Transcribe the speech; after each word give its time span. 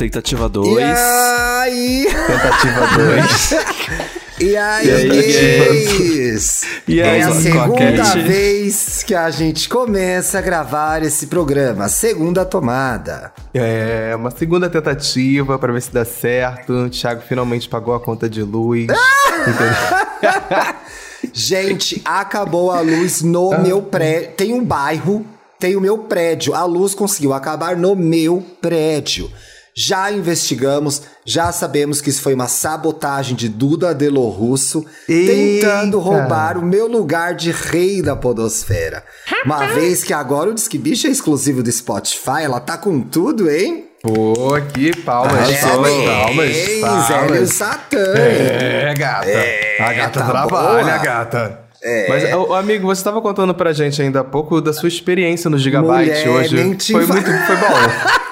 Tentativa 0.00 0.48
2. 0.48 0.78
E 0.78 0.82
aí? 0.82 2.06
Tentativa 2.26 2.86
2. 2.96 3.54
E 4.40 4.56
aí, 4.56 4.86
E 4.86 4.90
aí, 4.90 5.08
gays? 5.98 6.62
E 6.88 7.00
É 7.00 7.10
aí, 7.10 7.20
a 7.22 7.26
com 7.26 7.32
a 7.32 7.36
segunda 7.36 7.96
Cat? 8.04 8.18
vez 8.22 9.02
que 9.02 9.14
a 9.14 9.28
gente 9.30 9.68
começa 9.68 10.38
a 10.38 10.40
gravar 10.40 11.02
esse 11.02 11.26
programa, 11.26 11.86
segunda 11.90 12.46
tomada. 12.46 13.30
É, 13.52 14.14
uma 14.16 14.30
segunda 14.30 14.70
tentativa 14.70 15.58
pra 15.58 15.70
ver 15.70 15.82
se 15.82 15.92
dá 15.92 16.06
certo. 16.06 16.72
O 16.72 16.88
Thiago 16.88 17.20
finalmente 17.28 17.68
pagou 17.68 17.92
a 17.94 18.00
conta 18.00 18.26
de 18.30 18.42
luz. 18.42 18.86
Entendeu? 19.46 20.74
Gente, 21.34 22.00
acabou 22.06 22.70
a 22.70 22.80
luz 22.80 23.20
no 23.20 23.52
Ah. 23.52 23.58
meu 23.58 23.82
prédio. 23.82 24.30
Tem 24.34 24.54
um 24.54 24.64
bairro, 24.64 25.26
tem 25.58 25.76
o 25.76 25.80
meu 25.82 25.98
prédio. 25.98 26.54
A 26.54 26.64
luz 26.64 26.94
conseguiu 26.94 27.34
acabar 27.34 27.76
no 27.76 27.94
meu 27.94 28.42
prédio. 28.62 29.30
Já 29.82 30.12
investigamos, 30.12 31.00
já 31.24 31.50
sabemos 31.52 32.02
que 32.02 32.10
isso 32.10 32.20
foi 32.20 32.34
uma 32.34 32.48
sabotagem 32.48 33.34
de 33.34 33.48
Duda 33.48 33.94
Delo 33.94 34.28
Russo 34.28 34.84
Eita! 35.08 35.32
tentando 35.32 35.98
roubar 35.98 36.58
o 36.58 36.62
meu 36.62 36.86
lugar 36.86 37.34
de 37.34 37.50
rei 37.50 38.02
da 38.02 38.14
podosfera. 38.14 39.02
Uma 39.42 39.68
vez 39.68 40.04
que 40.04 40.12
agora 40.12 40.50
o 40.50 40.54
Disque 40.54 40.76
Bicho 40.76 41.06
é 41.06 41.10
exclusivo 41.10 41.62
do 41.62 41.72
Spotify, 41.72 42.42
ela 42.42 42.60
tá 42.60 42.76
com 42.76 43.00
tudo, 43.00 43.50
hein? 43.50 43.86
Pô, 44.02 44.54
aqui, 44.54 44.94
palmas, 44.98 45.32
palmas, 45.60 45.92
palmas, 45.92 46.04
Parabéns, 46.04 46.80
palmas. 46.80 47.10
Hélio 47.10 47.46
Satã. 47.46 47.96
É, 48.16 48.94
gata. 48.98 49.28
a 49.80 49.92
gata 49.94 50.20
tá 50.20 50.26
trabalha, 50.26 50.84
boa. 50.84 50.98
gata. 50.98 51.60
Mas, 52.06 52.34
ô, 52.34 52.52
amigo, 52.52 52.86
você 52.86 53.00
estava 53.00 53.22
contando 53.22 53.54
pra 53.54 53.72
gente 53.72 54.02
ainda 54.02 54.20
há 54.20 54.24
pouco 54.24 54.60
da 54.60 54.74
sua 54.74 54.88
experiência 54.88 55.48
no 55.48 55.56
Gigabyte 55.56 56.10
Mulher, 56.10 56.28
hoje. 56.28 56.92
Foi 56.92 57.06
muito, 57.06 57.24
foi 57.24 57.56
bom. 57.56 58.20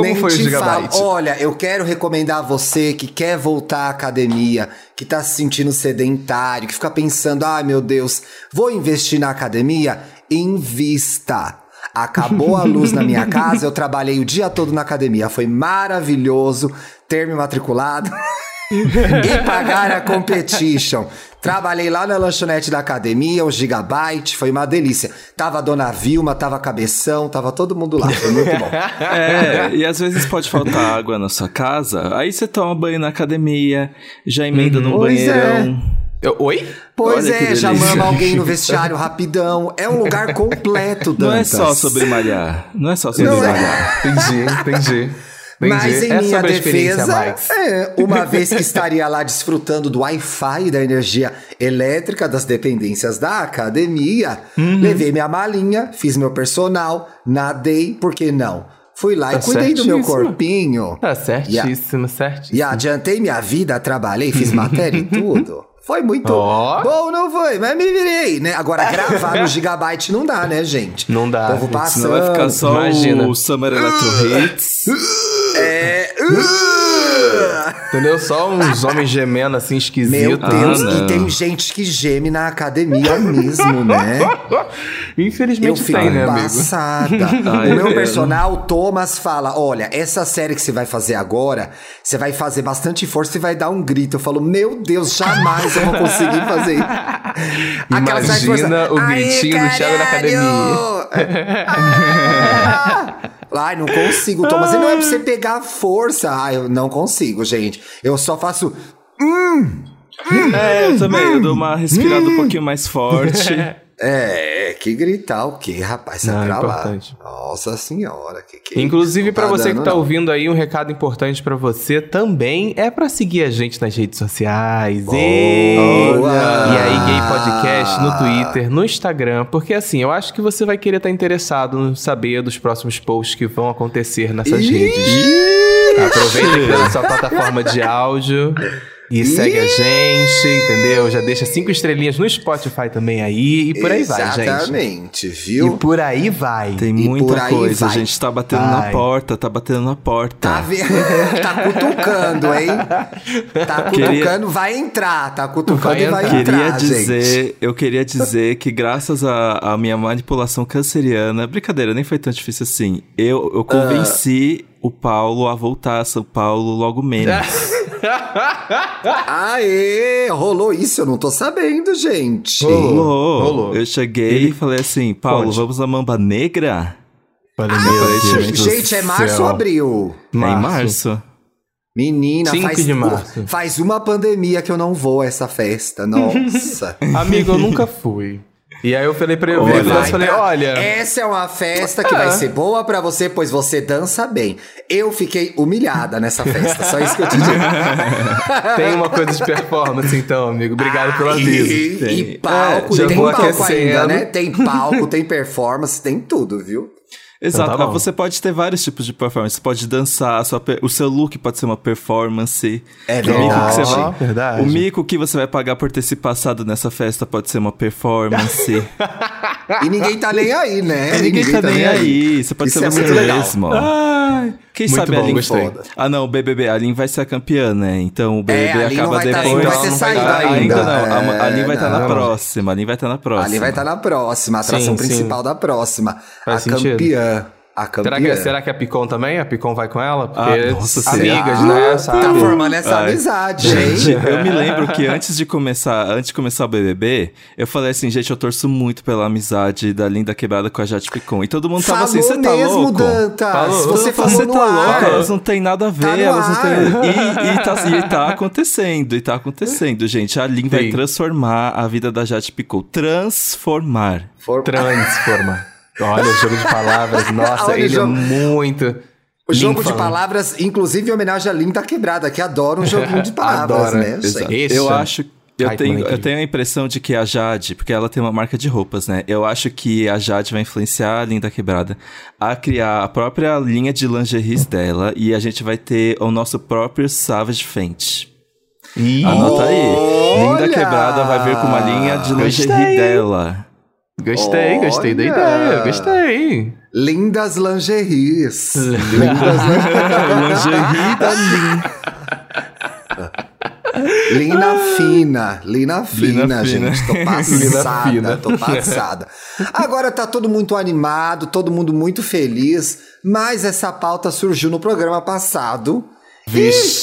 Como 0.00 0.12
Nem 0.12 0.20
foi 0.20 0.32
o 0.32 0.36
te 0.36 0.42
Gigabyte? 0.42 0.96
falo. 0.96 1.04
Olha, 1.08 1.36
eu 1.38 1.54
quero 1.54 1.84
recomendar 1.84 2.38
a 2.38 2.42
você 2.42 2.92
que 2.94 3.06
quer 3.06 3.36
voltar 3.36 3.86
à 3.86 3.90
academia, 3.90 4.68
que 4.96 5.04
tá 5.04 5.22
se 5.22 5.34
sentindo 5.36 5.72
sedentário, 5.72 6.66
que 6.66 6.74
fica 6.74 6.90
pensando, 6.90 7.44
ai 7.44 7.62
meu 7.62 7.80
Deus, 7.80 8.22
vou 8.52 8.70
investir 8.70 9.20
na 9.20 9.30
academia? 9.30 10.00
Invista. 10.30 11.56
Acabou 11.94 12.56
a 12.56 12.62
luz 12.62 12.92
na 12.92 13.02
minha 13.02 13.26
casa, 13.26 13.66
eu 13.66 13.72
trabalhei 13.72 14.20
o 14.20 14.24
dia 14.24 14.48
todo 14.48 14.72
na 14.72 14.82
academia. 14.82 15.28
Foi 15.28 15.46
maravilhoso 15.46 16.70
ter 17.08 17.26
me 17.26 17.34
matriculado 17.34 18.10
e 18.70 19.38
pagar 19.44 19.90
a 19.90 20.00
competition. 20.00 21.06
Trabalhei 21.42 21.88
lá 21.90 22.06
na 22.06 22.16
lanchonete 22.18 22.70
da 22.70 22.78
academia, 22.78 23.44
o 23.44 23.50
Gigabyte, 23.50 24.36
foi 24.36 24.50
uma 24.50 24.66
delícia. 24.66 25.10
Tava 25.36 25.58
a 25.58 25.60
dona 25.60 25.90
Vilma, 25.90 26.34
tava 26.34 26.56
a 26.56 26.58
Cabeção, 26.58 27.28
tava 27.28 27.50
todo 27.50 27.74
mundo 27.74 27.96
lá, 27.98 28.10
foi 28.10 28.30
muito 28.30 28.56
bom. 28.58 28.70
É, 29.00 29.70
e 29.74 29.84
às 29.84 29.98
vezes 29.98 30.24
pode 30.26 30.48
faltar 30.48 30.98
água 30.98 31.18
na 31.18 31.28
sua 31.28 31.48
casa, 31.48 32.14
aí 32.16 32.30
você 32.32 32.46
toma 32.46 32.74
banho 32.74 32.98
na 32.98 33.08
academia, 33.08 33.90
já 34.26 34.46
emenda 34.46 34.78
num 34.80 34.92
Pois 34.92 35.20
é. 35.20 35.32
banheirão. 35.32 35.82
Eu- 36.22 36.36
Oi? 36.38 36.68
Pois 36.94 37.24
Olha 37.24 37.34
é, 37.34 37.54
já 37.54 37.72
mama 37.72 38.04
alguém 38.04 38.36
no 38.36 38.44
vestiário 38.44 38.94
rapidão. 38.94 39.72
É 39.78 39.88
um 39.88 39.98
lugar 40.00 40.34
completo, 40.34 41.14
Dantas. 41.14 41.26
Não 41.54 41.64
é 41.64 41.68
só 41.68 41.74
sobre 41.74 42.04
malhar. 42.04 42.66
Não 42.74 42.90
é 42.90 42.96
só 42.96 43.10
sobre 43.10 43.30
Não 43.30 43.42
é. 43.42 43.46
malhar. 43.52 44.00
Entendi, 44.06 44.42
entendi. 44.60 45.10
Entendi. 45.66 45.84
Mas 45.84 46.02
em 46.02 46.10
é 46.12 46.20
minha 46.22 46.38
a 46.38 46.42
defesa, 46.42 47.36
é, 47.52 47.94
uma 47.98 48.24
vez 48.24 48.48
que 48.48 48.60
estaria 48.62 49.06
lá 49.08 49.22
desfrutando 49.22 49.90
do 49.90 50.00
Wi-Fi 50.00 50.66
e 50.66 50.70
da 50.70 50.82
energia 50.82 51.32
elétrica 51.58 52.28
das 52.28 52.44
dependências 52.44 53.18
da 53.18 53.40
academia, 53.40 54.38
Uhum. 54.56 54.80
levei 54.80 55.12
minha 55.12 55.28
malinha, 55.28 55.90
fiz 55.92 56.16
meu 56.16 56.30
personal, 56.30 57.08
nadei, 57.26 57.94
por 58.00 58.14
que 58.14 58.32
não? 58.32 58.66
Fui 58.94 59.14
lá 59.16 59.30
Tá 59.32 59.38
e 59.38 59.42
cuidei 59.42 59.74
do 59.74 59.84
meu 59.86 60.00
corpinho. 60.02 60.98
Tá 61.00 61.14
certíssimo, 61.14 62.06
certíssimo. 62.08 62.58
E 62.58 62.62
adiantei 62.62 63.18
minha 63.20 63.40
vida, 63.40 63.78
trabalhei, 63.80 64.30
fiz 64.30 64.52
matéria 64.52 64.98
e 64.98 65.04
tudo. 65.08 65.64
Foi 65.86 66.02
muito 66.02 66.30
Ó. 66.32 66.82
bom, 66.82 67.10
não 67.10 67.30
foi? 67.30 67.58
Mas 67.58 67.74
me 67.76 67.84
virei, 67.84 68.38
né? 68.38 68.52
Agora, 68.54 68.84
gravar 68.92 69.40
no 69.40 69.46
Gigabyte 69.48 70.12
não 70.12 70.24
dá, 70.26 70.46
né, 70.46 70.62
gente? 70.62 71.10
Não 71.10 71.28
dá, 71.30 71.46
O 71.48 71.52
povo 71.52 71.62
gente, 71.62 71.72
passando. 71.72 72.02
Senão 72.02 72.18
vai 72.20 72.30
ficar 72.30 72.50
só 72.50 72.70
Imagina. 72.74 73.26
o 73.26 73.34
Summer 73.34 73.72
Electro 73.72 74.08
Hits. 74.38 74.84
É... 75.56 76.14
Entendeu? 77.88 78.18
Só 78.18 78.50
uns 78.50 78.84
homens 78.84 79.08
gemendo 79.08 79.56
assim 79.56 79.74
Meu 79.74 79.78
esquisitos. 79.78 80.48
Deus, 80.48 80.82
Ah, 80.82 80.92
e 80.92 81.06
tem 81.06 81.28
gente 81.28 81.72
que 81.74 81.84
geme 81.84 82.30
na 82.30 82.46
academia 82.46 83.18
mesmo, 83.20 83.84
né? 83.84 84.20
Eu 84.50 85.26
Infelizmente 85.26 85.82
fico 85.82 85.98
tem, 85.98 86.10
né, 86.10 86.24
amigo? 86.24 86.42
passada. 86.42 87.28
Ai, 87.52 87.72
o 87.72 87.76
meu 87.76 87.88
é. 87.88 87.94
personal, 87.94 88.58
Thomas, 88.58 89.18
fala: 89.18 89.58
olha, 89.58 89.88
essa 89.92 90.24
série 90.24 90.54
que 90.54 90.62
você 90.62 90.72
vai 90.72 90.86
fazer 90.86 91.14
agora, 91.16 91.70
você 92.02 92.16
vai 92.16 92.32
fazer 92.32 92.62
bastante 92.62 93.06
força 93.06 93.36
e 93.36 93.40
vai 93.40 93.54
dar 93.56 93.70
um 93.70 93.82
grito. 93.82 94.16
Eu 94.16 94.20
falo, 94.20 94.40
meu 94.40 94.80
Deus, 94.82 95.16
jamais 95.16 95.76
eu 95.76 95.84
vou 95.86 95.94
conseguir 95.94 96.46
fazer 96.46 96.74
isso. 96.74 96.84
Imagina 97.90 98.92
o 98.92 98.98
"Ai, 98.98 99.14
gritinho 99.16 99.58
do 99.68 99.76
Thiago 99.76 99.98
na 99.98 100.06
caralho!" 100.06 100.99
Ah! 101.12 103.06
Ai, 103.52 103.76
não 103.76 103.86
consigo, 103.86 104.46
Thomas. 104.48 104.72
E 104.72 104.76
não 104.76 104.88
é 104.88 104.96
pra 104.96 105.02
você 105.02 105.18
pegar 105.18 105.60
força. 105.60 106.30
Ai, 106.30 106.56
eu 106.56 106.68
não 106.68 106.88
consigo, 106.88 107.44
gente. 107.44 107.82
Eu 108.02 108.16
só 108.16 108.38
faço. 108.38 108.72
É, 110.54 110.86
eu 110.86 110.98
também. 110.98 111.20
Eu 111.20 111.40
dou 111.40 111.54
uma 111.54 111.76
respirada 111.76 112.24
um 112.24 112.36
pouquinho 112.36 112.62
mais 112.62 112.86
forte. 112.86 113.52
É, 114.02 114.74
que 114.80 114.94
gritar 114.94 115.44
o 115.44 115.58
quê, 115.58 115.80
rapaz? 115.80 116.22
Sai 116.22 116.34
Não, 116.34 116.42
é 116.42 116.46
pra 116.46 116.58
lá. 116.68 116.74
importante. 116.80 117.14
Nossa 117.22 117.76
senhora, 117.76 118.40
que 118.42 118.58
que 118.58 118.78
é 118.78 118.82
Inclusive, 118.82 119.30
pra 119.30 119.44
Não 119.44 119.50
você 119.50 119.74
que 119.74 119.80
tá 119.80 119.90
não. 119.90 119.98
ouvindo 119.98 120.32
aí, 120.32 120.48
um 120.48 120.54
recado 120.54 120.90
importante 120.90 121.42
pra 121.42 121.54
você 121.54 122.00
também 122.00 122.72
é 122.78 122.90
pra 122.90 123.10
seguir 123.10 123.42
a 123.44 123.50
gente 123.50 123.78
nas 123.80 123.94
redes 123.94 124.18
sociais. 124.18 125.04
Boa! 125.04 125.16
E 126.32 126.78
aí, 126.78 126.96
Gay 127.06 127.28
Podcast 127.28 128.00
no 128.00 128.16
Twitter, 128.18 128.70
no 128.70 128.84
Instagram, 128.84 129.44
porque 129.44 129.74
assim, 129.74 130.00
eu 130.00 130.10
acho 130.10 130.32
que 130.32 130.40
você 130.40 130.64
vai 130.64 130.78
querer 130.78 130.96
estar 130.96 131.10
interessado 131.10 131.78
em 131.78 131.94
saber 131.94 132.40
dos 132.42 132.56
próximos 132.56 132.98
posts 132.98 133.34
que 133.34 133.46
vão 133.46 133.68
acontecer 133.68 134.32
nessas 134.32 134.60
Ih! 134.62 134.72
redes. 134.72 136.00
Aproveita 136.06 136.54
que 136.58 136.68
tá 136.72 136.78
na 136.78 136.90
sua 136.90 137.02
plataforma 137.02 137.62
de 137.64 137.82
áudio. 137.82 138.54
E 139.10 139.24
segue 139.24 139.58
a 139.58 139.66
gente, 139.66 140.64
entendeu? 140.64 141.10
Já 141.10 141.20
deixa 141.20 141.44
cinco 141.44 141.68
estrelinhas 141.70 142.16
no 142.16 142.28
Spotify 142.30 142.88
também 142.92 143.22
aí. 143.22 143.70
E 143.70 143.80
por 143.80 143.90
aí 143.90 144.04
vai, 144.04 144.24
gente. 144.36 144.40
Exatamente, 144.48 145.26
E 145.26 145.30
viu? 145.30 145.76
por 145.78 145.98
aí 145.98 146.30
vai. 146.30 146.74
Tem 146.74 146.90
E 146.90 147.08
muita 147.08 147.48
coisa. 147.48 147.86
vai. 147.86 147.94
A 147.96 147.98
gente 147.98 148.20
tá 148.20 148.30
batendo 148.30 148.62
na 148.62 148.80
Vai. 148.82 148.92
porta, 148.92 149.36
tá 149.36 149.48
batendo 149.48 149.80
na 149.80 149.96
porta. 149.96 150.36
Tá 150.40 150.60
vendo? 150.60 150.86
tá 151.42 151.54
cutucando, 151.64 152.54
hein? 152.54 152.68
Tá 153.66 153.82
Queria- 153.90 154.06
cutucando, 154.08 154.48
vai 154.48 154.76
entrar. 154.78 155.34
Tá 155.34 155.48
cutucando 155.48 155.80
Vai 155.82 156.02
e 156.02 156.06
vai 156.06 156.24
entrar. 156.24 156.36
Queria 156.44 156.66
entrar, 156.68 156.76
dizer, 156.78 157.22
gente. 157.22 157.56
eu 157.60 157.74
queria 157.74 158.04
dizer 158.04 158.54
que 158.56 158.70
graças 158.70 159.24
à 159.24 159.58
à 159.60 159.76
minha 159.76 159.96
manipulação 159.96 160.64
canceriana, 160.64 161.46
brincadeira, 161.48 161.92
nem 161.94 162.04
foi 162.04 162.18
tão 162.18 162.32
difícil 162.32 162.62
assim. 162.64 163.02
Eu, 163.18 163.50
eu 163.54 163.64
convenci 163.64 164.64
o 164.80 164.90
Paulo 164.90 165.48
a 165.48 165.54
voltar 165.54 165.98
a 166.00 166.04
São 166.04 166.22
Paulo 166.22 166.76
logo 166.76 167.02
menos. 167.02 167.34
Aê, 169.26 170.28
rolou 170.30 170.72
isso, 170.72 171.00
eu 171.00 171.06
não 171.06 171.18
tô 171.18 171.30
sabendo, 171.30 171.94
gente. 171.94 172.64
Rolou. 172.64 173.42
rolou. 173.42 173.74
Eu 173.76 173.84
cheguei 173.86 174.48
e 174.48 174.52
falei 174.52 174.80
assim, 174.80 175.14
Paulo, 175.14 175.46
Conte. 175.46 175.56
vamos 175.56 175.78
na 175.78 175.86
Mamba 175.86 176.16
Negra? 176.18 176.96
Falei, 177.56 177.76
Ah, 177.76 177.80
meu 177.82 178.20
gente, 178.20 178.52
Deus 178.52 178.58
Gente, 178.76 178.94
é 178.94 179.02
março 179.02 179.36
céu. 179.36 179.44
ou 179.44 179.50
abril? 179.50 180.14
É 180.32 180.36
em 180.36 180.40
março. 180.40 181.22
Menina, 181.96 182.50
5 182.50 182.62
faz, 182.62 182.84
de 182.86 182.94
março. 182.94 183.44
faz 183.46 183.78
uma 183.78 184.00
pandemia 184.00 184.62
que 184.62 184.70
eu 184.70 184.76
não 184.78 184.94
vou 184.94 185.20
a 185.20 185.26
essa 185.26 185.46
festa. 185.48 186.06
Nossa. 186.08 186.96
Amigo, 187.14 187.52
eu 187.52 187.58
nunca 187.58 187.86
fui. 187.86 188.40
E 188.82 188.96
aí 188.96 189.04
eu 189.04 189.12
falei 189.14 189.36
pra 189.36 189.50
ele, 189.52 189.60
eu 189.60 189.64
Olha. 189.64 189.78
e 189.80 189.82
Vai 189.82 190.10
falei, 190.10 190.28
olha... 190.30 190.68
Essa 190.78 191.20
é 191.20 191.24
uma 191.26 191.46
festa 191.48 192.02
que 192.02 192.14
É. 192.14 192.18
vai 192.18 192.30
ser 192.32 192.48
boa 192.48 192.82
pra 192.82 193.00
você, 193.00 193.28
pois 193.28 193.50
você 193.50 193.80
dança 193.80 194.26
bem. 194.26 194.56
Eu 194.88 195.12
fiquei 195.12 195.52
humilhada 195.56 196.18
nessa 196.18 196.44
festa, 196.44 196.82
só 196.84 196.98
isso 196.98 197.14
que 197.14 197.22
eu 197.22 197.28
te 197.28 197.36
digo. 197.36 197.46
Tem 198.76 198.94
uma 198.94 199.08
coisa 199.10 199.32
de 199.32 199.44
performance, 199.44 200.16
então, 200.16 200.48
amigo. 200.48 200.74
Obrigado 200.74 201.16
pelo 201.18 201.30
E, 201.30 201.32
aviso. 201.42 201.72
e 201.72 201.96
Tem. 201.98 202.38
palco, 202.38 202.94
É, 202.94 202.96
já 202.96 203.06
tem 203.06 203.16
palco 203.18 203.42
aquecendo. 203.42 203.72
ainda, 203.72 204.06
né? 204.06 204.24
Tem 204.24 204.50
palco, 204.52 205.06
tem 205.06 205.24
performance, 205.24 206.00
tem 206.00 206.18
tudo, 206.20 206.58
viu? 206.58 206.90
Exato. 207.42 207.70
Então 207.70 207.78
tá 207.78 207.86
bom. 207.86 207.92
Você 207.94 208.12
pode 208.12 208.40
ter 208.42 208.52
vários 208.52 208.82
tipos 208.84 209.06
de 209.06 209.12
performance. 209.14 209.54
Você 209.56 209.60
pode 209.62 209.86
dançar, 209.86 210.40
a 210.40 210.44
sua 210.44 210.60
per- 210.60 210.78
o 210.82 210.88
seu 210.90 211.08
look 211.08 211.38
pode 211.38 211.58
ser 211.58 211.64
uma 211.64 211.76
performance. 211.76 212.82
É 213.08 213.20
O 213.22 213.24
mico, 213.26 213.54
que 213.54 213.72
você 213.74 213.84
vai... 213.84 214.12
verdade. 214.12 214.62
o 214.62 214.66
mico 214.66 215.04
que 215.04 215.16
você 215.16 215.36
vai 215.38 215.46
pagar 215.46 215.76
por 215.76 215.90
ter 215.90 216.02
se 216.02 216.14
passado 216.16 216.64
nessa 216.66 216.90
festa 216.90 217.24
pode 217.24 217.48
ser 217.50 217.58
uma 217.58 217.72
performance. 217.72 218.82
E 219.84 219.88
ninguém 219.88 220.18
tá 220.18 220.32
nem 220.32 220.52
aí, 220.52 220.82
né? 220.82 221.16
E 221.16 221.22
ninguém 221.22 221.48
tá 221.48 221.62
nem 221.62 221.86
aí. 221.86 222.42
Você 222.42 222.54
pode 222.56 222.70
Isso 222.70 222.80
ser 222.80 222.86
é 222.86 222.90
você 222.90 223.00
muito 223.02 223.14
legal. 223.14 223.38
mesmo. 223.38 223.68
Ai, 223.72 224.52
Quem 224.80 224.88
muito 224.88 224.98
sabe 225.00 225.12
bom, 225.14 225.22
a 225.22 225.26
Lin 225.26 225.34
gostei. 225.34 225.60
Foda. 225.64 225.82
Ah, 225.94 226.08
não, 226.08 226.24
o 226.24 226.28
BBB. 226.28 226.68
A 226.70 226.78
Lin 226.78 226.94
vai 226.94 227.06
ser 227.06 227.20
a 227.20 227.26
campeã, 227.26 227.74
né? 227.74 228.00
Então 228.00 228.40
o 228.40 228.42
BBB 228.42 228.78
É, 228.78 228.84
a 228.84 228.88
Lin 228.88 228.96
não 228.96 229.04
acaba 229.12 229.16
tá- 229.18 229.42
depois. 229.42 229.64
não 229.64 229.70
vai 229.72 229.80
ter 229.82 229.90
saído 229.90 230.20
tá- 230.20 230.38
ainda. 230.38 230.76
não. 230.76 230.92
A, 230.92 231.44
a 231.44 231.48
Lin 231.50 231.60
É, 231.60 231.64
vai 231.66 231.76
estar 231.76 231.90
na 231.90 231.98
não. 232.00 232.06
próxima. 232.08 232.72
A 232.72 232.74
Lin 232.74 232.86
vai 232.86 232.94
estar 232.94 233.08
na 233.08 233.18
próxima. 233.18 233.44
Ali 233.46 233.58
vai 233.58 233.68
estar 233.70 233.84
na 233.84 233.96
próxima, 233.98 234.58
a 234.58 234.60
atração 234.62 234.96
Sim, 234.96 235.06
principal 235.06 235.42
da 235.42 235.54
próxima. 235.54 236.16
Faz 236.46 236.56
a 236.56 236.60
sentido. 236.60 236.92
campeã. 236.92 237.46
A 237.74 237.86
campeã. 237.86 238.10
Será 238.12 238.20
que, 238.20 238.36
será 238.42 238.62
que 238.62 238.70
a 238.70 238.74
Picon 238.74 239.06
também? 239.06 239.38
A 239.38 239.44
Picon 239.44 239.74
vai 239.74 239.88
com 239.88 240.00
ela? 240.00 240.28
Porque 240.28 240.40
Ah, 240.68 240.70
nossa, 240.72 241.10
amigas, 241.10 241.58
será? 241.58 241.62
né? 241.62 241.98
Sabe? 241.98 242.20
Tá 242.22 242.34
formando 242.34 242.74
essa 242.74 242.96
Ai. 242.98 243.08
amizade, 243.10 243.68
Gente, 243.96 244.10
eu 244.12 244.42
me 244.42 244.50
lembro 244.50 244.88
que 244.88 245.06
antes 245.08 245.36
de 245.36 245.46
começar, 245.46 246.06
antes 246.10 246.26
de 246.28 246.34
começar 246.34 246.64
o 246.64 246.68
BBB, 246.68 247.32
eu 247.56 247.66
falei 247.66 247.90
assim, 247.90 248.10
gente, 248.10 248.30
eu 248.30 248.36
torço 248.36 248.68
muito 248.68 249.02
pela 249.04 249.24
amizade 249.26 249.92
da 249.94 250.08
Linda 250.08 250.34
Quebrada 250.34 250.68
com 250.68 250.82
a 250.82 250.84
Jade 250.84 251.10
Picon. 251.10 251.42
E 251.44 251.48
todo 251.48 251.70
mundo 251.70 251.84
tava 251.84 252.06
Falou 252.06 252.10
assim, 252.10 252.22
você 252.22 252.40
tá 252.42 252.50
mesmo, 252.56 252.74
louco? 252.80 252.92
Dantas. 252.98 253.52
Falou. 253.52 253.86
Você 253.96 254.12
falou 254.12 254.30
Você 254.30 254.46
tá 254.46 254.62
ar. 254.62 254.72
louca, 254.74 255.06
elas 255.06 255.28
não 255.28 255.38
têm 255.38 255.60
nada 255.60 255.86
a 255.86 255.90
ver, 255.90 256.06
Tá 256.06 256.18
elas 256.18 256.48
não 256.48 256.54
têm. 256.56 256.70
E, 257.10 257.54
e, 257.54 257.62
tá, 257.62 257.88
e 257.98 258.08
tá 258.08 258.28
acontecendo, 258.28 259.14
e 259.16 259.20
tá 259.20 259.34
acontecendo, 259.36 260.06
gente. 260.06 260.38
A 260.38 260.46
Lin 260.46 260.68
vai 260.68 260.88
transformar 260.90 261.70
a 261.70 261.86
vida 261.86 262.10
da 262.12 262.24
Jade 262.24 262.52
Picon. 262.52 262.82
Transformar. 262.82 264.24
For- 264.38 264.62
Transforma. 264.62 265.69
Olha, 266.04 266.24
o 266.28 266.34
jogo 266.34 266.56
de 266.56 266.64
palavras, 266.64 267.30
nossa, 267.32 267.78
ele 267.78 267.88
jogo. 267.88 268.12
é 268.12 268.16
muito. 268.16 268.96
O 269.48 269.52
jogo 269.54 269.82
de 269.82 269.92
palavras, 269.92 270.60
inclusive 270.60 271.10
em 271.10 271.12
homenagem 271.12 271.50
a 271.50 271.54
Linda 271.54 271.82
Quebrada, 271.82 272.30
que 272.30 272.40
adora 272.40 272.80
um 272.80 272.86
joguinho 272.86 273.22
de 273.22 273.32
palavras, 273.32 273.78
Adora, 273.88 273.98
né? 273.98 274.18
exato. 274.22 274.52
eu 274.52 274.90
é- 274.90 274.94
acho. 274.94 275.24
Eu 275.58 275.76
tenho, 275.76 276.08
é 276.08 276.14
eu 276.14 276.18
tenho 276.18 276.38
a 276.38 276.42
impressão 276.42 276.88
de 276.88 276.98
que 277.00 277.14
a 277.14 277.22
Jade, 277.24 277.74
porque 277.74 277.92
ela 277.92 278.08
tem 278.08 278.22
uma 278.22 278.32
marca 278.32 278.56
de 278.56 278.66
roupas, 278.66 279.06
né? 279.06 279.24
Eu 279.28 279.44
acho 279.44 279.68
que 279.70 280.08
a 280.08 280.18
Jade 280.18 280.52
vai 280.52 280.62
influenciar 280.62 281.20
a 281.20 281.24
Linda 281.26 281.50
Quebrada 281.50 281.98
a 282.40 282.56
criar 282.56 283.02
a 283.04 283.08
própria 283.08 283.58
linha 283.58 283.92
de 283.92 284.06
lingeries 284.08 284.64
dela 284.64 285.12
e 285.14 285.34
a 285.34 285.38
gente 285.38 285.62
vai 285.62 285.76
ter 285.76 286.16
o 286.18 286.30
nosso 286.30 286.58
próprio 286.58 287.06
Savage 287.10 287.62
Fenty. 287.64 288.32
Ih, 288.96 289.22
Anota 289.24 289.64
aí. 289.64 289.82
Olha! 289.82 290.60
Linda 290.62 290.68
Quebrada 290.72 291.24
vai 291.24 291.44
vir 291.44 291.56
com 291.60 291.66
uma 291.66 291.80
linha 291.80 292.16
de 292.16 292.32
lingerie 292.34 292.96
dela. 292.96 293.66
Gostei, 294.24 294.78
gostei 294.78 295.14
da 295.14 295.22
Olha. 295.22 295.30
ideia, 295.32 295.84
gostei. 295.84 296.74
Lindas 296.92 297.56
lingeries. 297.56 298.74
Lindas 299.12 299.60
lingerie 300.64 301.16
da 301.18 301.30
Lin. 301.32 301.82
Lina 304.32 304.76
fina, 304.96 305.60
Lina 305.64 306.04
fina, 306.04 306.42
Lina 306.42 306.64
fina. 306.64 306.94
gente. 306.94 307.06
Tô 307.06 307.12
Lina 307.14 307.24
passada, 307.24 308.10
fina. 308.10 308.36
tô 308.36 308.58
passada. 308.58 309.28
Agora 309.74 310.10
tá 310.10 310.26
todo 310.26 310.48
muito 310.48 310.76
animado, 310.76 311.46
todo 311.46 311.70
mundo 311.70 311.92
muito 311.92 312.22
feliz, 312.22 312.98
mas 313.24 313.64
essa 313.64 313.92
pauta 313.92 314.30
surgiu 314.30 314.70
no 314.70 314.78
programa 314.80 315.20
passado. 315.20 316.04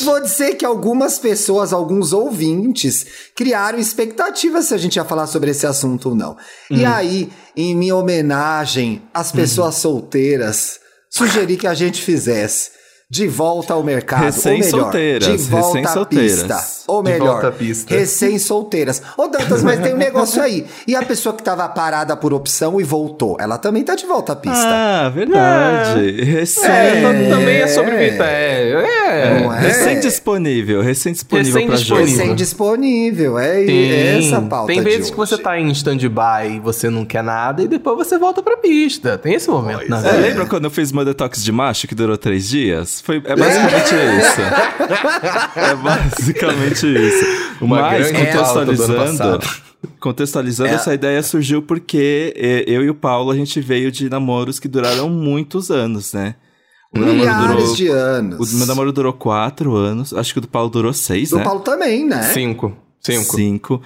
E 0.02 0.04
vou 0.04 0.22
dizer 0.22 0.56
que 0.56 0.66
algumas 0.66 1.18
pessoas, 1.20 1.72
alguns 1.74 2.14
ouvintes, 2.14 3.06
criaram 3.36 3.80
expectativas 3.80 4.66
se 4.66 4.74
a 4.74 4.78
gente 4.78 4.96
ia 4.96 5.06
falar 5.06 5.28
sobre 5.28 5.52
esse 5.52 5.66
assunto 5.66 6.10
ou 6.10 6.16
não. 6.16 6.38
E 6.70 6.84
Hum. 6.84 6.88
aí, 6.94 7.30
em 7.56 7.76
minha 7.76 7.96
homenagem 7.96 9.02
às 9.14 9.32
pessoas 9.32 9.76
solteiras, 9.76 10.80
sugeri 11.10 11.58
que 11.58 11.68
a 11.68 11.74
gente 11.74 12.02
fizesse 12.02 12.72
de 13.10 13.26
volta 13.26 13.74
ao 13.74 13.82
mercado. 13.84 14.20
ou 14.20 14.26
melhor, 14.26 14.36
Recém-solteiras, 14.36 15.28
de 15.28 15.38
volta 15.50 16.02
à 16.02 16.06
pista. 16.06 16.58
Ou 16.88 17.02
De 17.04 17.12
melhor, 17.12 17.28
volta 17.28 17.48
à 17.48 17.52
pista. 17.54 17.96
recém-solteiras. 17.96 19.02
Ô, 19.18 19.28
Dantas, 19.28 19.64
mas 19.64 19.80
tem 19.80 19.94
um 19.94 19.98
negócio 19.98 20.42
aí. 20.42 20.66
E 20.86 20.94
a 20.94 21.02
pessoa 21.04 21.34
que 21.34 21.42
tava 21.42 21.68
parada 21.70 22.18
por 22.18 22.34
opção 22.34 22.82
e 22.82 22.84
voltou, 22.84 23.38
ela 23.40 23.58
também 23.58 23.84
tá 23.84 23.96
de 23.96 24.06
volta 24.06 24.34
à 24.34 24.36
pista. 24.36 24.58
Ah, 24.60 25.10
verdade. 25.10 26.22
Recém. 26.22 26.70
É, 26.70 27.02
tam- 27.02 27.30
também 27.40 27.56
é 27.62 27.68
sobre 27.68 27.96
vida. 27.98 28.26
É, 28.26 28.72
é. 28.72 29.40
Não 29.42 29.54
é? 29.54 29.60
Recém 29.62 30.00
disponível, 30.02 30.82
recém 30.82 31.14
disponível 31.14 31.66
pra 31.66 31.76
jogo. 31.78 32.02
Recém-disponível. 32.02 32.18
Recém-disponível, 32.26 33.40
é 33.40 33.66
Tem, 33.66 33.92
é 33.92 34.18
essa 34.20 34.38
a 34.38 34.42
pauta 34.42 34.68
tem 34.68 34.84
de 34.84 34.90
vezes 34.90 35.10
que 35.10 35.16
você 35.18 35.38
tá 35.38 35.58
em 35.58 35.70
stand-by 35.72 36.56
e 36.56 36.60
você 36.60 36.90
não 36.90 37.06
quer 37.06 37.24
nada 37.24 37.62
e 37.64 37.68
depois 37.70 37.96
você 37.98 38.18
volta 38.18 38.44
pra 38.44 38.58
pista. 38.58 39.18
Tem 39.18 39.34
esse 39.34 39.50
momento 39.50 39.88
na 39.90 40.02
vida. 40.02 40.18
lembra 40.18 40.46
quando 40.46 40.66
eu 40.66 40.72
fiz 40.72 40.92
meu 40.92 41.06
detox 41.06 41.42
de 41.42 41.52
macho 41.54 41.88
que 41.88 41.96
durou 41.96 42.18
três 42.18 42.50
dias? 42.50 42.97
Foi, 43.02 43.18
é 43.26 43.36
basicamente 43.36 43.96
isso. 43.96 44.42
É 45.56 45.76
basicamente 45.76 46.88
isso. 46.88 47.26
Uma 47.62 47.82
Mas 47.82 48.12
grande 48.12 48.18
ano 48.18 48.26
contextualizando, 48.34 49.40
contextualizando 50.00 50.70
É. 50.70 50.74
essa 50.74 50.94
ideia 50.94 51.22
surgiu 51.24 51.62
porque 51.62 52.34
eh, 52.36 52.64
eu 52.68 52.84
e 52.84 52.90
o 52.90 52.96
Paulo 52.96 53.32
a 53.32 53.36
gente 53.36 53.60
veio 53.62 53.92
de 53.92 54.10
namoros 54.10 54.60
que 54.60 54.68
duraram 54.68 55.10
muitos 55.10 55.70
anos, 55.72 56.14
né? 56.14 56.36
O 56.96 57.00
Milhares 57.00 57.48
durou, 57.58 57.76
de 57.76 57.88
anos. 57.90 58.54
o 58.54 58.58
meu 58.58 58.66
namoro 58.66 58.94
durou 58.94 59.12
quatro 59.14 59.76
anos, 59.76 60.14
acho 60.14 60.32
que 60.34 60.40
o 60.40 60.42
do 60.42 60.48
Paulo 60.48 60.70
durou 60.70 60.94
seis, 60.94 61.30
Do 61.32 61.38
né? 61.38 61.44
Paulo 61.44 61.60
também, 61.60 62.06
né? 62.08 62.24
Cinco. 62.34 62.76
Cinco. 63.02 63.36
Cinco. 63.36 63.82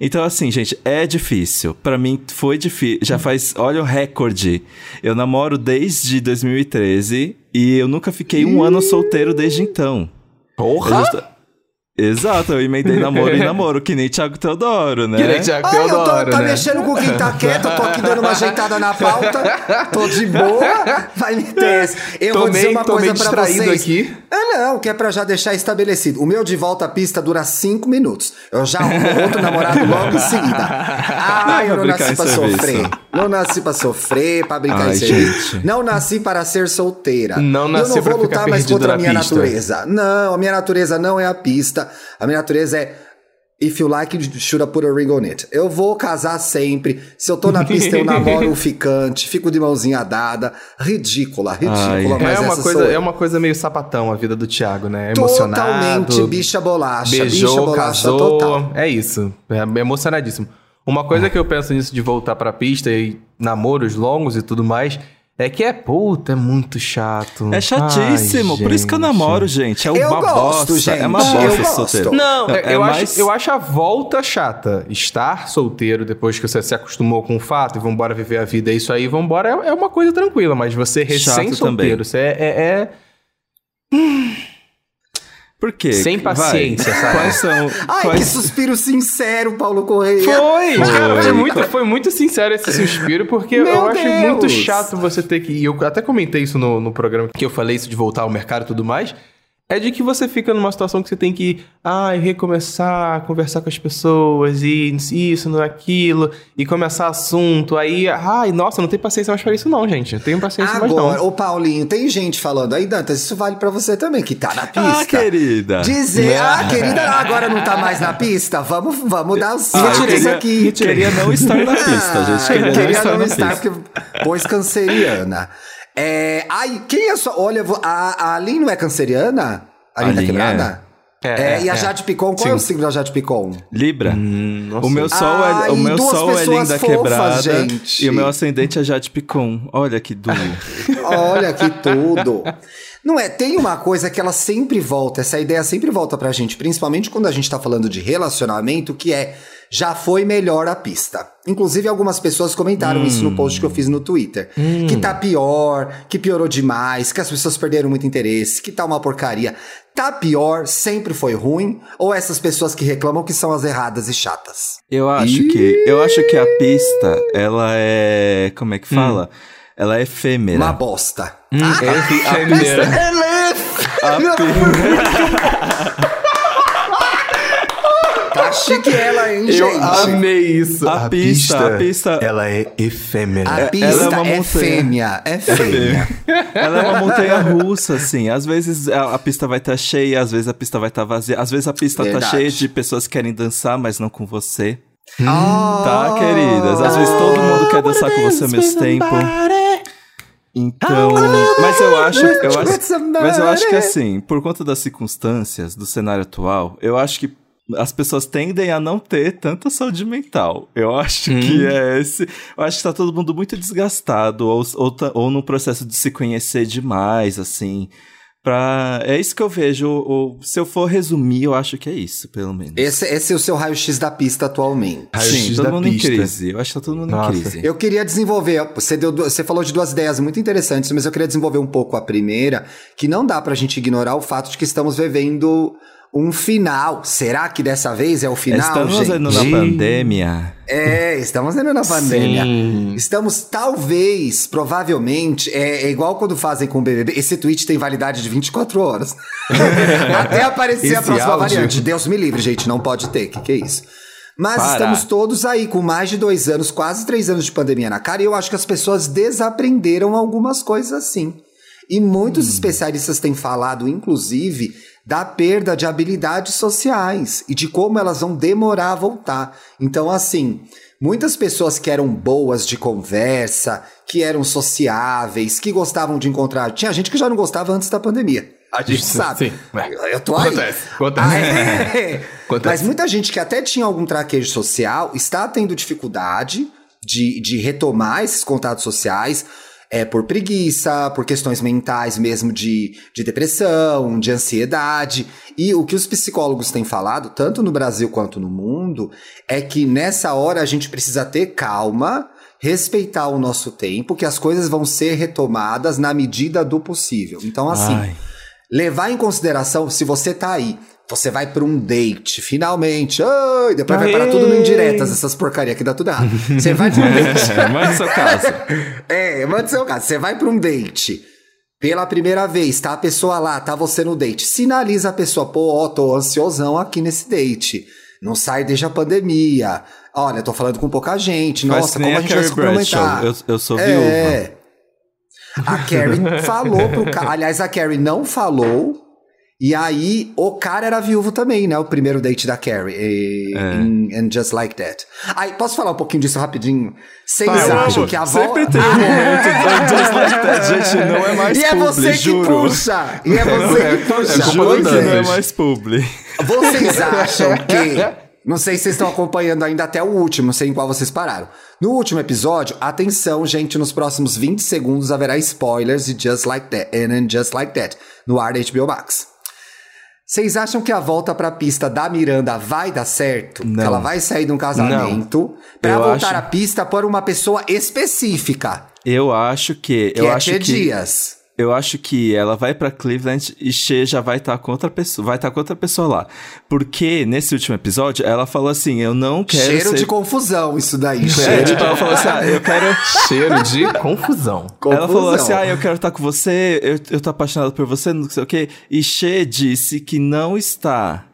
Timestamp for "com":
16.82-16.94, 77.22-77.36, 103.60-103.68, 194.08-194.26, 198.10-198.22, 246.66-246.78, 255.66-255.80, 330.78-330.88, 384.58-384.72, 385.54-385.60, 396.16-396.22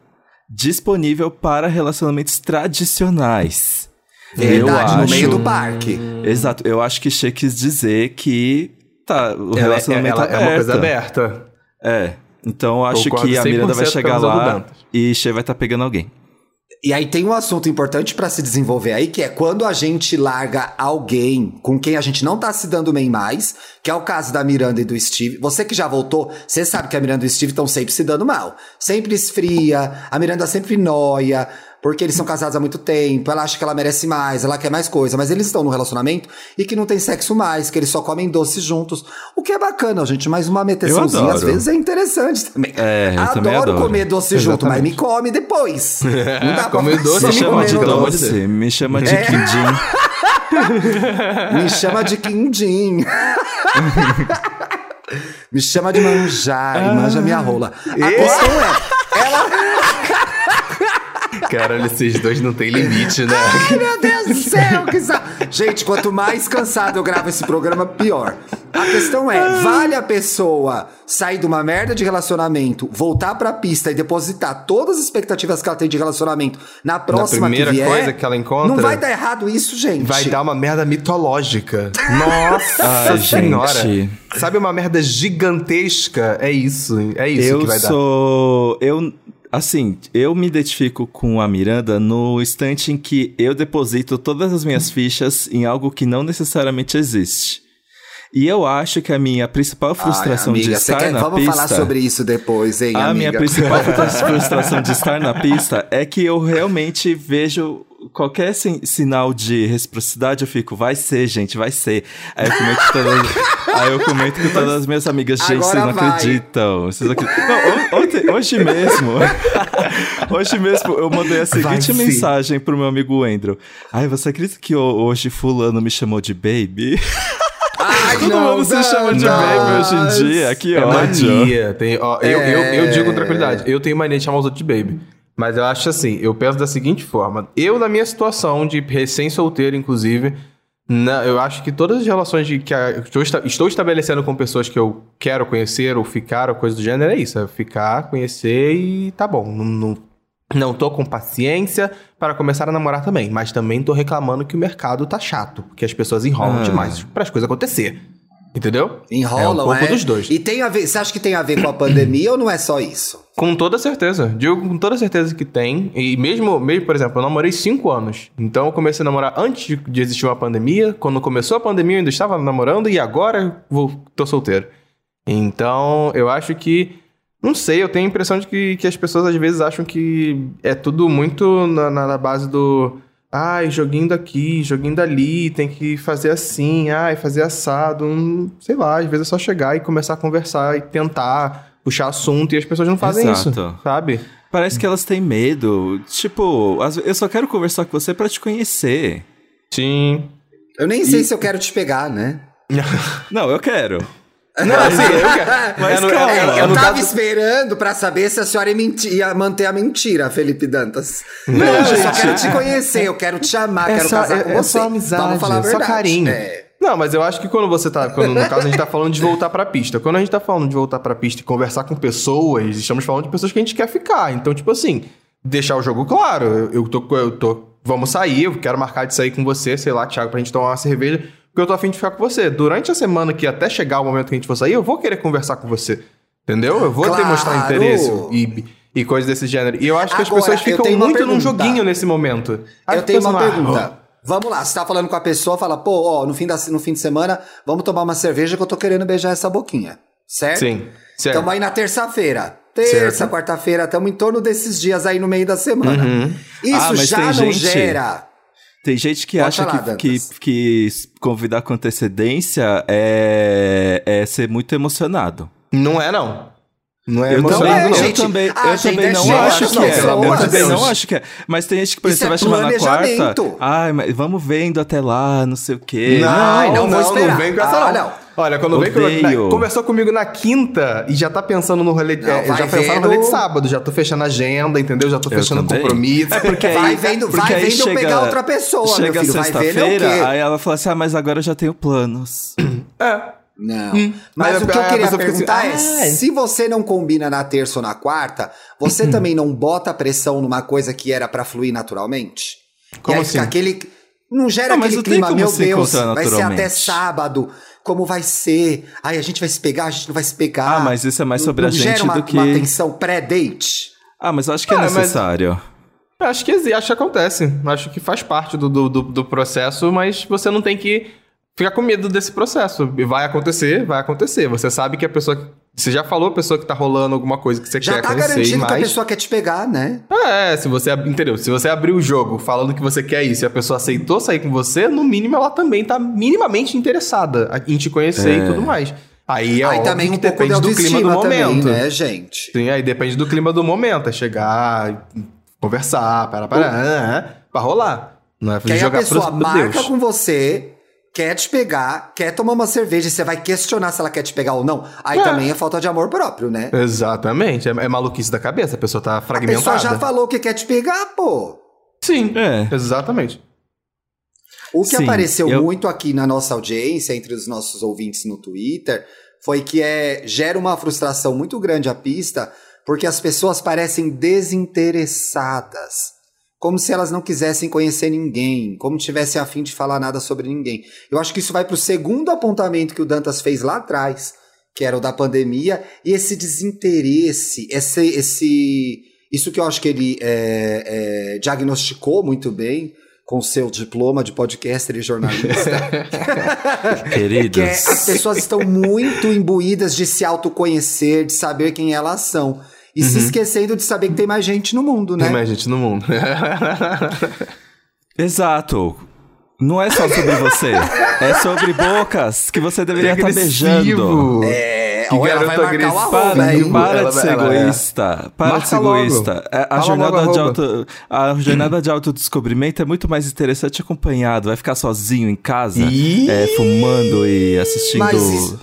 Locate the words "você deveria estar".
412.59-413.31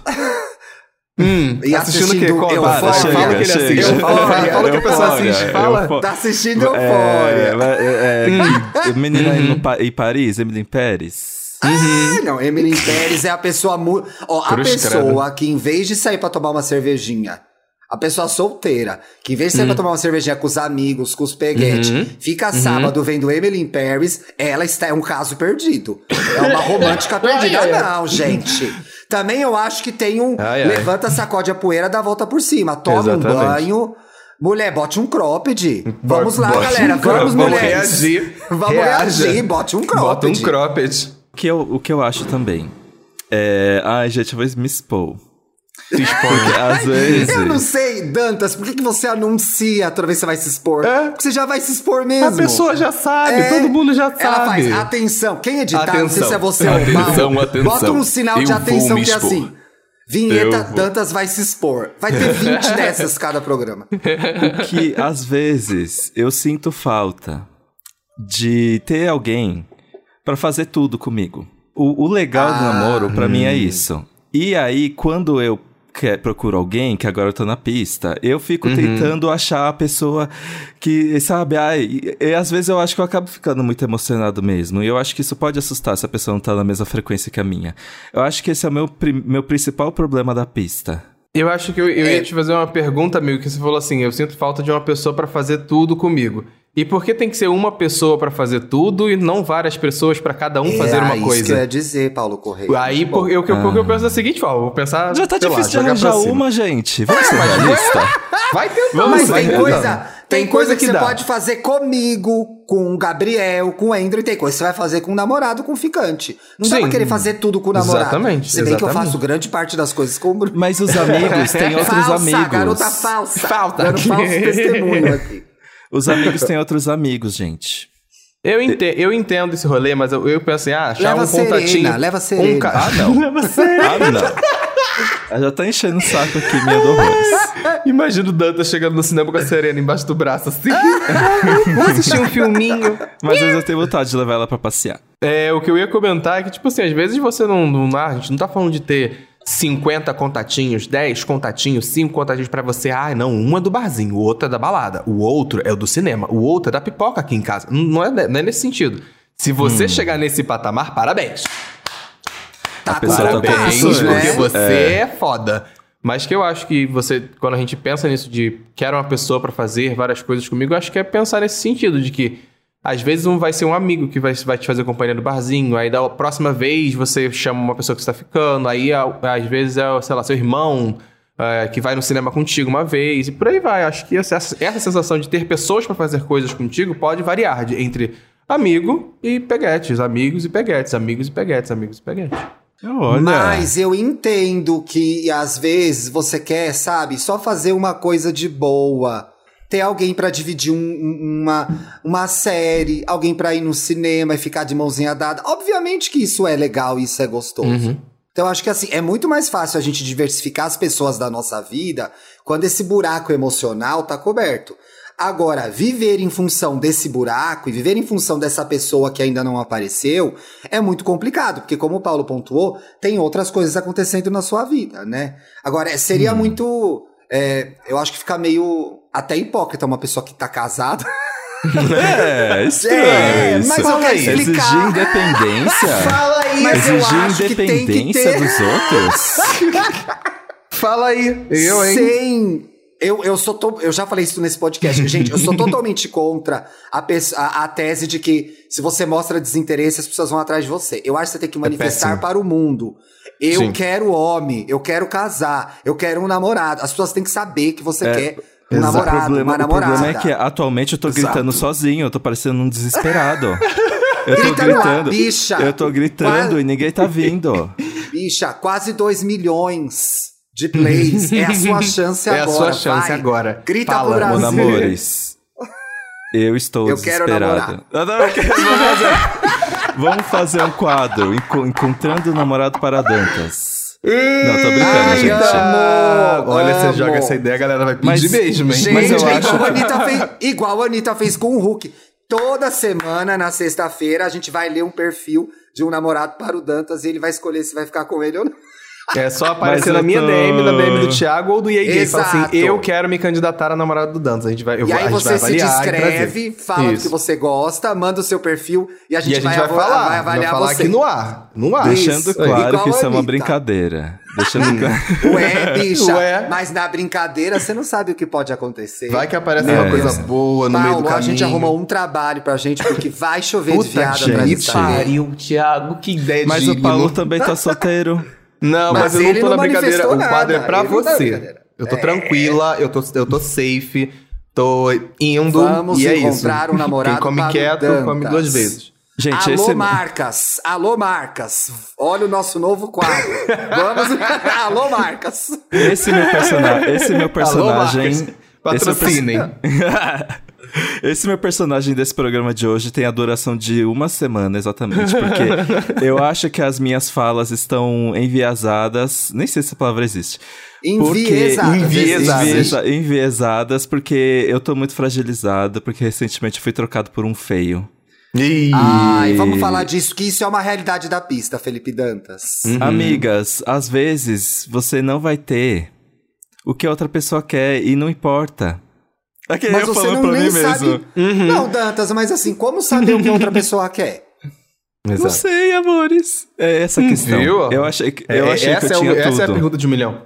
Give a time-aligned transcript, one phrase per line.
[1.22, 2.16] Hum, E assistindo o quê?
[2.16, 2.80] assistindo Conta, Eufória.
[2.80, 3.82] fala, fala que ele Chega, assiste.
[3.84, 4.00] chega.
[4.00, 5.52] Fala, o que a pessoa Eufória, assiste.
[5.52, 5.80] Fala.
[5.82, 6.02] Eufória.
[6.02, 7.74] Tá assistindo É, Eufória.
[7.80, 8.26] é,
[8.76, 9.60] é, que- menina Uhum.
[9.80, 11.40] em Paris, Emily em Paris.
[11.62, 14.02] Ah, não, Emily Pérez é a pessoa mu...
[14.26, 17.38] Ó, a pessoa que em vez de sair pra tomar uma cervejinha,
[17.90, 21.14] a pessoa solteira, que em vez de sair pra tomar uma cervejinha com os amigos,
[21.14, 22.06] com os peguetes, Uhum.
[22.18, 26.00] fica sábado vendo Emily in Paris, ela está é um caso perdido.
[26.08, 27.66] É uma romântica perdida.
[27.66, 28.72] Não, gente.
[29.10, 30.68] Também eu acho que tem um Ai, ai.
[30.68, 33.36] levanta, sacode a poeira, dá a volta por cima, toma um Exatamente.
[33.36, 33.96] banho.
[34.40, 35.84] Mulher, bote um cropped.
[36.02, 36.94] Vamos lá, Bote galera.
[36.94, 38.00] um vamos, mulheres.
[38.00, 38.36] reagir.
[38.48, 39.24] Vamos Reaja.
[39.24, 39.42] reagir.
[39.42, 40.26] Bote um cropped.
[40.26, 41.12] Bota um cropped.
[41.32, 42.70] O que eu, o que eu acho também
[43.30, 43.82] é.
[43.84, 45.16] Ai, gente, eu vou me expor.
[45.88, 46.38] Se expõe.
[46.38, 47.28] Porque às vezes.
[47.30, 50.48] Eu não sei, Dantas, por que, que você anuncia toda vez que você vai se
[50.48, 50.84] expor?
[50.84, 51.08] É.
[51.08, 52.28] Porque você já vai se expor mesmo.
[52.28, 54.22] A pessoa já sabe, É, todo mundo já sabe.
[54.24, 56.28] Ela faz, atenção, quem editar, não sei Atenção.
[56.28, 57.64] se é você ou o Atenção, atenção.
[57.64, 59.26] bota um sinal de Eu vou atenção que é expor.
[59.26, 59.52] assim,
[60.08, 60.64] vinheta.
[60.74, 61.90] Dantas vai se expor.
[62.00, 63.86] Vai ter 20 dessas cada programa.
[64.68, 67.46] que às vezes eu sinto falta
[68.28, 69.66] de ter alguém
[70.24, 71.46] pra fazer tudo comigo.
[71.74, 74.04] O, o legal do Ah, namoro pra mim é isso.
[74.32, 75.58] E aí, quando eu
[75.92, 80.28] que- procuro alguém, que agora eu tô na pista, eu fico tentando achar a pessoa
[80.78, 84.42] que, sabe, ai, e, e às vezes eu acho que eu acabo ficando muito emocionado
[84.42, 84.82] mesmo.
[84.82, 87.30] E eu acho que isso pode assustar se a pessoa não tá na mesma frequência
[87.30, 87.74] que a minha.
[88.12, 91.02] Eu acho que esse é o meu, pri- meu principal problema da pista.
[91.32, 92.14] Eu acho que eu, eu É.
[92.16, 94.80] ia te fazer uma pergunta, amigo, que você falou assim: eu sinto falta de uma
[94.80, 96.44] pessoa pra fazer tudo comigo.
[96.76, 100.20] E por que tem que ser uma pessoa pra fazer tudo e não várias pessoas
[100.20, 101.56] pra cada um fazer é uma isso que eu coisa?
[101.58, 102.70] ia dizer, Paulo Correia.
[102.80, 105.14] Aí por, eu, porque eu penso da seguinte forma: vou pensar.
[105.16, 107.04] Já tá sei lá, difícil de arranjar uma, gente.
[107.04, 108.02] Vamos ser realistas.
[108.52, 109.62] Vai tentando, Mas vai tem tentando.
[109.64, 111.00] coisa, tem coisa que, você dá.
[111.00, 114.72] pode fazer comigo, com o Gabriel, com o Andrew, e tem coisa que você vai
[114.72, 116.38] fazer com o namorado, com o ficante.
[116.58, 116.82] Não dá Sim.
[116.82, 118.02] pra querer fazer tudo com o namorado.
[118.04, 119.06] Exatamente, Se bem que eu exatamente.
[119.12, 120.52] faço grande parte das coisas com o Bruno.
[120.56, 122.48] Mas os amigos têm outros falsa, amigos.
[122.48, 123.40] garota falsa.
[123.40, 123.84] Falta.
[123.84, 125.49] Dando falso testemunho aqui.
[125.90, 127.90] Os amigos têm outros amigos, gente.
[128.42, 131.26] Eu entendo, eu entendo esse rolê, mas eu, eu penso assim, ah, achar Leva um
[131.26, 131.68] contatinho.
[131.68, 132.56] Serena, leva Serena.
[132.56, 132.70] Um ca...
[132.70, 133.14] Ah, não.
[133.20, 134.60] Ah, não.
[135.30, 137.28] Ela já tá enchendo o saco aqui, minha horrores.
[137.86, 140.70] Imagina o Danta chegando no cinema com a Serena embaixo do braço, assim.
[141.66, 142.98] Vamos assistir um filminho.
[143.22, 145.00] Mas às vezes eu tenho vontade de levar ela pra passear.
[145.22, 147.66] É, o que eu ia comentar é que, tipo assim, às vezes você não.
[147.66, 152.48] não ah, a gente não tá falando de ter 50 contatinhos, 10 contatinhos, 5 contatinhos
[152.48, 152.90] pra você.
[152.90, 155.76] Ah, não, um é do barzinho, o outro é da balada, o outro é o
[155.76, 157.66] do cinema, o outro é da pipoca aqui em casa.
[157.68, 159.02] Não é, não é nesse sentido.
[159.36, 161.42] Se você chegar nesse patamar, parabéns.
[162.84, 164.32] Tá A pessoa tá Parabéns, porque né?
[164.34, 165.06] você é.
[165.18, 165.64] foda.
[166.00, 169.40] Mas que eu acho que você, quando a gente pensa nisso de quero uma pessoa
[169.40, 172.38] pra fazer várias coisas comigo, eu acho que é pensar nesse sentido de que
[172.82, 175.76] às vezes um vai ser um amigo que vai, vai te fazer companhia no barzinho,
[175.76, 179.84] aí da próxima vez você chama uma pessoa que está ficando, aí às vezes é,
[180.02, 180.96] sei lá, seu irmão
[181.38, 183.84] é, que vai no cinema contigo uma vez, e por aí vai.
[183.84, 187.80] Acho que essa, essa sensação de ter pessoas pra fazer coisas contigo pode variar de-
[187.82, 188.14] entre
[188.48, 192.38] amigo e peguetes, amigos e peguetes, amigos e peguetes, amigos e peguetes.
[192.82, 193.20] Olha.
[193.20, 199.29] Mas eu entendo que às vezes você quer, sabe, só fazer uma coisa de boa.
[199.70, 204.38] Ter alguém pra dividir um- um- uma, uma série, alguém pra ir no cinema e
[204.38, 205.42] ficar de mãozinha dada.
[205.46, 207.68] Obviamente que isso é legal, isso é gostoso.
[208.32, 211.30] Então eu acho que assim, é muito mais fácil a gente diversificar as pessoas da
[211.30, 212.10] nossa vida
[212.44, 214.76] quando esse buraco emocional tá coberto.
[215.18, 219.58] Agora, viver em função desse buraco e viver em função dessa pessoa que ainda não
[219.60, 220.34] apareceu
[220.70, 225.04] é muito complicado, porque como o Paulo pontuou, tem outras coisas acontecendo na sua vida,
[225.04, 225.36] né?
[225.62, 227.06] Agora, é- seria muito.
[227.30, 231.04] é, eu acho que fica meio até hipócrita uma pessoa que tá casada.
[231.94, 233.68] É, estranho É, isso.
[233.68, 235.88] mas eu quero Exigir independência?
[236.08, 238.40] Fala aí, mas eu Exigir acho que tem que independência ter.
[238.40, 239.36] dos outros?
[240.70, 241.46] Fala aí.
[241.50, 241.94] Eu, hein?
[241.94, 242.70] Sem.
[243.00, 245.06] Eu, eu, sou to- eu já falei isso nesse podcast.
[245.08, 246.98] Gente, eu sou totalmente contra a,
[247.36, 251.00] a, a tese de que se você mostra desinteresse, as pessoas vão atrás de você.
[251.04, 252.20] Eu acho que você tem que manifestar péssimo.
[252.20, 252.94] para o mundo.
[253.40, 253.72] Eu Sim.
[253.72, 256.82] quero homem, eu quero casar, eu quero um namorado.
[256.82, 258.36] As pessoas têm que saber que você quer
[258.72, 258.92] um Exato.
[258.92, 259.92] namorado, o problema, uma o namorada.
[259.92, 261.24] problema é que atualmente eu tô Exato.
[261.26, 263.58] gritando sozinho, eu tô parecendo um desesperado.
[264.26, 265.10] Eu tô Grita gritando.
[265.10, 265.56] bicha.
[265.56, 267.72] Eu tô gritando Quase- e ninguém tá vindo.
[268.12, 271.32] Bicha, quase 2 milhões de plays.
[271.32, 272.56] É a sua chance É a agora.
[272.58, 273.18] sua chance vai.
[273.18, 273.62] agora.
[273.64, 274.62] Grita Fala, pro Meus Brasil.
[274.68, 275.36] amores.
[276.34, 277.82] Eu estou Eu quero desesperado.
[277.92, 281.34] Ah, não, eu quero- vamos, fazer, vamos fazer um quadro.
[281.34, 283.79] Enco- Encontrando o namorado para Dantas.
[284.02, 285.30] Não, tô brincando, Ai, gente.
[285.30, 286.92] amo, Olha, você amo.
[286.94, 288.78] joga essa ideia, a galera vai pedir Mas- mesmo, hein?
[288.78, 291.94] Gente, Mas eu acho- igual, a Anitta fez, igual a Anitta fez com o Hulk.
[292.28, 296.60] Toda semana, na sexta-feira, a gente vai ler um perfil de um namorado para o
[296.62, 298.52] Dantas e ele vai escolher se vai ficar com ele ou não.
[299.16, 301.84] É só aparecer Mas na minha tô- DM, na DM do Thiago ou do EA
[301.84, 302.06] Gay.
[302.06, 304.46] Fala assim, eu quero me candidatar a namorada do Dantas.
[304.46, 306.84] A gente vai, eu e vou, aí a gente você vai se avaliar descreve, fala
[306.88, 307.02] do Isso.
[307.02, 309.68] que você gosta, manda o seu perfil e a gente, E a gente vai, ava-
[309.74, 310.82] falar, vai avaliar vai falar você.
[310.82, 311.50] aqui no ar.
[311.56, 311.88] No ar.
[311.88, 314.20] Deixando Isso, claro que isso é uma brincadeira.
[314.36, 315.34] Deixando claro.
[315.34, 316.46] Ué, bicha, Ué.
[316.48, 319.10] mas na brincadeira você não sabe o que pode acontecer.
[319.10, 319.72] Vai que aparece É.
[319.72, 321.18] uma coisa boa no meio do Paulo, caminho.
[321.18, 324.54] a gente arrumou um trabalho pra gente, porque vai chover de Puta que atrás gente.
[324.56, 324.94] disso aí.
[324.98, 325.96] pariu, Thiago.
[326.00, 328.24] Que ideia Mas de o Paulo também tá solteiro.
[328.60, 330.08] Não, Mas mas, eu não ele tô não na brincadeira.
[330.10, 331.56] O quadro é pra ele tá você.
[331.78, 331.98] Eu tô É.
[332.00, 334.12] tranquila, eu tô, eu tô safe,
[334.54, 336.26] tô indo Vamos e é isso.
[336.26, 338.04] encontrar um namorado Quem come para o quieto, Dantas.
[338.04, 338.92] come duas vezes.
[339.18, 339.74] Gente, alô, esse.
[339.74, 340.60] marcas!
[340.64, 341.70] Alô, marcas!
[341.98, 343.30] Olha o nosso novo quadro.
[343.76, 344.18] Vamos.
[344.64, 345.50] alô, marcas!
[345.70, 346.94] Esse meu personagem.
[346.94, 348.02] Esse meu personagem.
[348.02, 349.54] Marcas, esse meu Patrocinem.
[351.02, 355.12] Esse meu personagem desse programa de hoje tem a duração de uma semana, exatamente.
[355.14, 359.30] Porque eu acho que as minhas falas estão enviesadas.
[359.34, 360.38] Nem sei se essa palavra existe.
[360.84, 361.82] Enviesadas.
[361.82, 362.48] Enviesadas.
[362.48, 367.88] Enviesa- enviesadas, porque eu tô muito fragilizado, porque recentemente fui trocado por um feio.
[368.72, 372.62] Ai, vamos falar disso, que isso é uma realidade da pista, Felipe Dantas.
[372.64, 372.76] Uhum.
[372.80, 375.90] Amigas, às vezes você não vai ter
[376.64, 378.80] o que a outra pessoa quer e não importa.
[379.50, 380.86] Aqui Mas eu você não pra nem mim sabe.
[380.86, 381.04] mesmo.
[381.16, 381.46] Uhum.
[381.46, 384.24] Não, Dantas, mas assim, como saber o que outra pessoa quer?
[385.06, 385.34] Não Exato.
[385.34, 386.46] sei, amores.
[386.58, 387.38] É essa a questão.
[387.38, 387.72] Viu?
[387.72, 389.46] Eu achei que, eu É, achei essa que eu é o- tinha Essa é a
[389.46, 389.54] tudo.
[389.54, 390.22] pergunta de um milhão.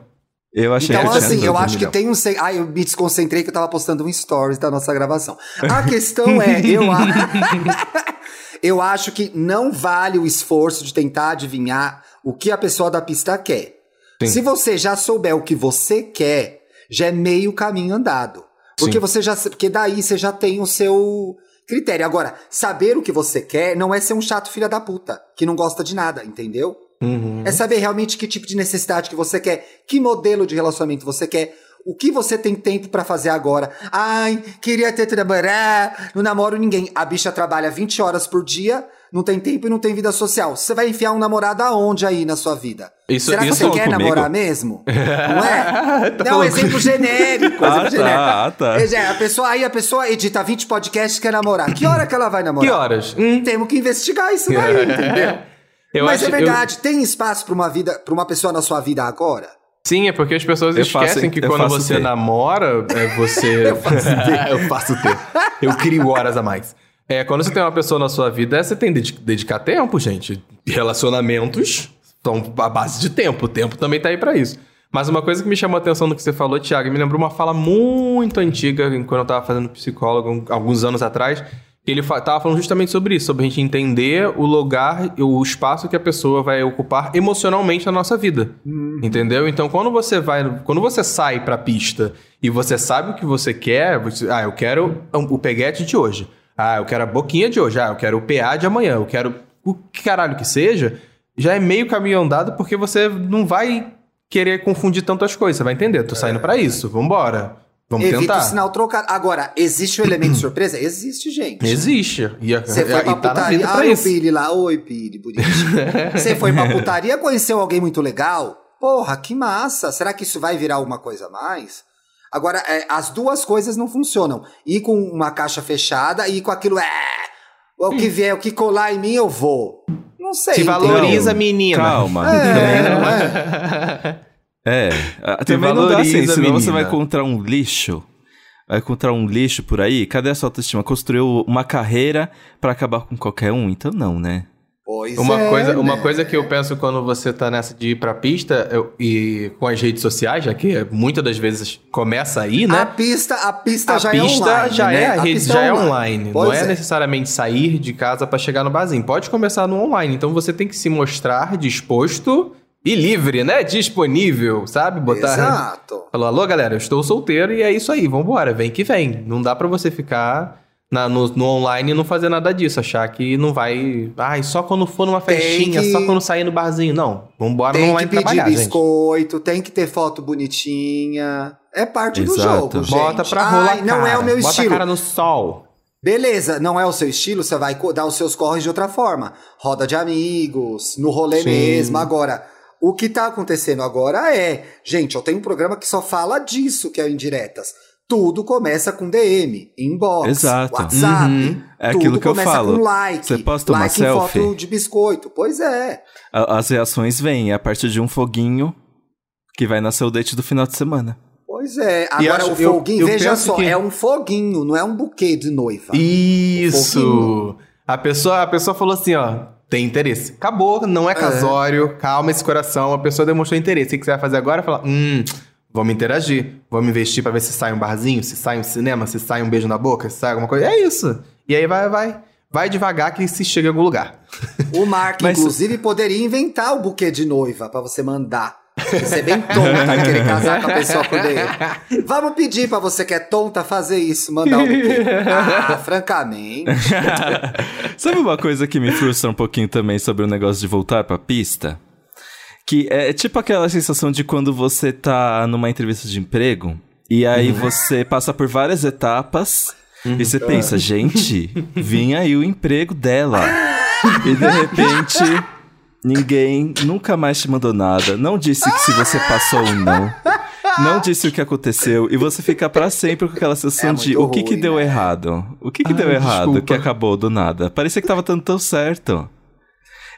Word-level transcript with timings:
eu 0.52 0.74
achei 0.74 0.94
Então, 0.94 1.00
que 1.02 1.06
eu 1.08 1.12
tinha 1.12 1.26
assim, 1.26 1.37
tudo. 1.37 1.46
eu 1.46 1.56
acho 1.56 1.72
que 1.74 1.78
milhão. 1.78 1.90
tem 1.92 2.08
um. 2.08 2.14
se- 2.14 2.37
Ai, 2.38 2.58
eu 2.58 2.66
me 2.66 2.84
desconcentrei 2.84 3.42
que 3.42 3.48
eu 3.48 3.54
tava 3.54 3.68
postando 3.68 4.04
um 4.04 4.12
stories 4.12 4.58
da 4.58 4.70
nossa 4.70 4.92
gravação. 4.92 5.38
A 5.62 5.82
questão 5.84 6.40
é, 6.42 6.60
eu, 6.66 6.90
a... 6.92 6.98
eu 8.62 8.80
acho 8.80 9.12
que 9.12 9.30
não 9.34 9.72
vale 9.72 10.18
o 10.18 10.26
esforço 10.26 10.84
de 10.84 10.92
tentar 10.92 11.30
adivinhar 11.30 12.02
o 12.22 12.32
que 12.34 12.50
a 12.50 12.58
pessoa 12.58 12.90
da 12.90 13.00
pista 13.00 13.37
quer. 13.38 13.74
Sim. 14.22 14.26
Se 14.28 14.40
você 14.40 14.76
já 14.78 14.96
souber 14.96 15.34
o 15.37 15.42
que 15.42 15.54
você 15.54 16.02
quer, 16.02 16.60
já 16.90 17.06
é 17.06 17.12
meio 17.12 17.52
caminho 17.52 17.94
andado. 17.94 18.43
Porque 18.78 18.94
Sim. 18.94 19.00
você 19.00 19.22
já. 19.22 19.37
Porque 19.37 19.68
daí 19.68 20.02
você 20.02 20.16
já 20.16 20.32
tem 20.32 20.60
o 20.60 20.66
seu 20.66 21.37
critério. 21.66 22.04
Agora, 22.04 22.34
saber 22.50 22.96
o 22.96 23.02
que 23.02 23.12
você 23.12 23.40
quer 23.40 23.76
não 23.76 23.94
é 23.94 24.00
ser 24.00 24.14
um 24.14 24.20
chato 24.20 24.50
filha 24.50 24.68
da 24.68 24.80
puta, 24.80 25.20
que 25.37 25.46
não 25.46 25.56
gosta 25.56 25.82
de 25.82 25.94
nada, 25.94 26.24
entendeu? 26.24 26.76
Uhum. 27.02 27.42
É 27.44 27.52
saber 27.52 27.76
realmente 27.76 28.16
que 28.16 28.26
tipo 28.26 28.46
de 28.46 28.56
necessidade 28.56 29.10
que 29.10 29.16
você 29.16 29.40
quer, 29.40 29.82
que 29.87 30.00
modelo 30.00 30.46
de 30.46 30.54
relacionamento 30.54 31.04
você 31.04 31.26
quer, 31.26 31.56
o 31.84 31.94
que 31.94 32.10
você 32.10 32.38
tem 32.38 32.54
tempo 32.54 32.88
pra 32.88 33.04
fazer 33.04 33.28
agora. 33.28 33.70
Ai, 33.92 34.42
queria 34.60 34.92
ter 34.92 35.14
namorar, 35.14 36.12
não 36.14 36.22
namoro 36.22 36.56
ninguém. 36.56 36.90
A 36.94 37.04
bicha 37.04 37.30
trabalha 37.30 37.70
20 37.70 38.00
horas 38.00 38.26
por 38.26 38.42
dia, 38.42 38.87
não 39.14 39.22
tem 39.22 39.38
tempo 39.38 39.66
e 39.68 39.70
não 39.70 39.79
tem 39.79 39.94
vida 39.94 40.11
social. 40.11 40.57
Você 40.57 40.74
vai 40.74 40.88
enfiar 40.88 41.12
um 41.12 41.18
namorado 41.18 41.62
aonde 41.62 42.05
aí 42.05 42.24
na 42.24 42.35
sua 42.35 42.55
vida? 42.57 42.92
Isso- 43.09 43.31
Será 43.31 43.42
que 43.42 43.48
isso 43.50 43.59
você 43.59 43.70
quer 43.70 43.85
comigo? 43.85 44.00
namorar 44.03 44.29
mesmo? 44.29 44.83
Não 44.88 45.44
é? 45.44 46.11
Tá 46.11 46.24
não, 46.24 46.42
exemplo 46.42 46.81
genérico. 46.81 47.64
Ah, 47.64 47.68
exemplo 47.68 47.85
tá, 47.85 47.90
genérico. 47.90 48.18
ah, 48.18 48.53
tá. 48.59 48.77
É, 48.81 49.07
A 49.11 49.14
pessoa, 49.14 49.48
aí 49.48 49.64
a 49.64 49.70
pessoa 49.70 50.09
edita 50.11 50.42
20 50.42 50.66
podcasts 50.66 51.18
e 51.18 51.20
quer 51.20 51.33
namorar. 51.33 51.72
Que 51.72 51.87
hora 51.87 52.07
que 52.07 52.14
ela 52.14 52.29
vai 52.29 52.42
namorar? 52.42 52.68
Que 52.68 52.74
horas? 52.77 53.14
Hum. 53.16 53.42
Temos 53.44 53.68
que 53.68 53.79
investigar 53.79 54.33
isso 54.35 54.53
daí, 54.53 54.83
entendeu? 54.85 55.38
Eu 55.94 56.05
Mas 56.07 56.22
acho- 56.22 56.35
é 56.35 56.37
verdade, 56.37 56.79
tem 56.79 57.00
espaço 57.03 57.44
pra 57.44 57.55
uma 57.55 57.68
vida, 57.68 58.00
para 58.05 58.12
uma 58.12 58.27
pessoa 58.27 58.53
na 58.53 58.61
sua 58.61 58.81
vida 58.81 59.05
agora? 59.05 59.48
Sim, 59.87 60.09
é 60.09 60.12
porque 60.12 60.35
as 60.35 60.44
pessoas 60.44 60.77
Eu 60.77 60.85
faço- 60.87 61.05
esquecem 61.07 61.31
que 61.31 61.38
eu 61.44 61.48
quando 61.48 61.62
faço 61.62 61.77
você 61.81 61.94
ter. 61.94 62.00
namora, 62.00 62.85
é 62.88 63.07
você. 63.16 63.68
eu 63.70 63.77
faço 63.77 64.05
ter. 64.24 64.50
eu 64.50 64.59
faço 64.68 65.03
ter. 65.03 65.16
Eu 65.62 65.74
crio 65.77 66.09
horas 66.09 66.37
a 66.37 66.42
mais. 66.42 66.74
É, 67.08 67.22
quando 67.24 67.44
você 67.44 67.50
tem 67.50 67.62
uma 67.62 67.72
pessoa 67.72 67.98
na 67.98 68.08
sua 68.08 68.30
vida, 68.30 68.62
você 68.62 68.74
tem 68.74 68.92
que 68.92 69.00
dedi- 69.00 69.18
dedicar 69.20 69.58
tempo, 69.58 69.98
gente. 69.98 70.42
Relacionamentos 70.66 71.90
são 72.22 72.42
a 72.58 72.68
base 72.68 73.00
de 73.00 73.10
tempo. 73.10 73.44
O 73.46 73.48
tempo 73.48 73.76
também 73.76 74.00
tá 74.00 74.08
aí 74.08 74.16
pra 74.16 74.36
isso. 74.36 74.58
Mas 74.90 75.08
uma 75.08 75.20
coisa 75.20 75.42
que 75.42 75.48
me 75.48 75.56
chamou 75.56 75.76
a 75.76 75.80
atenção 75.80 76.06
no 76.06 76.14
que 76.14 76.22
você 76.22 76.32
falou, 76.32 76.58
Thiago, 76.60 76.90
me 76.90 76.98
lembrou 76.98 77.20
uma 77.20 77.30
fala 77.30 77.52
muito 77.52 78.38
antiga, 78.38 78.88
quando 79.04 79.20
eu 79.20 79.24
tava 79.24 79.44
fazendo 79.44 79.68
psicólogo 79.68 80.44
alguns 80.48 80.84
anos 80.84 81.02
atrás, 81.02 81.42
que 81.84 81.90
ele 81.90 82.00
tava 82.00 82.40
falando 82.40 82.56
justamente 82.56 82.90
sobre 82.92 83.16
isso, 83.16 83.26
sobre 83.26 83.44
a 83.44 83.48
gente 83.48 83.60
entender 83.60 84.32
o 84.38 84.46
lugar, 84.46 85.12
o 85.18 85.42
espaço 85.42 85.88
que 85.88 85.96
a 85.96 86.00
pessoa 86.00 86.42
vai 86.42 86.62
ocupar 86.62 87.10
emocionalmente 87.14 87.84
na 87.84 87.92
nossa 87.92 88.16
vida. 88.16 88.52
Entendeu? 89.02 89.48
Então, 89.48 89.68
quando 89.68 89.90
você 89.90 90.20
vai, 90.20 90.60
quando 90.64 90.80
você 90.80 91.02
sai 91.02 91.44
pra 91.44 91.58
pista 91.58 92.12
e 92.40 92.48
você 92.48 92.78
sabe 92.78 93.10
o 93.10 93.14
que 93.14 93.26
você 93.26 93.52
quer, 93.52 93.98
você, 93.98 94.30
ah, 94.30 94.42
eu 94.44 94.52
quero 94.52 95.02
o 95.12 95.38
peguete 95.38 95.84
de 95.84 95.96
hoje. 95.96 96.26
Ah, 96.56 96.76
eu 96.76 96.84
quero 96.84 97.02
a 97.04 97.06
boquinha 97.06 97.48
de 97.50 97.58
hoje. 97.60 97.78
Ah, 97.80 97.88
eu 97.88 97.96
quero 97.96 98.18
o 98.18 98.22
PA 98.22 98.56
de 98.56 98.66
amanhã. 98.66 98.94
Eu 98.94 99.06
quero 99.06 99.34
o 99.64 99.74
que 99.74 100.02
caralho 100.02 100.36
que 100.36 100.44
seja. 100.44 101.00
já 101.36 101.54
é 101.54 101.58
meio 101.60 101.88
caminho 101.88 102.20
andado 102.20 102.52
porque 102.56 102.76
você 102.76 103.08
não 103.08 103.46
vai 103.46 103.92
querer 104.30 104.62
confundir 104.64 105.02
tanto 105.02 105.24
as 105.24 105.34
coisas. 105.36 105.56
Você 105.58 105.64
vai 105.64 105.72
entender, 105.72 106.02
tô 106.04 106.14
saindo 106.14 106.38
pra 106.40 106.56
isso, 106.56 106.88
vambora. 106.88 107.56
Vamos 107.88 108.06
Evita 108.06 108.20
tentar. 108.20 108.38
o 108.38 108.42
sinal 108.42 108.70
trocado. 108.70 109.06
Agora, 109.10 109.52
existe 109.56 110.00
o 110.00 110.04
elemento 110.04 110.36
surpresa? 110.38 110.78
Existe, 110.78 111.30
gente. 111.30 111.64
Existe. 111.66 112.30
E, 112.40 112.54
a- 112.54 112.60
Você 112.60 112.84
foi 112.84 113.02
pra 113.02 113.14
tá 113.14 113.28
putaria. 113.30 113.58
pra 113.58 113.70
Ah, 113.82 113.92
o. 113.92 113.96
Billy 114.02 114.30
lá. 114.30 114.52
Oi, 114.52 114.78
Billy, 114.78 115.18
bonitinho. 115.18 116.12
Você 116.16 116.34
foi 116.34 116.52
pra 116.52 116.70
putaria, 116.70 117.18
conheceu 117.18 117.60
alguém 117.60 117.80
muito 117.80 118.00
legal? 118.00 118.56
Porra, 118.80 119.16
que 119.16 119.34
massa. 119.34 119.92
Será 119.92 120.12
que 120.12 120.22
isso 120.22 120.40
vai 120.40 120.56
virar 120.56 120.76
alguma 120.76 120.98
coisa 120.98 121.26
a 121.26 121.30
mais? 121.30 121.84
Agora, 122.35 122.59
é, 122.66 122.85
as 122.88 123.11
duas 123.11 123.44
coisas 123.44 123.77
não 123.77 123.87
funcionam. 123.87 124.42
Ir 124.66 124.81
com 124.81 125.01
uma 125.01 125.31
caixa 125.31 125.62
fechada 125.62 126.27
e 126.27 126.38
ir 126.38 126.40
com 126.40 126.51
aquilo. 126.51 126.81
É, 126.81 126.90
o 127.79 127.90
que 127.90 128.09
vier, 128.09 128.35
o 128.35 128.38
que 128.38 128.51
colar 128.51 128.92
em 128.92 128.99
mim, 128.99 129.12
eu 129.12 129.29
vou. 129.29 129.85
Não 130.18 130.35
sei. 130.35 130.55
Se 130.55 130.64
valoriza, 130.64 131.31
Não, 131.31 131.38
menina. 131.38 131.81
Calma. 131.81 132.35
É, 132.35 132.88
não 132.90 133.09
é? 133.09 134.20
É, 134.66 134.88
ah, 135.23 135.44
também 135.44 135.73
não 135.73 135.87
dá 135.87 135.99
assim, 135.99 136.12
valoriza, 136.12 136.35
senão 136.35 136.53
você 136.55 136.73
vai 136.73 136.83
encontrar 136.83 137.23
um 137.23 137.40
lixo. 137.40 138.03
Vai 138.66 138.79
encontrar 138.79 139.12
um 139.12 139.27
lixo 139.27 139.62
por 139.62 139.81
aí. 139.81 140.05
Cadê 140.05 140.31
a 140.31 140.35
sua 140.35 140.49
autoestima? 140.49 140.83
Construiu 140.83 141.44
uma 141.47 141.62
carreira 141.62 142.33
pra 142.61 142.73
acabar 142.73 143.03
com 143.03 143.16
qualquer 143.16 143.53
um? 143.53 143.68
Então 143.68 143.92
não, 143.92 144.18
né? 144.18 144.47
Pois 144.87 145.16
Uma, 145.16 145.40
é, 145.40 145.49
coisa, 145.49 145.79
uma 145.81 145.97
né? 145.97 146.03
coisa 146.03 146.25
que 146.27 146.37
eu 146.37 146.44
penso 146.47 146.77
quando 146.77 147.03
você 147.03 147.33
tá 147.33 147.51
nessa 147.51 147.73
de 147.73 147.88
ir 147.90 147.94
pra 147.94 148.12
pista 148.12 148.68
eu- 148.70 148.92
e 149.01 149.51
com 149.59 149.66
as 149.66 149.81
redes 149.81 150.03
sociais, 150.03 150.44
já 150.44 150.53
que 150.53 150.87
muitas 150.90 151.25
das 151.25 151.38
vezes 151.38 151.81
começa 151.90 152.42
aí, 152.42 152.64
A 152.64 152.68
né? 152.68 152.85
pista, 152.94 153.35
a 153.35 153.51
pista 153.53 153.94
A 153.94 153.99
já 153.99 154.11
pista 154.11 154.27
é 154.51 154.53
online. 154.53 154.75
já 154.75 154.87
né? 154.88 155.03
é 155.03 155.07
a 155.07 155.12
rede, 155.23 155.35
pista 155.37 155.53
já 155.55 155.62
é 155.62 155.73
online. 155.73 156.31
Pois 156.35 156.49
não 156.51 156.55
é, 156.55 156.66
necessariamente 156.66 157.31
sair 157.31 157.79
de 157.79 157.94
casa 157.94 158.27
pra 158.27 158.38
chegar 158.38 158.62
no 158.62 158.68
barzinho. 158.68 159.03
Pode 159.05 159.31
começar 159.31 159.66
no 159.66 159.83
online. 159.83 160.14
Então 160.14 160.35
você 160.35 160.53
tem 160.53 160.68
que 160.68 160.77
se 160.77 160.90
mostrar 160.90 161.57
disposto 161.57 162.53
e 162.85 162.94
livre, 162.94 163.42
né? 163.42 163.62
Disponível, 163.64 164.66
sabe? 164.66 165.01
Botar. 165.01 165.33
Exato. 165.33 166.05
Falou, 166.12 166.27
alô, 166.29 166.47
galera, 166.47 166.75
eu 166.75 166.79
estou 166.79 167.03
solteiro 167.03 167.55
e 167.55 167.62
é 167.62 167.73
isso 167.73 167.90
aí, 167.90 168.07
vambora, 168.07 168.53
vem 168.53 168.70
que 168.70 168.85
vem. 168.85 169.25
Não 169.27 169.40
dá 169.40 169.57
pra 169.57 169.66
você 169.66 169.90
ficar 169.90 170.62
na- 170.94 171.09
no, 171.09 171.28
no 171.28 171.44
online 171.44 171.90
e 171.90 171.94
não 171.94 172.04
fazer 172.04 172.28
nada 172.28 172.52
disso, 172.54 172.80
achar 172.80 173.07
que 173.09 173.37
não 173.37 173.52
vai. 173.52 174.11
Ai, 174.16 174.42
só 174.42 174.62
quando 174.62 174.87
for 174.87 175.04
numa 175.07 175.20
Tem 175.20 175.37
festinha, 175.38 175.80
que- 175.83 175.92
só 175.92 176.04
quando 176.07 176.20
sair 176.20 176.44
no 176.44 176.52
barzinho. 176.52 176.94
Não, 176.94 177.28
vambora 177.38 177.72
no 177.72 177.78
Tem 177.78 177.85
que 177.85 177.90
online 177.90 178.09
pedir 178.11 178.22
trabalhar, 178.22 178.48
gente. 178.50 178.59
biscoito, 178.59 179.40
tem 179.40 179.61
que 179.61 179.70
ter 179.70 179.87
foto 179.87 180.22
bonitinha. 180.22 181.57
É 181.74 181.85
parte 181.85 182.22
do 182.22 182.35
Exato. 182.35 182.78
jogo, 182.78 182.83
gente. 182.85 182.90
Bota 182.98 183.24
pra 183.24 183.48
rolar 183.50 183.70
Ai, 183.72 183.80
não 183.83 183.98
cara. 183.98 184.09
é 184.11 184.18
o 184.18 184.24
meu 184.24 184.37
Bota 184.37 184.48
estilo. 184.48 184.68
a 184.68 184.70
cara 184.72 184.87
no 184.87 184.96
sol. 184.96 185.64
Beleza, 186.02 186.61
não 186.61 186.78
é 186.78 186.85
o 186.87 186.92
seu 186.92 187.09
estilo, 187.09 187.42
você 187.42 187.57
vai 187.57 187.74
dar 187.94 188.04
os 188.07 188.14
seus 188.14 188.37
corres 188.37 188.62
de 188.62 188.68
outra 188.68 188.88
forma. 188.88 189.33
Roda 189.59 189.87
de 189.87 189.96
amigos, 189.96 190.96
no 190.98 191.11
rolê 191.11 191.42
Sim. 191.42 191.48
mesmo. 191.48 191.96
Agora, 191.96 192.46
o 192.80 192.92
que 192.92 193.09
tá 193.09 193.26
acontecendo 193.26 193.83
agora 193.83 194.37
é... 194.37 194.64
Gente, 194.85 195.14
eu 195.16 195.22
tenho 195.22 195.38
um 195.38 195.42
programa 195.42 195.76
que 195.76 195.88
só 195.88 196.02
fala 196.02 196.38
disso, 196.38 196.90
que 196.90 197.00
é 197.00 197.04
o 197.04 197.09
Indiretas. 197.09 197.68
Tudo 198.08 198.44
começa 198.44 198.92
com 198.92 199.08
DM, 199.08 199.70
inbox, 199.78 200.28
Exato. 200.28 200.74
WhatsApp. 200.74 201.32
Uhum. 201.32 201.62
É 201.78 201.88
tudo 201.92 201.98
aquilo 201.98 202.20
que 202.20 202.28
eu 202.28 202.32
começa 202.32 202.50
falo. 202.52 202.76
com 202.76 202.82
like. 202.82 203.26
Você 203.26 203.38
posta 203.38 203.72
uma 203.72 203.78
like 203.80 203.94
em 203.94 204.04
selfie? 204.04 204.38
foto 204.40 204.54
de 204.54 204.66
biscoito. 204.66 205.30
Pois 205.30 205.58
é. 205.60 206.02
As 206.32 206.68
reações 206.68 207.18
vêm 207.20 207.52
a 207.52 207.58
partir 207.58 207.88
de 207.88 208.00
um 208.00 208.06
foguinho 208.08 208.74
que 209.56 209.66
vai 209.66 209.80
nascer 209.80 210.04
o 210.04 210.10
date 210.10 210.36
do 210.36 210.42
final 210.42 210.66
de 210.66 210.76
semana. 210.76 211.16
Pois 211.46 211.78
é. 211.78 212.06
Agora, 212.10 212.42
acho- 212.42 212.52
o 212.52 212.62
eu- 212.62 212.74
foguinho, 212.74 213.00
eu 213.02 213.06
veja 213.06 213.30
penso 213.30 213.46
só, 213.46 213.54
que- 213.54 213.64
é 213.64 213.76
um 213.76 213.90
foguinho, 213.90 214.64
não 214.64 214.76
é 214.76 214.84
um 214.84 214.94
buquê 214.94 215.34
de 215.36 215.50
noiva. 215.50 215.96
Isso! 215.96 217.56
A 217.86 217.96
pessoa, 217.98 218.42
a 218.42 218.46
pessoa 218.46 218.74
falou 218.74 218.94
assim, 218.94 219.14
ó, 219.14 219.46
tem 219.68 219.84
interesse. 219.84 220.32
Acabou, 220.32 220.86
não 220.86 221.08
é 221.08 221.14
casório, 221.14 221.96
calma 221.98 222.30
esse 222.30 222.42
coração, 222.44 222.92
a 222.92 222.98
pessoa 222.98 223.24
demonstrou 223.26 223.58
interesse. 223.58 223.94
O 223.96 223.98
que 223.98 224.04
você 224.04 224.10
vai 224.12 224.20
fazer 224.20 224.36
agora? 224.36 224.62
Falar, 224.62 224.82
hum, 224.84 225.22
vamos 225.74 225.92
interagir, 225.92 226.60
vamos 226.70 226.88
investir 226.88 227.22
pra 227.22 227.32
ver 227.32 227.40
se 227.40 227.52
sai 227.52 227.72
um 227.72 227.78
barzinho, 227.78 228.22
se 228.22 228.37
sai 228.37 228.58
um 228.58 228.62
cinema, 228.62 229.06
se 229.06 229.18
sai 229.18 229.42
um 229.42 229.50
beijo 229.50 229.66
na 229.68 229.76
boca, 229.76 230.08
se 230.08 230.18
sai 230.18 230.30
alguma 230.30 230.48
coisa. 230.48 230.66
É 230.66 230.80
isso. 230.80 231.20
E 231.48 231.54
aí 231.54 231.66
vai, 231.66 231.88
vai. 231.88 232.16
Vai 232.50 232.70
devagar 232.70 233.12
que 233.12 233.26
se 233.26 233.44
chega 233.44 233.66
em 233.66 233.70
algum 233.70 233.82
lugar. 233.82 234.20
O 234.72 234.87
Mark, 234.87 235.20
Mas- 235.22 235.37
inclusive, 235.37 235.76
poderia 235.76 236.24
inventar 236.24 236.72
o 236.74 236.80
buquê 236.80 237.10
de 237.10 237.24
noiva 237.26 237.68
pra 237.68 237.80
você 237.80 238.00
mandar. 238.00 238.62
Você 238.76 239.16
é 239.20 239.22
bem 239.22 239.40
tonta 239.40 240.02
querer 240.04 240.24
casar 240.24 240.60
com 240.62 240.70
a 240.70 240.74
pessoa 240.74 241.04
por 241.04 241.20
DM. 241.20 242.04
Vamos 242.06 242.34
pedir 242.34 242.68
pra 242.68 242.78
você 242.80 243.04
que 243.04 243.14
é 243.14 243.20
tonta 243.20 243.62
fazer 243.64 243.98
isso, 243.98 244.32
mandar 244.32 244.58
um 244.58 244.66
buquê. 244.66 244.98
Ah, 245.28 245.78
francamente. 245.78 246.64
Sabe 247.96 248.18
uma 248.18 248.37
coisa 248.37 248.66
que 248.66 248.80
me 248.80 248.90
frustra 248.92 249.30
um 249.30 249.34
pouquinho 249.34 249.68
também 249.68 249.98
sobre 249.98 250.24
o 250.24 250.26
negócio 250.28 250.60
de 250.60 250.66
voltar 250.66 251.04
pra 251.04 251.16
pista? 251.18 251.78
Que 252.66 252.88
é 252.90 253.12
tipo 253.12 253.38
aquela 253.38 253.68
sensação 253.68 254.11
de 254.11 254.24
quando 254.24 254.53
você 254.53 254.92
tá 254.92 255.46
numa 255.46 255.68
entrevista 255.68 256.09
de 256.09 256.18
emprego 256.18 256.79
e 257.11 257.27
aí 257.27 257.53
você 257.53 258.05
passa 258.05 258.33
por 258.33 258.48
várias 258.48 258.85
etapas 258.85 259.74
e 260.05 260.24
você 260.24 260.40
pensa, 260.40 260.79
gente, 260.79 261.50
vinha 261.77 262.20
aí 262.20 262.35
o 262.35 262.42
emprego 262.42 262.94
dela. 262.94 263.40
e 264.24 264.35
de 264.35 264.46
repente, 264.46 265.18
ninguém 266.03 266.72
nunca 266.85 267.16
mais 267.16 267.40
te 267.40 267.50
mandou 267.50 267.72
nada, 267.74 268.16
não 268.16 268.38
disse 268.38 268.70
que 268.70 268.79
se 268.81 268.92
você 268.92 269.18
passou 269.20 269.61
ou 269.61 269.74
não. 269.74 270.12
Não 270.83 270.98
disse 271.00 271.29
o 271.29 271.33
que 271.33 271.40
aconteceu 271.40 272.09
e 272.11 272.16
você 272.16 272.42
fica 272.42 272.68
pra 272.68 272.90
sempre 272.90 273.29
com 273.29 273.35
aquela 273.37 273.55
sensação 273.55 273.90
É 273.90 273.92
de 273.92 274.16
o 274.16 274.29
que 274.29 274.42
que 274.42 274.55
ruim, 274.55 274.61
deu 274.61 274.74
né? 274.77 274.83
errado? 274.83 275.44
O 275.61 275.70
que 275.70 275.85
que 275.85 275.92
Ai, 275.92 275.96
deu 275.98 276.11
errado 276.11 276.46
desculpa. 276.46 276.62
que 276.62 276.74
acabou 276.74 277.16
do 277.16 277.31
nada? 277.31 277.70
Parecia 277.70 278.03
que 278.03 278.09
tava 278.09 278.22
dando 278.22 278.42
tão 278.42 278.59
certo. 278.59 279.29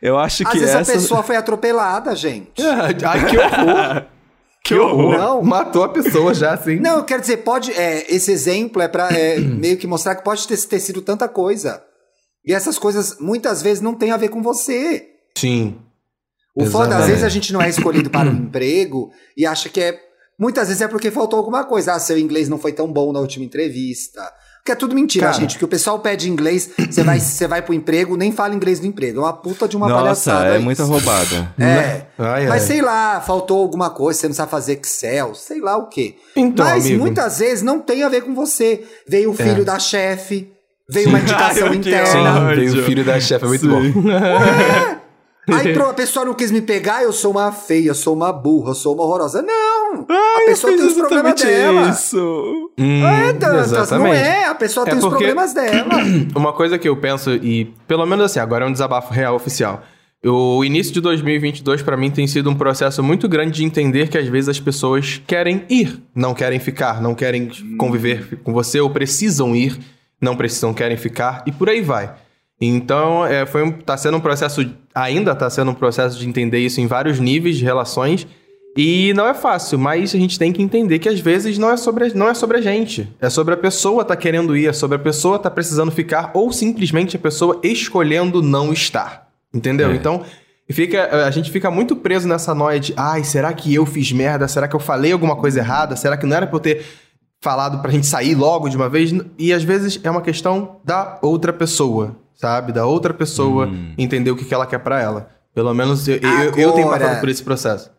Eu 0.02 0.18
acho 0.18 0.42
Às 0.46 0.52
que 0.52 0.58
vezes 0.58 0.74
essa 0.74 0.92
a 0.92 0.94
pessoa 0.94 1.22
foi 1.22 1.36
atropelada, 1.36 2.14
gente. 2.14 2.52
Ai, 2.62 2.94
que 2.94 3.36
horror! 3.38 4.04
que 4.64 4.74
horror! 4.74 5.18
Não. 5.18 5.42
Matou 5.42 5.84
a 5.84 5.88
pessoa 5.88 6.34
já, 6.34 6.54
assim. 6.54 6.76
Não, 6.80 6.98
eu 6.98 7.04
quero 7.04 7.20
dizer, 7.20 7.38
pode. 7.38 7.72
é, 7.72 8.12
esse 8.14 8.30
exemplo 8.30 8.82
é 8.82 8.88
pra 8.88 9.08
é, 9.10 9.38
meio 9.40 9.76
que 9.76 9.86
mostrar 9.86 10.14
que 10.14 10.24
pode 10.24 10.46
ter, 10.46 10.56
ter 10.58 10.80
sido 10.80 11.02
tanta 11.02 11.28
coisa. 11.28 11.82
E 12.44 12.52
essas 12.52 12.78
coisas 12.78 13.18
muitas 13.18 13.60
vezes 13.62 13.82
não 13.82 13.94
tem 13.94 14.10
a 14.12 14.16
ver 14.16 14.28
com 14.28 14.42
você. 14.42 15.06
Sim. 15.36 15.78
O 16.54 16.64
foda, 16.64 16.84
às 16.84 16.88
Exatamente. 16.88 17.08
vezes 17.08 17.24
a 17.24 17.28
gente 17.28 17.52
não 17.52 17.60
é 17.60 17.68
escolhido 17.68 18.08
para 18.08 18.30
um 18.30 18.34
emprego 18.34 19.10
e 19.36 19.44
acha 19.44 19.68
que 19.68 19.80
é. 19.80 20.00
Muitas 20.38 20.68
vezes 20.68 20.82
é 20.82 20.88
porque 20.88 21.10
faltou 21.10 21.38
alguma 21.38 21.64
coisa. 21.64 21.94
Ah, 21.94 21.98
seu 21.98 22.18
inglês 22.18 22.48
não 22.48 22.58
foi 22.58 22.72
tão 22.72 22.90
bom 22.90 23.12
na 23.12 23.20
última 23.20 23.44
entrevista. 23.44 24.22
Porque 24.66 24.72
é 24.72 24.74
tudo 24.74 24.96
mentira, 24.96 25.26
Cara. 25.26 25.38
gente. 25.38 25.52
Porque 25.52 25.64
o 25.64 25.68
pessoal 25.68 26.00
pede 26.00 26.28
inglês, 26.28 26.68
você 26.90 27.04
vai, 27.04 27.20
você 27.22 27.46
vai 27.46 27.62
pro 27.62 27.72
emprego, 27.72 28.16
nem 28.16 28.32
fala 28.32 28.52
inglês 28.52 28.80
no 28.80 28.86
emprego. 28.86 29.20
É 29.20 29.22
uma 29.22 29.32
puta 29.32 29.68
de 29.68 29.76
uma 29.76 29.86
Nossa, 29.88 30.02
palhaçada. 30.02 30.48
é 30.48 30.56
isso. 30.56 30.64
muita 30.64 30.82
roubada. 30.82 31.54
É. 31.56 32.06
Ai, 32.18 32.46
Mas 32.46 32.62
ai. 32.62 32.66
sei 32.66 32.82
lá, 32.82 33.20
faltou 33.20 33.60
alguma 33.60 33.90
coisa, 33.90 34.18
você 34.20 34.26
não 34.28 34.34
sabe 34.34 34.50
fazer 34.50 34.80
Excel, 34.82 35.34
sei 35.36 35.60
lá 35.60 35.76
o 35.76 35.86
quê. 35.86 36.16
Então, 36.34 36.64
Mas 36.64 36.84
amigo. 36.86 37.00
muitas 37.00 37.38
vezes 37.38 37.62
não 37.62 37.78
tem 37.78 38.02
a 38.02 38.08
ver 38.08 38.22
com 38.22 38.34
você. 38.34 38.82
Veio 39.06 39.30
o 39.30 39.34
filho 39.34 39.64
da 39.64 39.78
chefe, 39.78 40.50
veio 40.90 41.10
uma 41.10 41.20
indicação 41.20 41.68
Ai, 41.68 41.70
que 41.70 41.76
interna. 41.88 42.06
Sim, 42.50 42.56
veio 42.56 42.80
o 42.80 42.84
filho 42.84 43.04
da 43.04 43.20
chefe, 43.20 43.44
é 43.44 43.48
muito 43.48 43.60
Sim. 43.60 43.68
bom. 43.92 44.02
Aí 45.48 45.72
a 45.78 45.94
pessoa 45.94 46.24
não 46.24 46.34
quis 46.34 46.50
me 46.50 46.60
pegar, 46.60 47.02
eu 47.02 47.12
sou 47.12 47.30
uma 47.30 47.52
feia, 47.52 47.88
eu 47.88 47.94
sou 47.94 48.14
uma 48.14 48.32
burra, 48.32 48.70
eu 48.70 48.74
sou 48.74 48.94
uma 48.94 49.04
horrorosa. 49.04 49.42
Não! 49.42 50.06
a 50.08 50.44
pessoa 50.46 50.72
tem 50.76 50.84
os 50.86 50.92
problemas 50.94 51.40
dela. 51.40 51.88
isso. 51.90 52.70
Hum, 52.78 53.04
É, 53.06 53.32
Dantas, 53.32 53.72
não 53.72 53.82
exatamente. 53.82 54.16
é. 54.16 54.44
A 54.46 54.54
pessoa 54.54 54.84
É 54.86 54.90
tem 54.90 54.98
os 54.98 55.04
porque- 55.04 55.16
problemas 55.24 55.52
dela. 55.54 55.88
Uma 56.34 56.52
coisa 56.52 56.78
que 56.78 56.88
eu 56.88 56.96
penso, 56.96 57.30
e 57.34 57.66
pelo 57.86 58.04
menos 58.06 58.26
assim, 58.26 58.38
agora 58.40 58.64
é 58.64 58.68
um 58.68 58.72
desabafo 58.72 59.12
real 59.12 59.34
oficial. 59.36 59.82
O 60.24 60.64
início 60.64 60.92
de 60.92 61.00
2022 61.00 61.82
pra 61.82 61.96
mim 61.96 62.10
tem 62.10 62.26
sido 62.26 62.50
um 62.50 62.54
processo 62.54 63.00
muito 63.02 63.28
grande 63.28 63.52
de 63.58 63.64
entender 63.64 64.08
que 64.08 64.18
às 64.18 64.26
vezes 64.26 64.48
as 64.48 64.58
pessoas 64.58 65.22
querem 65.26 65.64
ir, 65.70 66.02
não 66.14 66.34
querem 66.34 66.58
ficar, 66.58 67.00
não 67.00 67.14
querem 67.14 67.48
conviver 67.78 68.40
com 68.42 68.52
você 68.52 68.80
ou 68.80 68.90
precisam 68.90 69.54
ir, 69.54 69.78
não 70.20 70.34
precisam, 70.36 70.74
querem 70.74 70.96
ficar 70.96 71.44
e 71.46 71.52
por 71.52 71.68
aí 71.68 71.80
vai. 71.80 72.12
Então, 72.60 73.26
é, 73.26 73.44
foi 73.44 73.62
um, 73.62 73.72
tá 73.72 73.96
sendo 73.96 74.16
um 74.16 74.20
processo, 74.20 74.66
ainda 74.94 75.34
tá 75.34 75.48
sendo 75.50 75.70
um 75.70 75.74
processo 75.74 76.18
de 76.18 76.26
entender 76.28 76.58
isso 76.58 76.80
em 76.80 76.86
vários 76.86 77.20
níveis 77.20 77.56
de 77.58 77.64
relações 77.64 78.26
e 78.76 79.12
não 79.14 79.26
é 79.26 79.34
fácil, 79.34 79.78
mas 79.78 80.14
a 80.14 80.18
gente 80.18 80.38
tem 80.38 80.52
que 80.52 80.62
entender 80.62 80.98
que 80.98 81.08
às 81.08 81.18
vezes 81.20 81.58
não 81.58 81.70
é 81.70 81.76
sobre, 81.76 82.04
a- 82.06 82.14
não 82.14 82.28
é 82.28 82.34
sobre 82.34 82.58
a 82.58 82.60
gente. 82.60 83.08
É 83.20 83.28
sobre 83.30 83.54
a 83.54 83.56
pessoa 83.56 84.04
tá 84.04 84.16
querendo 84.16 84.56
ir, 84.56 84.66
é 84.68 84.72
sobre 84.72 84.96
a 84.96 84.98
pessoa 84.98 85.38
tá 85.38 85.50
precisando 85.50 85.90
ficar, 85.90 86.30
ou 86.34 86.50
simplesmente 86.52 87.16
a 87.16 87.18
pessoa 87.18 87.60
escolhendo 87.62 88.42
não 88.42 88.72
estar. 88.72 89.28
Entendeu? 89.52 89.90
É. 89.90 89.94
Então, 89.94 90.22
fica, 90.70 91.26
a 91.26 91.30
gente 91.30 91.50
fica 91.50 91.70
muito 91.70 91.96
preso 91.96 92.26
nessa 92.28 92.54
noia 92.54 92.78
de 92.80 92.92
ai, 92.96 93.24
será 93.24 93.52
que 93.52 93.74
eu 93.74 93.86
fiz 93.86 94.12
merda? 94.12 94.46
Será 94.48 94.66
que 94.68 94.76
eu 94.76 94.80
falei 94.80 95.12
alguma 95.12 95.36
coisa 95.36 95.60
errada? 95.60 95.96
Será 95.96 96.16
que 96.16 96.26
não 96.26 96.36
era 96.36 96.46
pra 96.46 96.56
eu 96.56 96.60
ter 96.60 96.84
falado 97.40 97.80
pra 97.80 97.90
gente 97.90 98.06
sair 98.06 98.34
logo 98.34 98.68
de 98.68 98.76
uma 98.76 98.88
vez? 98.88 99.10
E 99.38 99.52
às 99.54 99.62
vezes 99.62 100.00
é 100.02 100.10
uma 100.10 100.20
questão 100.22 100.76
da 100.84 101.18
outra 101.22 101.52
pessoa, 101.52 102.16
sabe? 102.36 102.72
Da 102.72 102.86
outra 102.86 103.12
pessoa 103.12 103.68
entender 103.98 104.30
o 104.30 104.36
que, 104.36 104.44
que 104.44 104.54
ela 104.54 104.66
quer 104.66 104.78
pra 104.78 105.00
ela. 105.02 105.30
Pelo 105.54 105.72
menos 105.74 106.06
eu, 106.06 106.16
eu, 106.18 106.30
eu 106.56 106.72
tenho 106.72 106.86
Agora- 106.86 107.00
passado 107.06 107.20
por 107.20 107.28
esse 107.28 107.42
processo. 107.42 107.90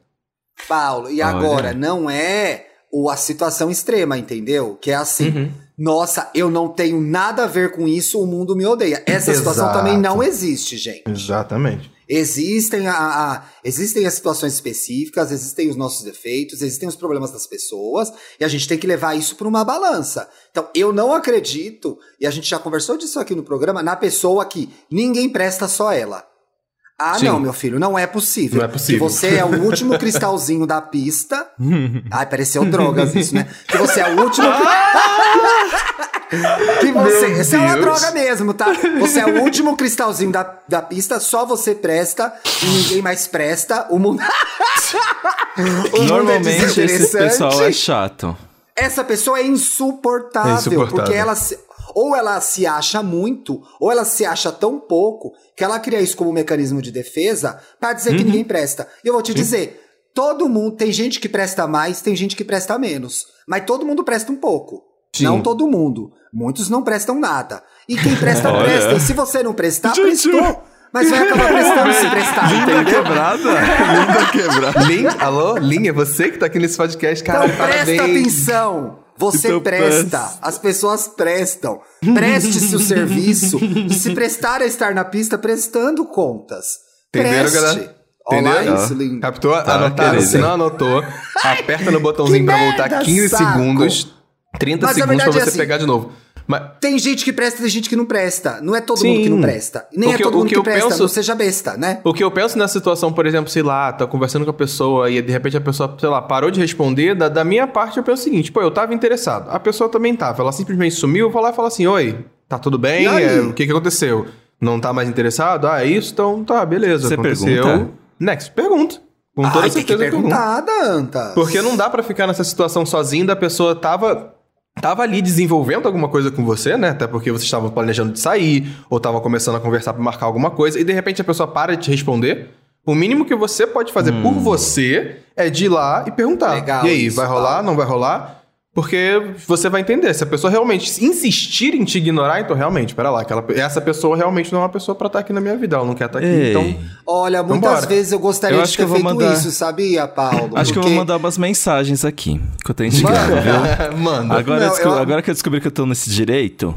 Paulo, 0.68 1.10
e 1.10 1.22
Olha. 1.22 1.26
agora, 1.26 1.74
não 1.74 2.10
é 2.10 2.66
o, 2.92 3.10
a 3.10 3.16
situação 3.18 3.70
extrema, 3.70 4.18
entendeu? 4.18 4.78
Que 4.82 4.92
é 4.92 4.96
assim, 4.96 5.30
Uhum. 5.30 5.52
nossa, 5.78 6.30
eu 6.34 6.50
não 6.50 6.68
tenho 6.70 7.00
nada 7.02 7.44
a 7.44 7.48
ver 7.48 7.72
com 7.74 7.88
isso, 7.88 8.22
o 8.22 8.26
mundo 8.26 8.56
me 8.56 8.66
odeia. 8.66 9.04
Essa 9.06 9.34
situação 9.34 9.66
Exato. 9.66 9.78
também 9.80 9.98
não 9.98 10.24
existe, 10.24 10.78
gente. 10.78 11.04
Exatamente. 11.08 11.92
Existem, 12.10 12.88
a, 12.88 12.94
a- 12.96 13.44
existem 13.64 14.06
as 14.06 14.14
situações 14.14 14.54
específicas, 14.54 15.32
existem 15.32 15.70
os 15.70 15.76
nossos 15.76 16.04
defeitos, 16.04 16.62
existem 16.62 16.88
os 16.88 16.96
problemas 16.96 17.32
das 17.32 17.46
pessoas, 17.46 18.12
e 18.40 18.46
a 18.46 18.48
gente 18.48 18.68
tem 18.68 18.78
que 18.78 18.88
levar 18.88 19.16
isso 19.16 19.36
para 19.36 19.48
uma 19.48 19.64
balança. 19.66 20.30
Então, 20.52 20.70
eu 20.74 20.94
não 20.94 21.14
acredito, 21.14 21.98
e 22.20 22.26
a 22.26 22.32
gente 22.32 22.48
já 22.50 22.58
conversou 22.60 22.98
disso 22.98 23.20
aqui 23.20 23.36
no 23.36 23.44
programa, 23.44 23.84
na 23.84 23.96
pessoa 23.96 24.46
que 24.46 24.70
ninguém 24.90 25.30
presta 25.30 25.68
só 25.68 25.92
ela. 25.92 26.26
Ah, 27.00 27.20
Sim. 27.20 27.26
não, 27.26 27.40
meu 27.40 27.54
filho, 27.54 27.78
não 27.80 28.00
é 28.00 28.08
possível. 28.08 28.58
Não 28.58 28.66
é 28.66 28.68
possível. 28.68 29.06
Que 29.08 29.14
você 29.14 29.36
é 29.36 29.46
o 29.46 29.62
último 29.66 29.98
cristalzinho 30.00 30.66
da 30.66 30.82
pista. 30.82 31.48
Ai, 32.10 32.26
pareceu 32.28 32.66
drogas 32.66 33.14
isso, 33.14 33.36
né? 33.36 33.48
Que 33.68 33.78
você 33.78 34.00
é 34.00 34.16
o 34.16 34.20
último. 34.24 34.48
Que 36.30 36.92
você. 36.92 37.28
Meu 37.28 37.42
Isso 37.42 37.56
é 37.56 37.60
uma 37.60 37.78
droga 37.78 38.12
mesmo, 38.12 38.54
tá? 38.54 38.68
Você 39.00 39.20
é 39.20 39.26
o 39.26 39.42
último 39.42 39.76
cristalzinho 39.78 40.32
da, 40.32 40.60
da 40.68 40.82
pista, 40.82 41.20
só 41.20 41.46
você 41.46 41.74
presta 41.76 42.34
e 42.62 42.66
ninguém 42.66 43.02
mais 43.02 43.28
presta. 43.28 43.88
O 43.90 44.00
mundo. 44.00 44.22
O 45.58 45.62
mundo 45.62 45.98
é 45.98 46.06
Normalmente 46.06 46.50
esse 46.50 46.82
desinteressante. 46.86 47.24
pessoal 47.24 47.64
é 47.64 47.72
chato. 47.72 48.38
Essa 48.76 49.04
pessoa 49.04 49.40
é 49.40 49.44
insuportável, 49.44 50.52
É 50.52 50.60
insuportável. 50.60 50.96
porque 51.04 51.14
ela 51.16 51.34
se, 51.36 51.58
ou 51.96 52.16
ela 52.16 52.40
se 52.42 52.68
acha 52.68 53.02
muito, 53.02 53.62
ou 53.80 53.92
ela 53.92 54.06
se 54.06 54.24
acha 54.24 54.52
tão 54.52 54.80
pouco 54.80 55.34
que 55.56 55.64
ela 55.64 55.80
cria 55.80 56.00
isso 56.00 56.16
como 56.16 56.30
um 56.30 56.34
mecanismo 56.34 56.80
de 56.82 56.92
defesa 56.92 57.60
pra 57.80 57.94
dizer 57.94 58.12
Uhum. 58.12 58.18
que 58.18 58.24
ninguém 58.24 58.44
presta. 58.44 58.88
E 59.04 59.08
eu 59.08 59.14
vou 59.14 59.22
te 59.24 59.34
dizer, 59.34 59.82
todo 60.14 60.48
mundo 60.48 60.76
tem 60.76 60.92
gente 60.92 61.20
que 61.20 61.28
presta 61.28 61.66
mais, 61.68 62.02
tem 62.02 62.16
gente 62.16 62.36
que 62.36 62.44
presta 62.44 62.78
menos, 62.78 63.26
mas 63.48 63.66
todo 63.66 63.86
mundo 63.86 64.04
presta 64.04 64.32
um 64.32 64.36
pouco. 64.36 64.84
Sim. 65.16 65.24
Não 65.24 65.42
todo 65.42 65.66
mundo. 65.68 66.12
Muitos 66.38 66.70
não 66.70 66.84
prestam 66.84 67.20
nada. 67.20 67.64
E 67.90 67.98
quem 67.98 68.16
presta, 68.16 68.50
Olha. 68.54 68.64
presta. 68.64 68.94
E 68.94 69.00
se 69.00 69.14
você 69.14 69.42
não 69.42 69.54
prestar, 69.56 69.94
prestou. 69.94 70.64
Mas 70.94 71.10
vai 71.10 71.20
acabar 71.28 71.48
prestando 71.48 71.94
se 71.94 72.10
prestar, 72.10 72.52
Linda 72.54 72.72
entendeu? 72.74 73.04
quebrada. 73.04 73.38
Linda 73.50 74.26
quebrada. 74.32 74.80
Lin, 74.86 75.06
alô? 75.20 75.58
Lin, 75.58 75.88
é 75.88 75.92
você 75.92 76.30
que 76.30 76.38
tá 76.38 76.46
aqui 76.46 76.60
nesse 76.60 76.78
podcast, 76.78 77.24
cara. 77.24 77.46
Então 77.48 77.58
presta 77.68 78.04
atenção. 78.04 79.00
Você 79.18 79.48
Então 79.48 79.62
presta. 79.62 80.18
presta. 80.20 80.38
As 80.44 80.58
pessoas 80.60 81.08
prestam. 81.08 81.82
Preste-se 82.14 82.76
o 82.76 82.80
serviço 82.80 83.58
de 83.60 83.96
se 83.96 84.14
prestar 84.14 84.62
a 84.62 84.66
estar 84.66 84.94
na 84.94 85.04
pista 85.04 85.38
prestando 85.40 86.06
contas. 86.06 86.66
Entenderam, 87.10 87.50
Preste. 87.50 87.56
galera? 87.56 87.96
Olha 88.30 88.40
Entenderam? 88.40 88.76
isso, 88.76 88.94
lindo. 88.94 89.20
Captou? 89.22 89.64
Tá, 89.64 89.74
Anotaram? 89.76 90.22
Se 90.22 90.38
não 90.38 90.54
anotou, 90.54 91.04
aperta 91.44 91.90
no 91.90 92.00
botãozinho 92.00 92.46
pra 92.46 92.58
voltar 92.58 92.90
merda, 92.90 93.06
15 93.06 93.30
saco. 93.30 93.44
segundos. 93.44 94.14
30 94.60 94.86
Mas 94.86 94.96
segundos 94.96 95.16
pra 95.16 95.26
verdade 95.26 95.38
é 95.38 95.42
você 95.44 95.50
assim. 95.50 95.58
pegar 95.58 95.78
de 95.78 95.86
novo. 95.86 96.12
Mas 96.48 96.62
Tem 96.80 96.98
gente 96.98 97.26
que 97.26 97.34
presta 97.34 97.60
e 97.60 97.62
tem 97.64 97.70
gente 97.70 97.90
que 97.90 97.96
não 97.96 98.06
presta. 98.06 98.60
Não 98.62 98.74
é 98.76 98.80
todo 98.80 99.00
Sim. 99.00 99.10
mundo 99.10 99.24
que 99.24 99.30
não 99.30 99.42
presta. 99.42 99.86
Nem 99.96 100.14
é 100.14 100.18
que- 100.18 100.24
todo 100.24 100.36
o 100.36 100.38
mundo 100.38 100.48
que 100.48 100.54
que, 100.54 100.60
eu 100.60 100.64
presta. 100.64 100.88
penso- 100.88 101.02
Não 101.02 101.10
seja 101.10 101.36
besta, 101.36 101.76
né? 101.76 102.00
O 102.06 102.14
que 102.14 102.24
eu 102.24 102.32
penso 102.32 102.58
nessa 102.58 102.74
situação, 102.74 103.12
por 103.12 103.26
exemplo, 103.26 103.50
sei 103.52 103.62
lá, 103.64 103.92
tá 103.92 104.08
conversando 104.08 104.46
com 104.46 104.52
a 104.52 104.54
pessoa 104.54 105.10
e 105.12 105.22
de 105.22 105.32
repente 105.32 105.58
a 105.58 105.62
pessoa, 105.62 105.94
sei 106.00 106.08
lá, 106.08 106.22
parou 106.22 106.50
de 106.50 106.60
responder, 106.60 107.14
da, 107.16 107.28
da 107.28 107.44
minha 107.44 107.68
parte 107.68 107.98
eu 107.98 108.04
penso 108.04 108.22
o 108.22 108.24
seguinte, 108.24 108.52
pô, 108.52 108.62
eu 108.62 108.72
tava 108.72 108.94
interessado, 108.94 109.50
a 109.50 109.60
pessoa 109.60 109.90
também 109.90 110.16
tava, 110.16 110.42
ela 110.42 110.52
simplesmente 110.54 110.96
sumiu, 110.96 111.26
eu 111.28 111.32
vou 111.32 111.42
lá 111.42 111.50
e 111.50 111.54
falo 111.54 111.68
assim, 111.68 111.86
oi, 111.86 112.26
tá 112.48 112.58
tudo 112.58 112.78
bem? 112.78 113.06
É, 113.06 113.42
o 113.42 113.52
que 113.54 113.66
que 113.66 113.72
aconteceu? 113.72 114.26
Não 114.62 114.80
tá 114.80 114.94
mais 114.94 115.10
interessado? 115.10 115.68
Ah, 115.68 115.84
é 115.84 115.88
isso? 115.88 116.14
Então 116.14 116.44
tá, 116.46 116.66
beleza, 116.66 117.10
Você 117.10 117.14
aconteceu. 117.16 117.64
pergunta? 117.64 117.92
Next, 118.20 118.52
pergunto. 118.52 119.02
Com 119.36 119.44
toda 119.44 119.66
Ai, 119.66 119.70
tem 119.70 119.84
que 119.84 119.88
certeza 119.90 119.94
eu 119.94 120.00
pergunto. 120.12 120.30
perguntar, 120.36 120.62
Dantas. 120.62 121.34
Porque 121.36 121.62
não 121.62 121.76
dá 121.78 121.90
pra 121.90 122.02
ficar 122.02 122.26
nessa 122.26 122.44
situação 122.44 122.86
sozinho 122.86 123.28
da 123.28 123.36
pessoa 123.36 123.76
tava 123.76 124.34
tava 124.82 125.04
ali 125.04 125.22
desenvolvendo 125.22 125.86
alguma 125.86 126.08
coisa 126.08 126.32
com 126.32 126.44
você, 126.46 126.78
né? 126.78 126.90
Até 126.90 127.08
porque 127.08 127.32
vocês 127.32 127.44
estavam 127.44 127.70
planejando 127.70 128.14
de 128.14 128.20
sair 128.20 128.70
ou 128.90 128.98
estavam 128.98 129.20
começando 129.22 129.56
a 129.56 129.60
conversar 129.60 129.94
pra 129.94 130.02
marcar 130.02 130.26
alguma 130.26 130.50
coisa 130.52 130.80
e 130.80 130.84
de 130.84 130.94
repente 130.94 131.22
a 131.22 131.26
pessoa 131.26 131.48
para 131.48 131.76
de 131.76 131.84
te 131.84 131.92
responder. 131.92 132.50
O 132.86 132.96
mínimo 132.96 133.26
que 133.26 133.36
você 133.36 133.68
pode 133.68 133.92
fazer 133.92 134.14
por 134.22 134.34
você 134.34 135.18
é 135.36 135.50
de 135.50 135.66
ir 135.66 135.70
lá 135.70 136.06
e 136.08 136.12
perguntar. 136.12 136.54
Legal 136.54 136.86
e 136.86 136.90
aí, 136.90 137.10
vai 137.10 137.28
rolar? 137.28 137.56
Paulo. 137.56 137.68
Não 137.68 137.76
vai 137.76 137.86
rolar? 137.86 138.37
Porque 138.78 139.34
você 139.48 139.70
vai 139.70 139.82
entender. 139.82 140.14
Se 140.14 140.24
a 140.24 140.28
pessoa 140.28 140.52
realmente 140.52 141.04
insistir 141.04 141.74
em 141.74 141.84
te 141.84 141.98
ignorar, 141.98 142.42
então 142.42 142.56
realmente, 142.56 142.94
pera 142.94 143.10
lá, 143.10 143.22
aquela, 143.22 143.44
essa 143.56 143.82
pessoa 143.82 144.16
realmente 144.16 144.54
não 144.54 144.60
é 144.60 144.64
uma 144.66 144.70
pessoa 144.70 144.94
pra 144.94 145.08
estar 145.08 145.18
aqui 145.18 145.34
na 145.34 145.42
minha 145.42 145.58
vida. 145.58 145.78
Ela 145.78 145.84
não 145.86 145.96
quer 145.96 146.06
estar 146.06 146.20
aqui. 146.20 146.28
Ei. 146.28 146.50
Então, 146.52 146.78
Olha, 147.08 147.42
muitas 147.42 147.72
Vambora. 147.72 147.88
vezes 147.88 148.12
eu 148.12 148.20
gostaria 148.20 148.56
Eu 148.56 148.62
de 148.62 148.70
ter 148.70 148.76
que 148.78 148.84
eu 148.84 148.88
vou 148.88 148.98
feito 148.98 149.06
mandar- 149.16 149.34
isso, 149.34 149.50
sabia, 149.50 150.08
Paulo? 150.08 150.52
Acho 150.56 150.72
que 150.72 150.78
eu 150.78 150.84
vou 150.84 150.92
Porque- 150.92 150.96
mandar 151.00 151.18
umas 151.18 151.40
mensagens 151.40 152.06
aqui. 152.06 152.40
Que 152.64 152.70
eu 152.70 152.76
tô 152.76 152.84
instigado, 152.84 153.34
viu? 153.42 153.98
manda. 153.98 154.36
Agora, 154.38 154.60
Não, 154.60 154.66
eu 154.68 154.72
desco- 154.72 154.88
eu- 154.88 154.94
agora 154.94 155.22
que 155.24 155.30
eu 155.32 155.34
descobri 155.34 155.60
que 155.60 155.66
eu 155.68 155.72
tô 155.72 155.84
nesse 155.88 156.12
direito. 156.12 156.76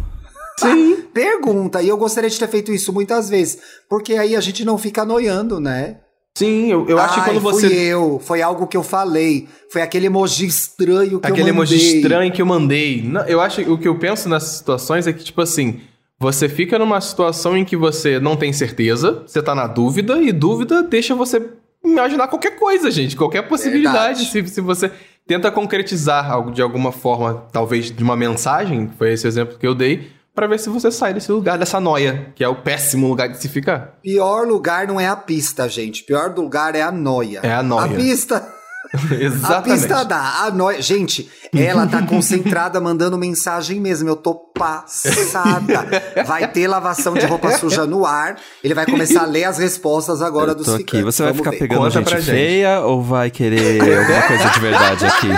Pergunta, 1.13 1.83
e 1.83 1.89
eu 1.89 1.97
gostaria 1.99 2.31
de 2.31 2.39
ter 2.39 2.49
feito 2.49 2.73
isso 2.73 2.93
muitas 2.93 3.29
vezes, 3.29 3.59
porque 3.89 4.15
aí 4.15 4.35
a 4.37 4.41
gente 4.41 4.65
não 4.65 4.79
fica 4.79 5.05
noiando, 5.05 5.61
né? 5.61 5.97
Sim, 6.37 6.71
eu, 6.71 6.89
eu 6.89 6.99
acho 6.99 7.15
que 7.15 7.21
Ai, 7.21 7.27
quando 7.31 7.41
você 7.41 7.69
Fui 7.69 7.77
eu, 7.79 8.21
foi 8.23 8.41
algo 8.43 8.67
que 8.67 8.77
eu 8.77 8.83
falei, 8.83 9.49
foi 9.71 9.83
aquele 9.83 10.07
emoji 10.07 10.47
estranho 10.47 11.21
que 11.21 11.27
Aquele 11.27 11.51
eu 11.51 11.55
emoji 11.55 11.75
mandei. 11.77 11.97
estranho 11.97 12.33
que 12.33 12.43
eu 12.43 12.47
mandei. 12.47 13.03
Não, 13.03 13.23
eu 13.27 13.41
acho 13.41 13.63
que 13.63 13.71
o 13.71 13.77
que 13.77 13.89
eu 13.89 13.99
penso 13.99 14.29
nessas 14.29 14.57
situações 14.57 15.07
é 15.07 15.13
que, 15.13 15.25
tipo 15.25 15.41
assim, 15.41 15.81
você 16.19 16.49
fica 16.49 16.79
numa 16.79 17.01
situação 17.01 17.57
em 17.57 17.65
que 17.65 17.77
você 17.77 18.21
não 18.21 18.37
tem 18.37 18.53
certeza, 18.53 19.23
você 19.27 19.43
tá 19.43 19.55
na 19.55 19.67
dúvida, 19.67 20.21
e 20.23 20.33
dúvida 20.33 20.83
deixa 20.83 21.15
você 21.15 21.43
imaginar 21.85 22.29
qualquer 22.29 22.59
coisa, 22.59 22.91
gente. 22.91 23.17
Qualquer 23.17 23.43
possibilidade. 23.49 24.27
Se, 24.27 24.47
se 24.47 24.61
você 24.61 24.91
tenta 25.27 25.51
concretizar 25.51 26.31
algo 26.31 26.51
de 26.51 26.63
alguma 26.63 26.93
forma, 26.93 27.47
talvez 27.53 27.91
de 27.91 28.03
uma 28.03 28.17
mensagem, 28.17 28.91
foi 28.99 29.13
esse 29.13 29.27
exemplo 29.27 29.59
que 29.59 29.67
eu 29.67 29.75
dei, 29.75 30.09
pra 30.35 30.47
ver 30.47 30.59
se 30.59 30.69
você 30.69 30.91
sai 30.91 31.13
desse 31.15 31.31
lugar, 31.31 31.59
dessa 31.59 31.79
noia, 31.81 32.33
que 32.35 32.43
é 32.45 32.49
o 32.49 32.57
péssimo 32.57 33.09
lugar 33.09 33.29
de 33.29 33.39
se 33.39 33.49
ficar. 33.49 33.99
Pior 34.03 34.47
lugar 34.47 34.87
não 34.87 34.99
é 35.01 35.07
a 35.09 35.17
pista, 35.17 35.69
gente. 35.69 36.03
Pior 36.05 36.33
lugar 36.37 36.75
é 36.75 36.83
a 36.83 36.91
noia. 36.93 37.41
É 37.43 37.53
a 37.53 37.63
noia. 37.63 37.87
A 37.87 37.89
pista, 37.95 38.37
a 39.11 39.15
Exatamente. 39.15 39.81
pista 39.81 40.05
dá. 40.05 40.45
A 40.45 40.51
noia. 40.51 40.81
Gente, 40.81 41.31
ela 41.55 41.87
tá 41.87 42.03
concentrada 42.07 42.81
mandando 42.81 43.19
mensagem 43.19 43.81
mesmo. 43.81 44.09
Eu 44.09 44.17
tô 44.17 44.35
passada. 44.35 45.87
Vai 46.27 46.49
ter 46.51 46.67
lavação 46.67 47.15
de 47.15 47.27
roupa 47.27 47.51
suja 47.59 47.85
no 47.87 48.05
ar. 48.07 48.37
Ele 48.65 48.75
vai 48.75 48.87
começar 48.87 49.23
a 49.23 49.27
ler 49.27 49.45
as 49.45 49.59
respostas 49.59 50.21
agora 50.23 50.55
dos 50.55 50.67
tô 50.67 50.75
aqui. 50.75 50.85
ficantes. 50.85 51.05
Você 51.05 51.23
vai 51.23 51.33
Vamos 51.33 51.39
ficar 51.45 51.51
ver. 51.51 51.59
pegando 51.59 51.79
Conta 51.79 51.91
gente 51.91 52.09
pra 52.09 52.21
gente. 52.21 52.35
feia 52.35 52.81
ou 52.81 53.03
vai 53.03 53.31
querer 53.31 53.81
alguma 53.81 54.23
coisa 54.23 54.49
de 54.51 54.61
verdade 54.61 55.07
aqui? 55.07 55.29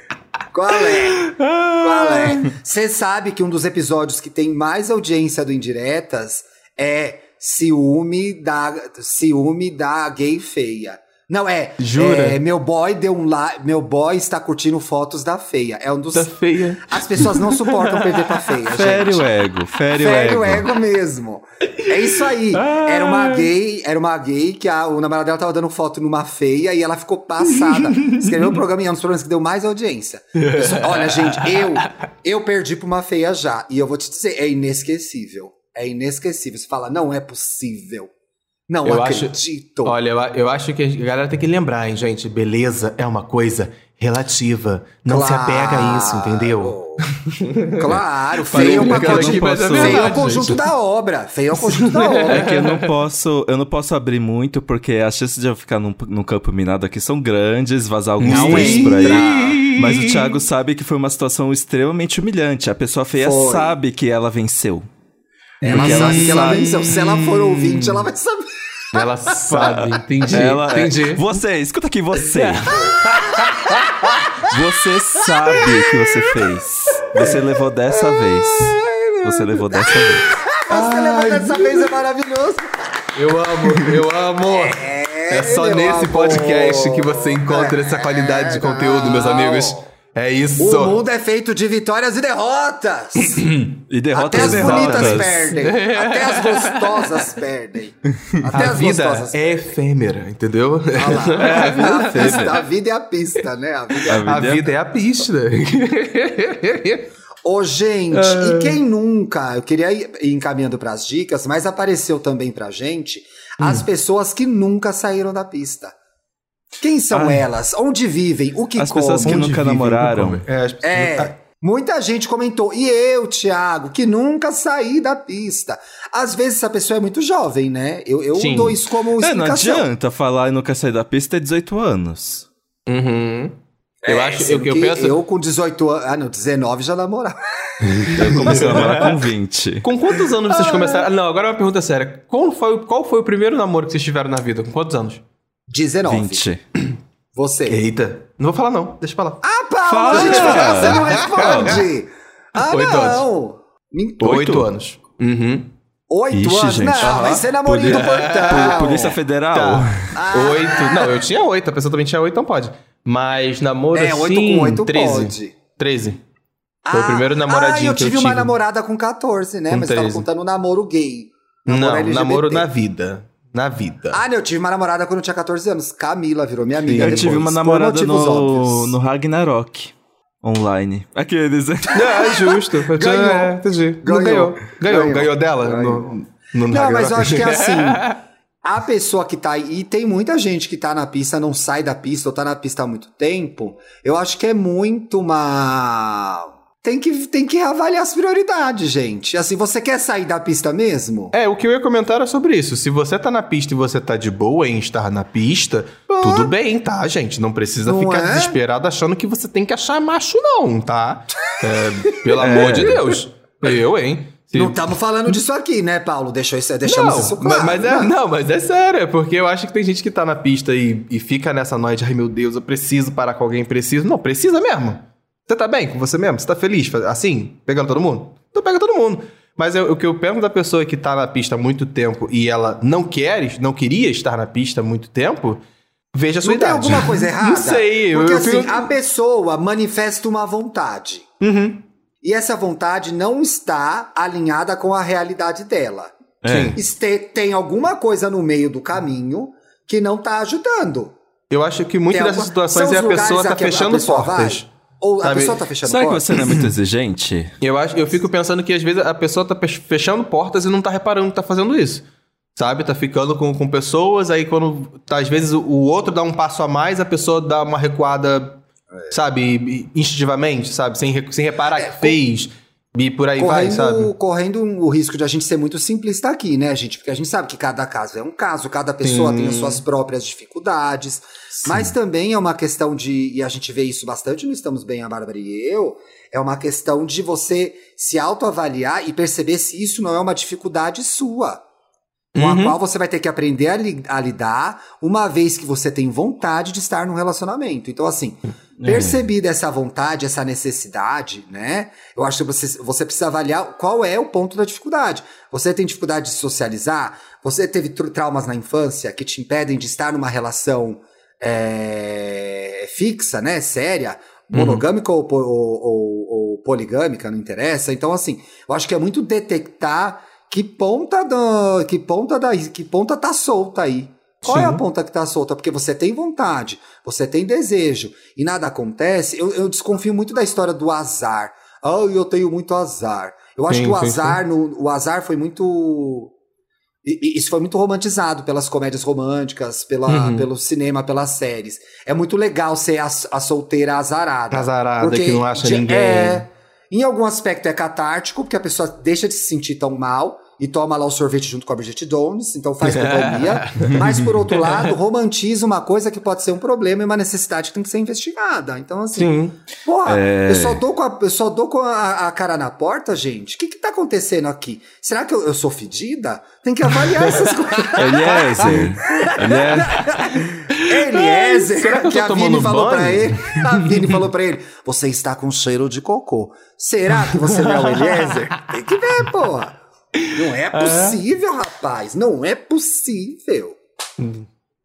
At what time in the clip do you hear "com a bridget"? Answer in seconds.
351.66-352.06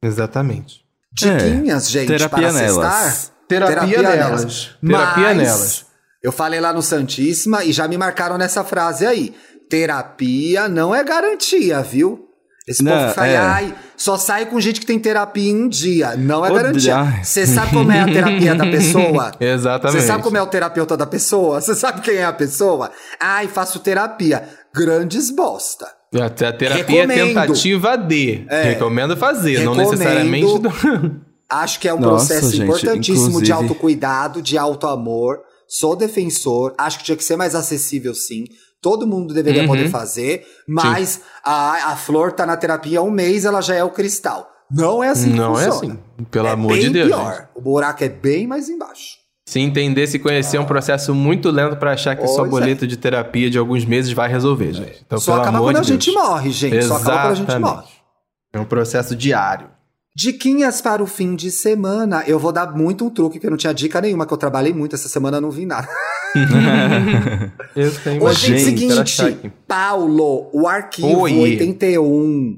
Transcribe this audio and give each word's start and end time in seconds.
Exatamente. 0.01 0.83
Diquinhas, 1.11 1.89
gente, 1.89 2.07
Terapia 2.07 2.29
para 2.29 2.53
nelas. 2.53 3.31
Terapia, 3.47 4.01
nelas. 4.01 4.69
Terapia 4.81 5.23
Mas 5.23 5.37
nelas. 5.37 5.85
Eu 6.21 6.31
falei 6.31 6.59
lá 6.59 6.73
no 6.73 6.81
Santíssima 6.81 7.63
e 7.63 7.71
já 7.71 7.87
me 7.87 7.97
marcaram 7.97 8.37
nessa 8.37 8.63
frase 8.63 9.05
aí. 9.05 9.33
Terapia 9.69 10.67
não 10.67 10.93
é 10.93 11.03
garantia, 11.03 11.81
viu? 11.81 12.29
Esse 12.69 12.83
Não, 12.83 12.91
povo 12.91 13.13
fala, 13.15 13.27
é. 13.27 13.37
ai, 13.37 13.75
só 13.97 14.15
sai 14.15 14.45
com 14.45 14.61
gente 14.61 14.79
que 14.79 14.85
tem 14.85 14.99
terapia 14.99 15.49
em 15.49 15.63
um 15.63 15.67
dia. 15.67 16.15
Não 16.15 16.45
é 16.45 16.53
garantia. 16.53 17.23
Você 17.23 17.47
sabe 17.47 17.73
como 17.73 17.91
é 17.91 17.99
a 18.01 18.05
terapia 18.05 18.53
da 18.53 18.65
pessoa? 18.67 19.31
Exatamente. 19.41 19.99
Você 19.99 20.05
sabe 20.05 20.21
como 20.21 20.37
é 20.37 20.41
o 20.41 20.45
terapeuta 20.45 20.95
da 20.95 21.07
pessoa? 21.07 21.59
Você 21.59 21.73
sabe 21.73 22.01
quem 22.01 22.17
é 22.17 22.25
a 22.25 22.31
pessoa? 22.31 22.91
Ai, 23.19 23.47
faço 23.47 23.79
terapia. 23.79 24.47
Grandes 24.73 25.31
bosta. 25.31 25.87
Até 26.21 26.47
a 26.47 26.53
terapia 26.53 27.03
é 27.03 27.05
Recomendo. 27.05 27.27
tentativa 27.27 27.95
de. 27.97 28.45
É. 28.49 28.63
Recomendo 28.63 29.15
fazer, 29.17 29.63
não 29.63 29.73
Recomendo. 29.73 29.91
necessariamente. 29.91 30.59
do- 30.59 31.21
Acho 31.49 31.79
que 31.79 31.87
é 31.87 31.93
um 31.93 31.99
Nossa, 31.99 32.27
processo 32.27 32.51
gente, 32.51 32.63
importantíssimo 32.63 33.41
de 33.41 33.51
inclusive- 33.51 33.51
autocuidado, 33.53 34.41
de 34.41 34.57
autoamor. 34.57 35.39
Sou 35.67 35.95
defensor, 35.95 36.73
acho 36.77 36.97
que 36.99 37.03
tinha 37.05 37.15
que 37.17 37.23
ser 37.23 37.35
mais 37.35 37.53
acessível, 37.55 38.13
sim. 38.15 38.45
Todo 38.81 39.05
mundo 39.05 39.33
deveria 39.33 39.61
Uhum. 39.63 39.67
poder 39.67 39.89
fazer, 39.89 40.45
mas 40.67 41.21
a, 41.43 41.91
a 41.91 41.95
flor 41.95 42.31
tá 42.31 42.45
na 42.45 42.55
terapia 42.57 42.99
há 42.99 43.01
um 43.03 43.11
mês, 43.11 43.45
ela 43.45 43.61
já 43.61 43.75
é 43.75 43.83
o 43.83 43.89
cristal. 43.91 44.47
Não 44.71 45.03
é 45.03 45.09
assim 45.09 45.31
que 45.31 45.37
Não 45.37 45.59
é 45.59 45.65
funciona. 45.69 45.93
assim. 46.15 46.23
Pelo 46.31 46.47
É 46.47 46.51
amor 46.51 46.73
bem 46.73 46.81
de 46.81 46.89
Deus. 46.91 47.07
pior. 47.07 47.33
gente. 47.33 47.47
O 47.55 47.61
buraco 47.61 48.03
é 48.03 48.09
bem 48.09 48.47
mais 48.47 48.67
embaixo. 48.69 49.17
Se 49.49 49.59
entender, 49.59 50.05
se 50.05 50.19
conhecer 50.19 50.57
é 50.57 50.59
um 50.59 50.65
processo 50.65 51.15
muito 51.15 51.49
lento 51.49 51.75
pra 51.77 51.93
achar 51.93 52.15
que 52.15 52.27
só 52.27 52.35
Pois 52.41 52.47
é. 52.47 52.49
boleto 52.51 52.85
de 52.85 52.95
terapia 52.97 53.49
de 53.49 53.57
alguns 53.57 53.83
meses 53.83 54.11
vai 54.11 54.29
resolver, 54.29 54.73
gente. 54.73 55.01
Então, 55.03 55.17
Só 55.19 55.41
acaba 55.41 55.57
quando 55.59 55.77
a 55.77 55.81
de 55.81 55.87
Deus. 55.87 56.03
gente 56.03 56.11
morre, 56.15 56.51
gente. 56.51 56.83
Só 56.83 56.97
acaba 56.97 57.11
quando 57.21 57.31
a 57.31 57.35
gente 57.35 57.49
Exatamente. 57.49 57.71
morre. 57.75 57.87
É 58.53 58.59
um 58.59 58.65
processo 58.65 59.15
diário. 59.15 59.67
Diquinhas 60.15 60.81
para 60.81 61.01
o 61.01 61.07
fim 61.07 61.33
de 61.35 61.49
semana. 61.49 62.23
Eu 62.27 62.37
vou 62.37 62.51
dar 62.51 62.75
muito 62.75 63.05
um 63.05 63.09
truque, 63.09 63.35
porque 63.37 63.47
eu 63.47 63.51
não 63.51 63.57
tinha 63.57 63.73
dica 63.73 63.99
nenhuma, 64.01 64.25
que 64.27 64.33
eu 64.33 64.37
trabalhei 64.37 64.73
muito 64.73 64.95
essa 64.95 65.07
semana, 65.09 65.41
não 65.41 65.49
vi 65.49 65.65
nada. 65.65 65.87
Eu 67.75 67.91
tenho 68.03 68.23
Hoje 68.23 68.53
é 68.53 68.55
o 68.55 68.59
seguinte. 68.59 69.51
Paulo, 69.67 70.49
o 70.53 70.67
arquivo 70.67 71.21
Oi. 71.21 71.31
81. 71.39 72.03
Hum, 72.03 72.55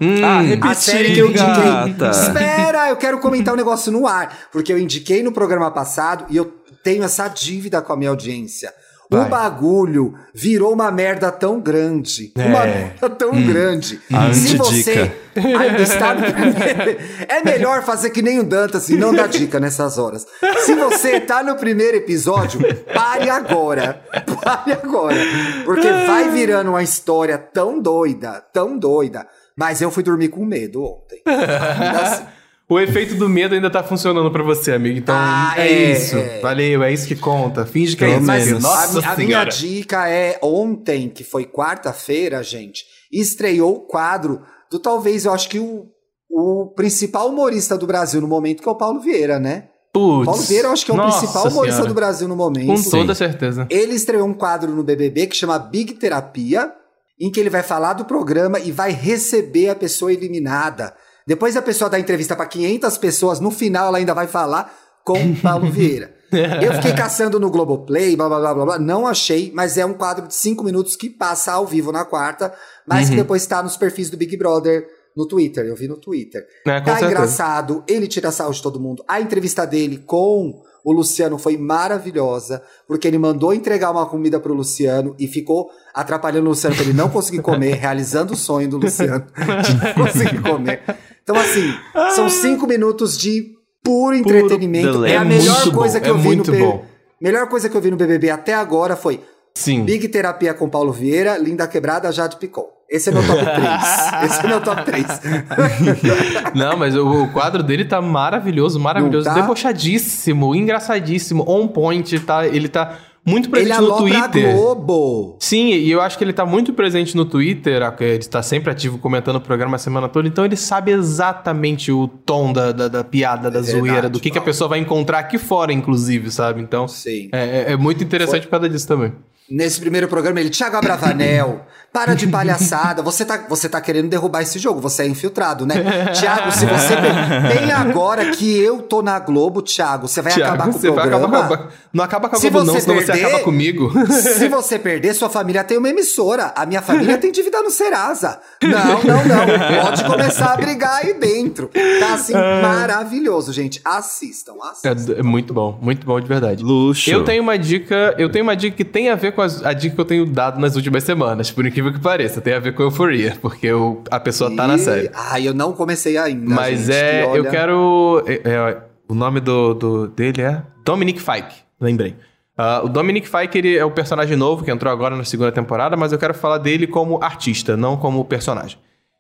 Ah, 0.61 0.69
A 0.71 0.73
série 0.73 1.13
que 1.13 1.19
eu 1.19 1.27
indiquei. 1.29 1.45
gata. 1.47 2.09
Espera, 2.09 2.89
eu 2.89 2.95
quero 2.97 3.19
comentar 3.19 3.53
um 3.53 3.57
negócio 3.57 3.91
no 3.91 4.07
ar. 4.07 4.35
Porque 4.51 4.71
eu 4.73 4.77
indiquei 4.79 5.21
no 5.23 5.31
programa 5.31 5.69
passado 5.71 6.25
e 6.29 6.37
eu 6.37 6.51
tenho 6.83 7.03
essa 7.03 7.27
dívida 7.27 7.81
com 7.81 7.93
a 7.93 7.97
minha 7.97 8.09
audiência. 8.09 8.73
O 9.11 9.17
Vai. 9.17 9.27
bagulho 9.27 10.13
virou 10.33 10.71
uma 10.71 10.89
merda 10.89 11.29
tão 11.29 11.59
grande. 11.59 12.31
É. 12.37 12.45
Uma 12.45 12.63
merda 12.63 13.09
tão 13.09 13.31
grande. 13.45 13.99
A 14.09 14.33
Se 14.33 14.55
você 14.55 15.11
ainda 15.35 15.81
está 15.81 16.13
no 16.13 16.31
primeiro... 16.31 17.01
É 17.27 17.43
melhor 17.43 17.83
fazer 17.83 18.11
que 18.11 18.21
nem 18.21 18.39
o 18.39 18.43
Dantas 18.43 18.87
e 18.87 18.95
não 18.95 19.13
dar 19.13 19.27
dica 19.27 19.59
nessas 19.59 19.97
horas. 19.97 20.25
Se 20.59 20.73
você 20.75 21.19
tá 21.19 21.43
no 21.43 21.57
primeiro 21.57 21.97
episódio, 21.97 22.61
pare 22.93 23.29
agora. 23.29 24.01
Pare 24.41 24.71
agora. 24.71 25.17
Porque 25.65 25.91
vai 25.91 26.29
virando 26.29 26.69
uma 26.69 26.81
história 26.81 27.37
tão 27.37 27.81
doida, 27.81 28.41
tão 28.53 28.79
doida. 28.79 29.27
Mas 29.57 29.81
eu 29.81 29.91
fui 29.91 30.03
dormir 30.03 30.29
com 30.29 30.45
medo 30.45 30.85
ontem. 30.85 31.21
Ainda 31.25 32.01
assim. 32.01 32.23
O 32.71 32.79
efeito 32.79 33.15
do 33.15 33.27
medo 33.27 33.53
ainda 33.53 33.69
tá 33.69 33.83
funcionando 33.83 34.31
pra 34.31 34.41
você, 34.43 34.71
amigo. 34.71 34.97
Então, 34.97 35.13
Ah, 35.17 35.55
é, 35.57 35.67
é, 35.67 35.91
isso. 35.91 36.15
é. 36.15 36.39
Valeu, 36.39 36.81
é 36.81 36.93
isso 36.93 37.05
que 37.05 37.17
conta. 37.17 37.65
Finge 37.65 37.97
que 37.97 38.05
é 38.05 38.07
Pelo 38.17 38.21
isso. 38.21 38.31
amigo. 38.31 38.59
Nossa 38.61 38.99
a, 39.05 39.11
a 39.11 39.15
minha 39.17 39.27
senhora. 39.27 39.49
dica 39.49 40.07
é 40.09 40.39
ontem, 40.41 41.09
que 41.09 41.21
foi 41.23 41.43
quarta-feira, 41.45 42.41
gente, 42.41 42.85
estreou 43.11 43.75
o 43.75 43.79
quadro 43.81 44.41
do 44.71 44.79
talvez, 44.79 45.25
eu 45.25 45.33
acho 45.33 45.49
que 45.49 45.59
o, 45.59 45.87
o 46.29 46.67
principal 46.73 47.27
humorista 47.27 47.77
do 47.77 47.85
Brasil 47.85 48.21
no 48.21 48.27
momento, 48.27 48.63
que 48.63 48.69
é 48.69 48.71
o 48.71 48.77
Paulo 48.77 49.01
Vieira, 49.01 49.37
né? 49.37 49.65
Putz. 49.91 50.25
Paulo 50.25 50.41
Vieira, 50.43 50.69
eu 50.69 50.71
acho 50.71 50.85
que 50.85 50.91
é 50.91 50.93
o 50.93 51.01
principal 51.01 51.47
humorista 51.49 51.75
senhora. 51.75 51.89
do 51.89 51.93
Brasil 51.95 52.27
no 52.29 52.37
momento. 52.37 52.67
Com 52.67 52.89
toda 52.89 53.13
certeza. 53.13 53.67
Ele 53.69 53.93
estreou 53.95 54.25
um 54.25 54.33
quadro 54.33 54.71
no 54.71 54.81
BBB 54.81 55.27
que 55.27 55.35
chama 55.35 55.59
Big 55.59 55.95
Terapia, 55.95 56.71
em 57.19 57.29
que 57.29 57.37
ele 57.37 57.49
vai 57.49 57.63
falar 57.63 57.91
do 57.91 58.05
programa 58.05 58.57
e 58.61 58.71
vai 58.71 58.91
receber 58.93 59.67
a 59.67 59.75
pessoa 59.75 60.13
eliminada. 60.13 60.93
Depois 61.25 61.55
a 61.55 61.61
pessoa 61.61 61.89
dá 61.89 61.99
entrevista 61.99 62.35
para 62.35 62.45
500 62.45 62.97
pessoas, 62.97 63.39
no 63.39 63.51
final 63.51 63.87
ela 63.87 63.97
ainda 63.97 64.13
vai 64.13 64.27
falar 64.27 64.73
com 65.03 65.17
o 65.31 65.35
Paulo 65.35 65.69
Vieira. 65.71 66.13
Eu 66.61 66.73
fiquei 66.75 66.93
caçando 66.93 67.39
no 67.39 67.49
Globoplay, 67.49 68.15
blá 68.15 68.27
blá 68.29 68.39
blá 68.39 68.53
blá 68.53 68.65
blá, 68.65 68.79
não 68.79 69.05
achei, 69.05 69.51
mas 69.53 69.77
é 69.77 69.85
um 69.85 69.93
quadro 69.93 70.27
de 70.27 70.35
5 70.35 70.63
minutos 70.63 70.95
que 70.95 71.09
passa 71.09 71.51
ao 71.51 71.65
vivo 71.67 71.91
na 71.91 72.05
quarta, 72.05 72.53
mas 72.87 73.05
Uhum. 73.05 73.09
que 73.15 73.21
depois 73.21 73.41
está 73.41 73.61
nos 73.61 73.75
perfis 73.75 74.09
do 74.09 74.15
Big 74.17 74.37
Brother 74.37 74.87
no 75.17 75.27
Twitter, 75.27 75.65
eu 75.65 75.75
vi 75.75 75.89
no 75.89 75.97
Twitter. 75.97 76.45
É, 76.65 76.79
tá 76.79 76.91
certeza. 76.93 77.05
engraçado, 77.11 77.83
ele 77.85 78.07
tira 78.07 78.31
sarro 78.31 78.53
de 78.53 78.61
todo 78.61 78.79
mundo. 78.79 79.03
A 79.07 79.19
entrevista 79.19 79.65
dele 79.67 79.97
com 79.97 80.61
o 80.85 80.93
Luciano 80.93 81.37
foi 81.37 81.57
maravilhosa, 81.57 82.63
porque 82.87 83.07
ele 83.07 83.17
mandou 83.17 83.53
entregar 83.53 83.91
uma 83.91 84.05
comida 84.05 84.39
pro 84.39 84.53
Luciano 84.53 85.13
e 85.19 85.27
ficou 85.27 85.69
atrapalhando 85.93 86.45
o 86.45 86.49
Luciano 86.49 86.75
pra 86.75 86.85
ele 86.85 86.93
não 86.93 87.09
conseguir 87.09 87.41
comer, 87.41 87.73
realizando 87.81 88.33
o 88.33 88.37
sonho 88.37 88.69
do 88.69 88.77
Luciano 88.77 89.25
de 89.35 89.73
não 89.75 89.93
conseguir 90.05 90.41
comer. 90.41 90.81
Então, 91.23 91.35
assim, 91.35 91.73
são 92.15 92.29
cinco 92.29 92.65
minutos 92.67 93.17
de 93.17 93.51
puro 93.83 94.15
entretenimento. 94.15 94.91
delay. 94.93 95.13
é 95.13 95.17
a 95.17 95.21
É 95.21 95.25
melhor 95.25 95.71
coisa 95.71 95.99
bom, 95.99 96.03
que 96.03 96.09
é 96.09 96.11
eu 96.11 96.17
vi 96.17 96.29
no 96.29 96.35
muito 96.35 96.51
B- 96.51 96.59
bom. 96.59 96.85
Melhor 97.21 97.47
coisa 97.47 97.69
que 97.69 97.75
eu 97.77 97.81
vi 97.81 97.91
no 97.91 97.97
BBB 97.97 98.29
até 98.31 98.53
agora 98.53 98.95
foi 98.95 99.21
Sim. 99.53 99.83
Big 99.83 100.07
Terapia 100.07 100.53
com 100.53 100.67
Paulo 100.69 100.91
Vieira, 100.91 101.37
Linda 101.37 101.67
Quebrada, 101.67 102.11
Jade 102.11 102.37
Picon. 102.37 102.65
Esse 102.89 103.09
é 103.09 103.13
meu 103.13 103.25
top 103.25 103.39
3. 103.45 104.31
Esse 104.31 104.45
é 104.45 104.47
meu 104.47 104.61
top 104.61 104.83
3. 104.83 105.05
Não, 106.55 106.75
mas 106.77 106.95
o, 106.95 107.23
o 107.23 107.27
quadro 107.31 107.63
dele 107.63 107.85
tá 107.85 108.01
maravilhoso, 108.01 108.79
maravilhoso. 108.79 109.25
Tá? 109.25 109.33
Debochadíssimo, 109.35 110.55
engraçadíssimo, 110.55 111.45
on 111.47 111.67
point. 111.67 112.19
Tá, 112.21 112.45
ele 112.47 112.67
tá 112.67 112.97
muito 113.25 113.45
Ele 113.45 113.51
presente 113.51 113.79
no 113.81 113.93
alopra 113.93 114.17
a 114.17 114.29
Twitter. 114.29 114.55
Globo. 114.55 115.37
Sim, 115.39 115.67
e 115.69 115.91
eu 115.91 116.01
acho 116.01 116.17
que 116.17 116.23
ele 116.23 116.33
tá 116.33 116.45
muito 116.45 116.73
presente 116.73 117.15
no 117.15 117.23
Twitter, 117.25 117.81
ele 117.99 118.17
está 118.17 118.41
sempre 118.41 118.71
ativo 118.71 118.97
comentando 118.97 119.35
o 119.35 119.41
programa 119.41 119.75
a 119.75 119.79
semana 119.79 120.09
toda, 120.09 120.27
então 120.27 120.43
ele 120.43 120.55
sabe 120.57 120.91
exatamente 120.91 121.91
o 121.91 122.07
tom 122.07 122.51
da, 122.51 122.71
da, 122.71 122.87
da 122.87 123.03
piada, 123.03 123.51
da 123.51 123.59
É 123.59 123.61
verdade, 123.61 123.79
zoeira, 123.87 124.09
do 124.09 124.19
que, 124.19 124.31
que 124.31 124.37
a 124.37 124.41
pessoa 124.41 124.67
vai 124.67 124.79
encontrar 124.79 125.19
aqui 125.19 125.37
fora, 125.37 125.71
inclusive, 125.71 126.31
sabe? 126.31 126.61
Então, 126.61 126.87
Sim. 126.87 127.29
é, 127.31 127.65
é- 127.67 127.71
é 127.73 127.77
muito 127.77 128.03
interessante 128.03 128.43
por 128.47 128.51
causa 128.51 128.67
disso 128.69 128.87
também. 128.87 129.13
Nesse 129.51 129.79
primeiro 129.81 130.07
programa, 130.07 130.39
ele, 130.39 130.49
Thiago 130.49 130.77
Abravanel, 130.77 131.65
para 131.91 132.13
de 132.13 132.25
palhaçada. 132.25 133.01
Você 133.01 133.25
tá, 133.25 133.43
você 133.49 133.67
tá 133.67 133.81
querendo 133.81 134.07
derrubar 134.07 134.41
esse 134.41 134.57
jogo, 134.57 134.79
você 134.79 135.03
é 135.03 135.07
infiltrado, 135.07 135.65
né? 135.65 135.75
Thiago, 136.17 136.51
se 136.53 136.65
você. 136.65 136.95
Bem 136.95 137.69
agora 137.71 138.31
que 138.31 138.57
eu 138.57 138.81
tô 138.81 139.01
na 139.01 139.19
Globo, 139.19 139.61
Thiago, 139.61 140.07
você 140.07 140.21
vai 140.21 140.31
Tiago, 140.31 140.53
acabar 140.53 140.71
com 140.71 140.77
o 140.77 140.79
você 140.81 140.89
vai 140.89 141.09
programa. 141.09 141.37
acabar. 141.39 141.69
Não 141.91 142.03
acaba 142.03 142.29
com 142.29 142.37
a 142.37 142.39
Se 142.39 142.49
Globo 142.49 142.65
não, 142.67 142.73
você 142.75 142.81
senão 142.81 142.95
você 142.95 143.05
perder- 143.07 143.25
acaba 143.25 143.43
comigo. 143.43 143.91
Se 144.09 144.47
você 144.47 144.79
perder, 144.79 145.13
sua 145.13 145.29
família 145.29 145.63
tem 145.65 145.77
uma 145.77 145.89
emissora. 145.89 146.53
A 146.55 146.65
minha 146.65 146.81
família 146.81 147.17
tem 147.17 147.29
dívida 147.31 147.61
no 147.61 147.69
Serasa. 147.69 148.39
Não, 148.63 149.03
não, 149.03 149.25
não. 149.25 149.83
Pode 149.83 150.05
começar 150.05 150.53
a 150.53 150.55
brigar 150.55 151.01
aí 151.03 151.13
dentro. 151.13 151.69
Tá 151.99 152.13
assim, 152.13 152.33
maravilhoso, 152.33 153.51
gente. 153.51 153.81
Assistam, 153.83 154.53
assistam. 154.63 155.13
É, 155.15 155.19
é 155.19 155.23
muito 155.23 155.53
bom, 155.53 155.77
muito 155.81 156.05
bom 156.05 156.19
de 156.21 156.27
verdade. 156.27 156.63
Luxo. 156.63 157.09
Eu 157.09 157.23
tenho 157.25 157.43
uma 157.43 157.57
dica, 157.57 158.15
eu 158.17 158.29
tenho 158.31 158.43
uma 158.43 158.55
dica 158.55 158.75
que 158.77 158.85
tem 158.85 159.09
a 159.09 159.15
ver 159.15 159.33
com 159.33 159.40
as- 159.41 159.63
a 159.65 159.73
dica 159.73 159.95
que 159.95 160.01
eu 160.01 160.05
tenho 160.05 160.25
dado 160.25 160.59
nas 160.59 160.75
últimas 160.75 161.03
semanas, 161.03 161.51
por 161.51 161.65
incrível 161.65 161.91
que 161.91 161.99
pareça, 161.99 162.39
tem 162.41 162.53
a 162.53 162.59
ver 162.59 162.73
com 162.73 162.83
euforia, 162.83 163.35
porque 163.41 163.71
o- 163.71 164.01
a 164.09 164.19
pessoa 164.19 164.55
tá 164.55 164.67
na 164.67 164.75
E- 164.75 164.79
série. 164.79 165.09
Ai, 165.13 165.47
eu 165.47 165.53
não 165.53 165.73
comecei 165.73 166.17
ainda. 166.17 166.53
Mas 166.53 166.81
gente, 166.85 166.91
é, 166.95 167.21
que 167.23 167.37
eu 167.37 167.41
olha- 167.43 167.49
quero. 167.49 168.23
é, 168.27 168.33
é, 168.45 168.77
o 169.07 169.13
nome 169.15 169.39
do, 169.39 169.73
do- 169.73 170.07
dele 170.07 170.41
é 170.41 170.61
Dominic 170.85 171.19
Fike, 171.21 171.55
lembrei. 171.79 172.15
Ah, 172.57 172.81
o 172.83 172.89
Dominic 172.89 173.27
Fike 173.27 173.57
ele 173.57 173.75
é 173.77 173.83
o 173.85 173.91
personagem 173.91 174.35
novo 174.37 174.63
que 174.63 174.69
entrou 174.71 174.91
agora 174.91 175.15
na 175.15 175.23
segunda 175.23 175.51
temporada, 175.51 175.97
mas 175.97 176.11
eu 176.11 176.19
quero 176.19 176.33
falar 176.33 176.57
dele 176.59 176.85
como 176.85 177.23
artista, 177.23 177.75
não 177.75 177.97
como 177.97 178.23
personagem. 178.25 178.77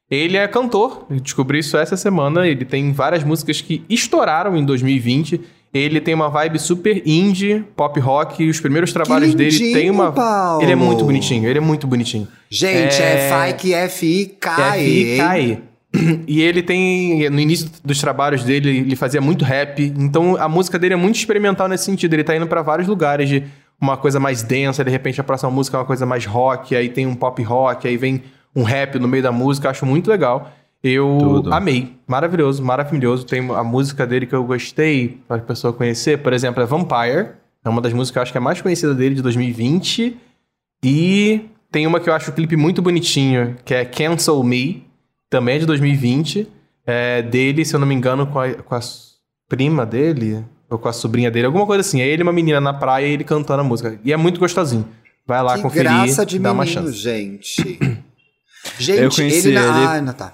Ele 0.09 0.35
é 0.35 0.45
cantor, 0.47 1.05
eu 1.09 1.19
descobri 1.21 1.59
isso 1.59 1.77
essa 1.77 1.95
semana. 1.95 2.45
Ele 2.45 2.65
tem 2.65 2.91
várias 2.91 3.23
músicas 3.23 3.61
que 3.61 3.83
estouraram 3.89 4.57
em 4.57 4.65
2020. 4.65 5.39
Ele 5.73 6.01
tem 6.01 6.13
uma 6.13 6.29
vibe 6.29 6.59
super 6.59 7.01
indie, 7.05 7.63
pop 7.75 7.97
rock. 7.99 8.43
E 8.43 8.49
os 8.49 8.59
primeiros 8.59 8.91
trabalhos 8.91 9.33
dele 9.33 9.57
tem 9.73 9.89
uma. 9.89 10.11
Paulo. 10.11 10.61
Ele 10.61 10.71
é 10.71 10.75
muito 10.75 11.05
bonitinho, 11.05 11.47
ele 11.47 11.59
é 11.59 11.61
muito 11.61 11.87
bonitinho. 11.87 12.27
Gente, 12.49 13.01
é, 13.01 13.29
Fike 13.29 13.73
F-I-K-E. 13.73 15.19
F-I-K-E. 15.19 15.71
E 16.27 16.41
ele 16.41 16.61
tem. 16.61 17.29
No 17.29 17.39
início 17.39 17.69
dos 17.83 17.99
trabalhos 17.99 18.43
dele, 18.43 18.69
ele 18.69 18.95
fazia 18.95 19.21
muito 19.21 19.45
rap. 19.45 19.81
Então 19.97 20.35
a 20.37 20.47
música 20.47 20.79
dele 20.79 20.93
é 20.93 20.97
muito 20.97 21.15
experimental 21.15 21.67
nesse 21.67 21.85
sentido. 21.85 22.13
Ele 22.13 22.23
tá 22.23 22.35
indo 22.35 22.47
pra 22.47 22.61
vários 22.61 22.87
lugares 22.87 23.27
de 23.27 23.43
uma 23.79 23.97
coisa 23.97 24.19
mais 24.19 24.43
densa, 24.43 24.83
de 24.83 24.91
repente 24.91 25.19
a 25.19 25.23
próxima 25.23 25.49
música 25.49 25.75
é 25.75 25.79
uma 25.79 25.85
coisa 25.85 26.05
mais 26.05 26.25
rock, 26.25 26.75
aí 26.75 26.87
tem 26.87 27.07
um 27.07 27.15
pop 27.15 27.41
rock, 27.41 27.87
aí 27.87 27.97
vem 27.97 28.21
um 28.55 28.61
rap 28.61 28.99
no 28.99 29.07
meio 29.07 29.23
da 29.23 29.31
música. 29.31 29.69
Acho 29.69 29.85
muito 29.85 30.09
legal. 30.09 30.51
Eu 30.83 31.17
Tudo. 31.19 31.53
amei. 31.53 31.95
Maravilhoso, 32.07 32.63
maravilhoso. 32.63 33.25
Tem 33.25 33.39
a 33.51 33.63
música 33.63 34.05
dele 34.07 34.25
que 34.25 34.33
eu 34.33 34.43
gostei 34.43 35.19
pra 35.27 35.37
pessoa 35.39 35.71
conhecer, 35.71 36.17
por 36.19 36.33
exemplo, 36.33 36.61
é 36.61 36.65
Vampire. 36.65 37.29
É 37.63 37.69
uma 37.69 37.79
das 37.81 37.93
músicas 37.93 38.11
que 38.13 38.17
eu 38.17 38.21
acho 38.23 38.31
que 38.31 38.37
é 38.37 38.41
a 38.41 38.43
mais 38.43 38.59
conhecida 38.61 38.93
dele 38.95 39.13
de 39.15 39.21
2020. 39.21 40.17
E 40.83 41.41
tem 41.71 41.85
uma 41.85 41.99
que 41.99 42.09
eu 42.09 42.13
acho 42.13 42.31
o 42.31 42.33
clipe 42.33 42.55
muito 42.55 42.81
bonitinho, 42.81 43.55
que 43.63 43.73
é 43.73 43.85
Cancel 43.85 44.41
Me, 44.43 44.87
também 45.29 45.55
é 45.55 45.59
de 45.59 45.65
2020. 45.67 46.47
É 46.85 47.21
dele, 47.21 47.63
se 47.63 47.75
eu 47.75 47.79
não 47.79 47.85
me 47.87 47.93
engano, 47.93 48.25
com 48.25 48.39
a, 48.39 48.51
com 48.55 48.73
a 48.75 48.79
prima 49.47 49.85
dele. 49.85 50.43
ou 50.67 50.79
com 50.79 50.87
a 50.89 50.93
sobrinha 50.93 51.29
dele, 51.29 51.45
alguma 51.45 51.67
coisa 51.67 51.81
assim. 51.81 52.01
É 52.01 52.07
ele 52.07 52.21
e 52.21 52.23
uma 52.23 52.33
menina 52.33 52.59
na 52.59 52.73
praia 52.73 53.05
e 53.05 53.11
ele 53.11 53.23
cantando 53.23 53.61
a 53.61 53.63
música. 53.63 53.99
E 54.03 54.11
é 54.11 54.17
muito 54.17 54.39
gostosinho. 54.39 54.87
Vai 55.27 55.43
lá 55.43 55.55
que 55.57 55.61
conferir, 55.61 55.83
graça 55.91 56.25
de 56.25 56.39
dá 56.39 56.51
uma 56.51 56.63
menino, 56.65 56.87
chance. 56.87 56.97
gente. 56.97 57.79
Gente, 58.79 58.99
Eu 59.01 59.09
conheci 59.11 59.49
ele 59.49 59.59
na... 59.59 59.61
ele- 59.77 59.85
Ah, 59.87 60.01
não, 60.01 60.13
tá. 60.13 60.33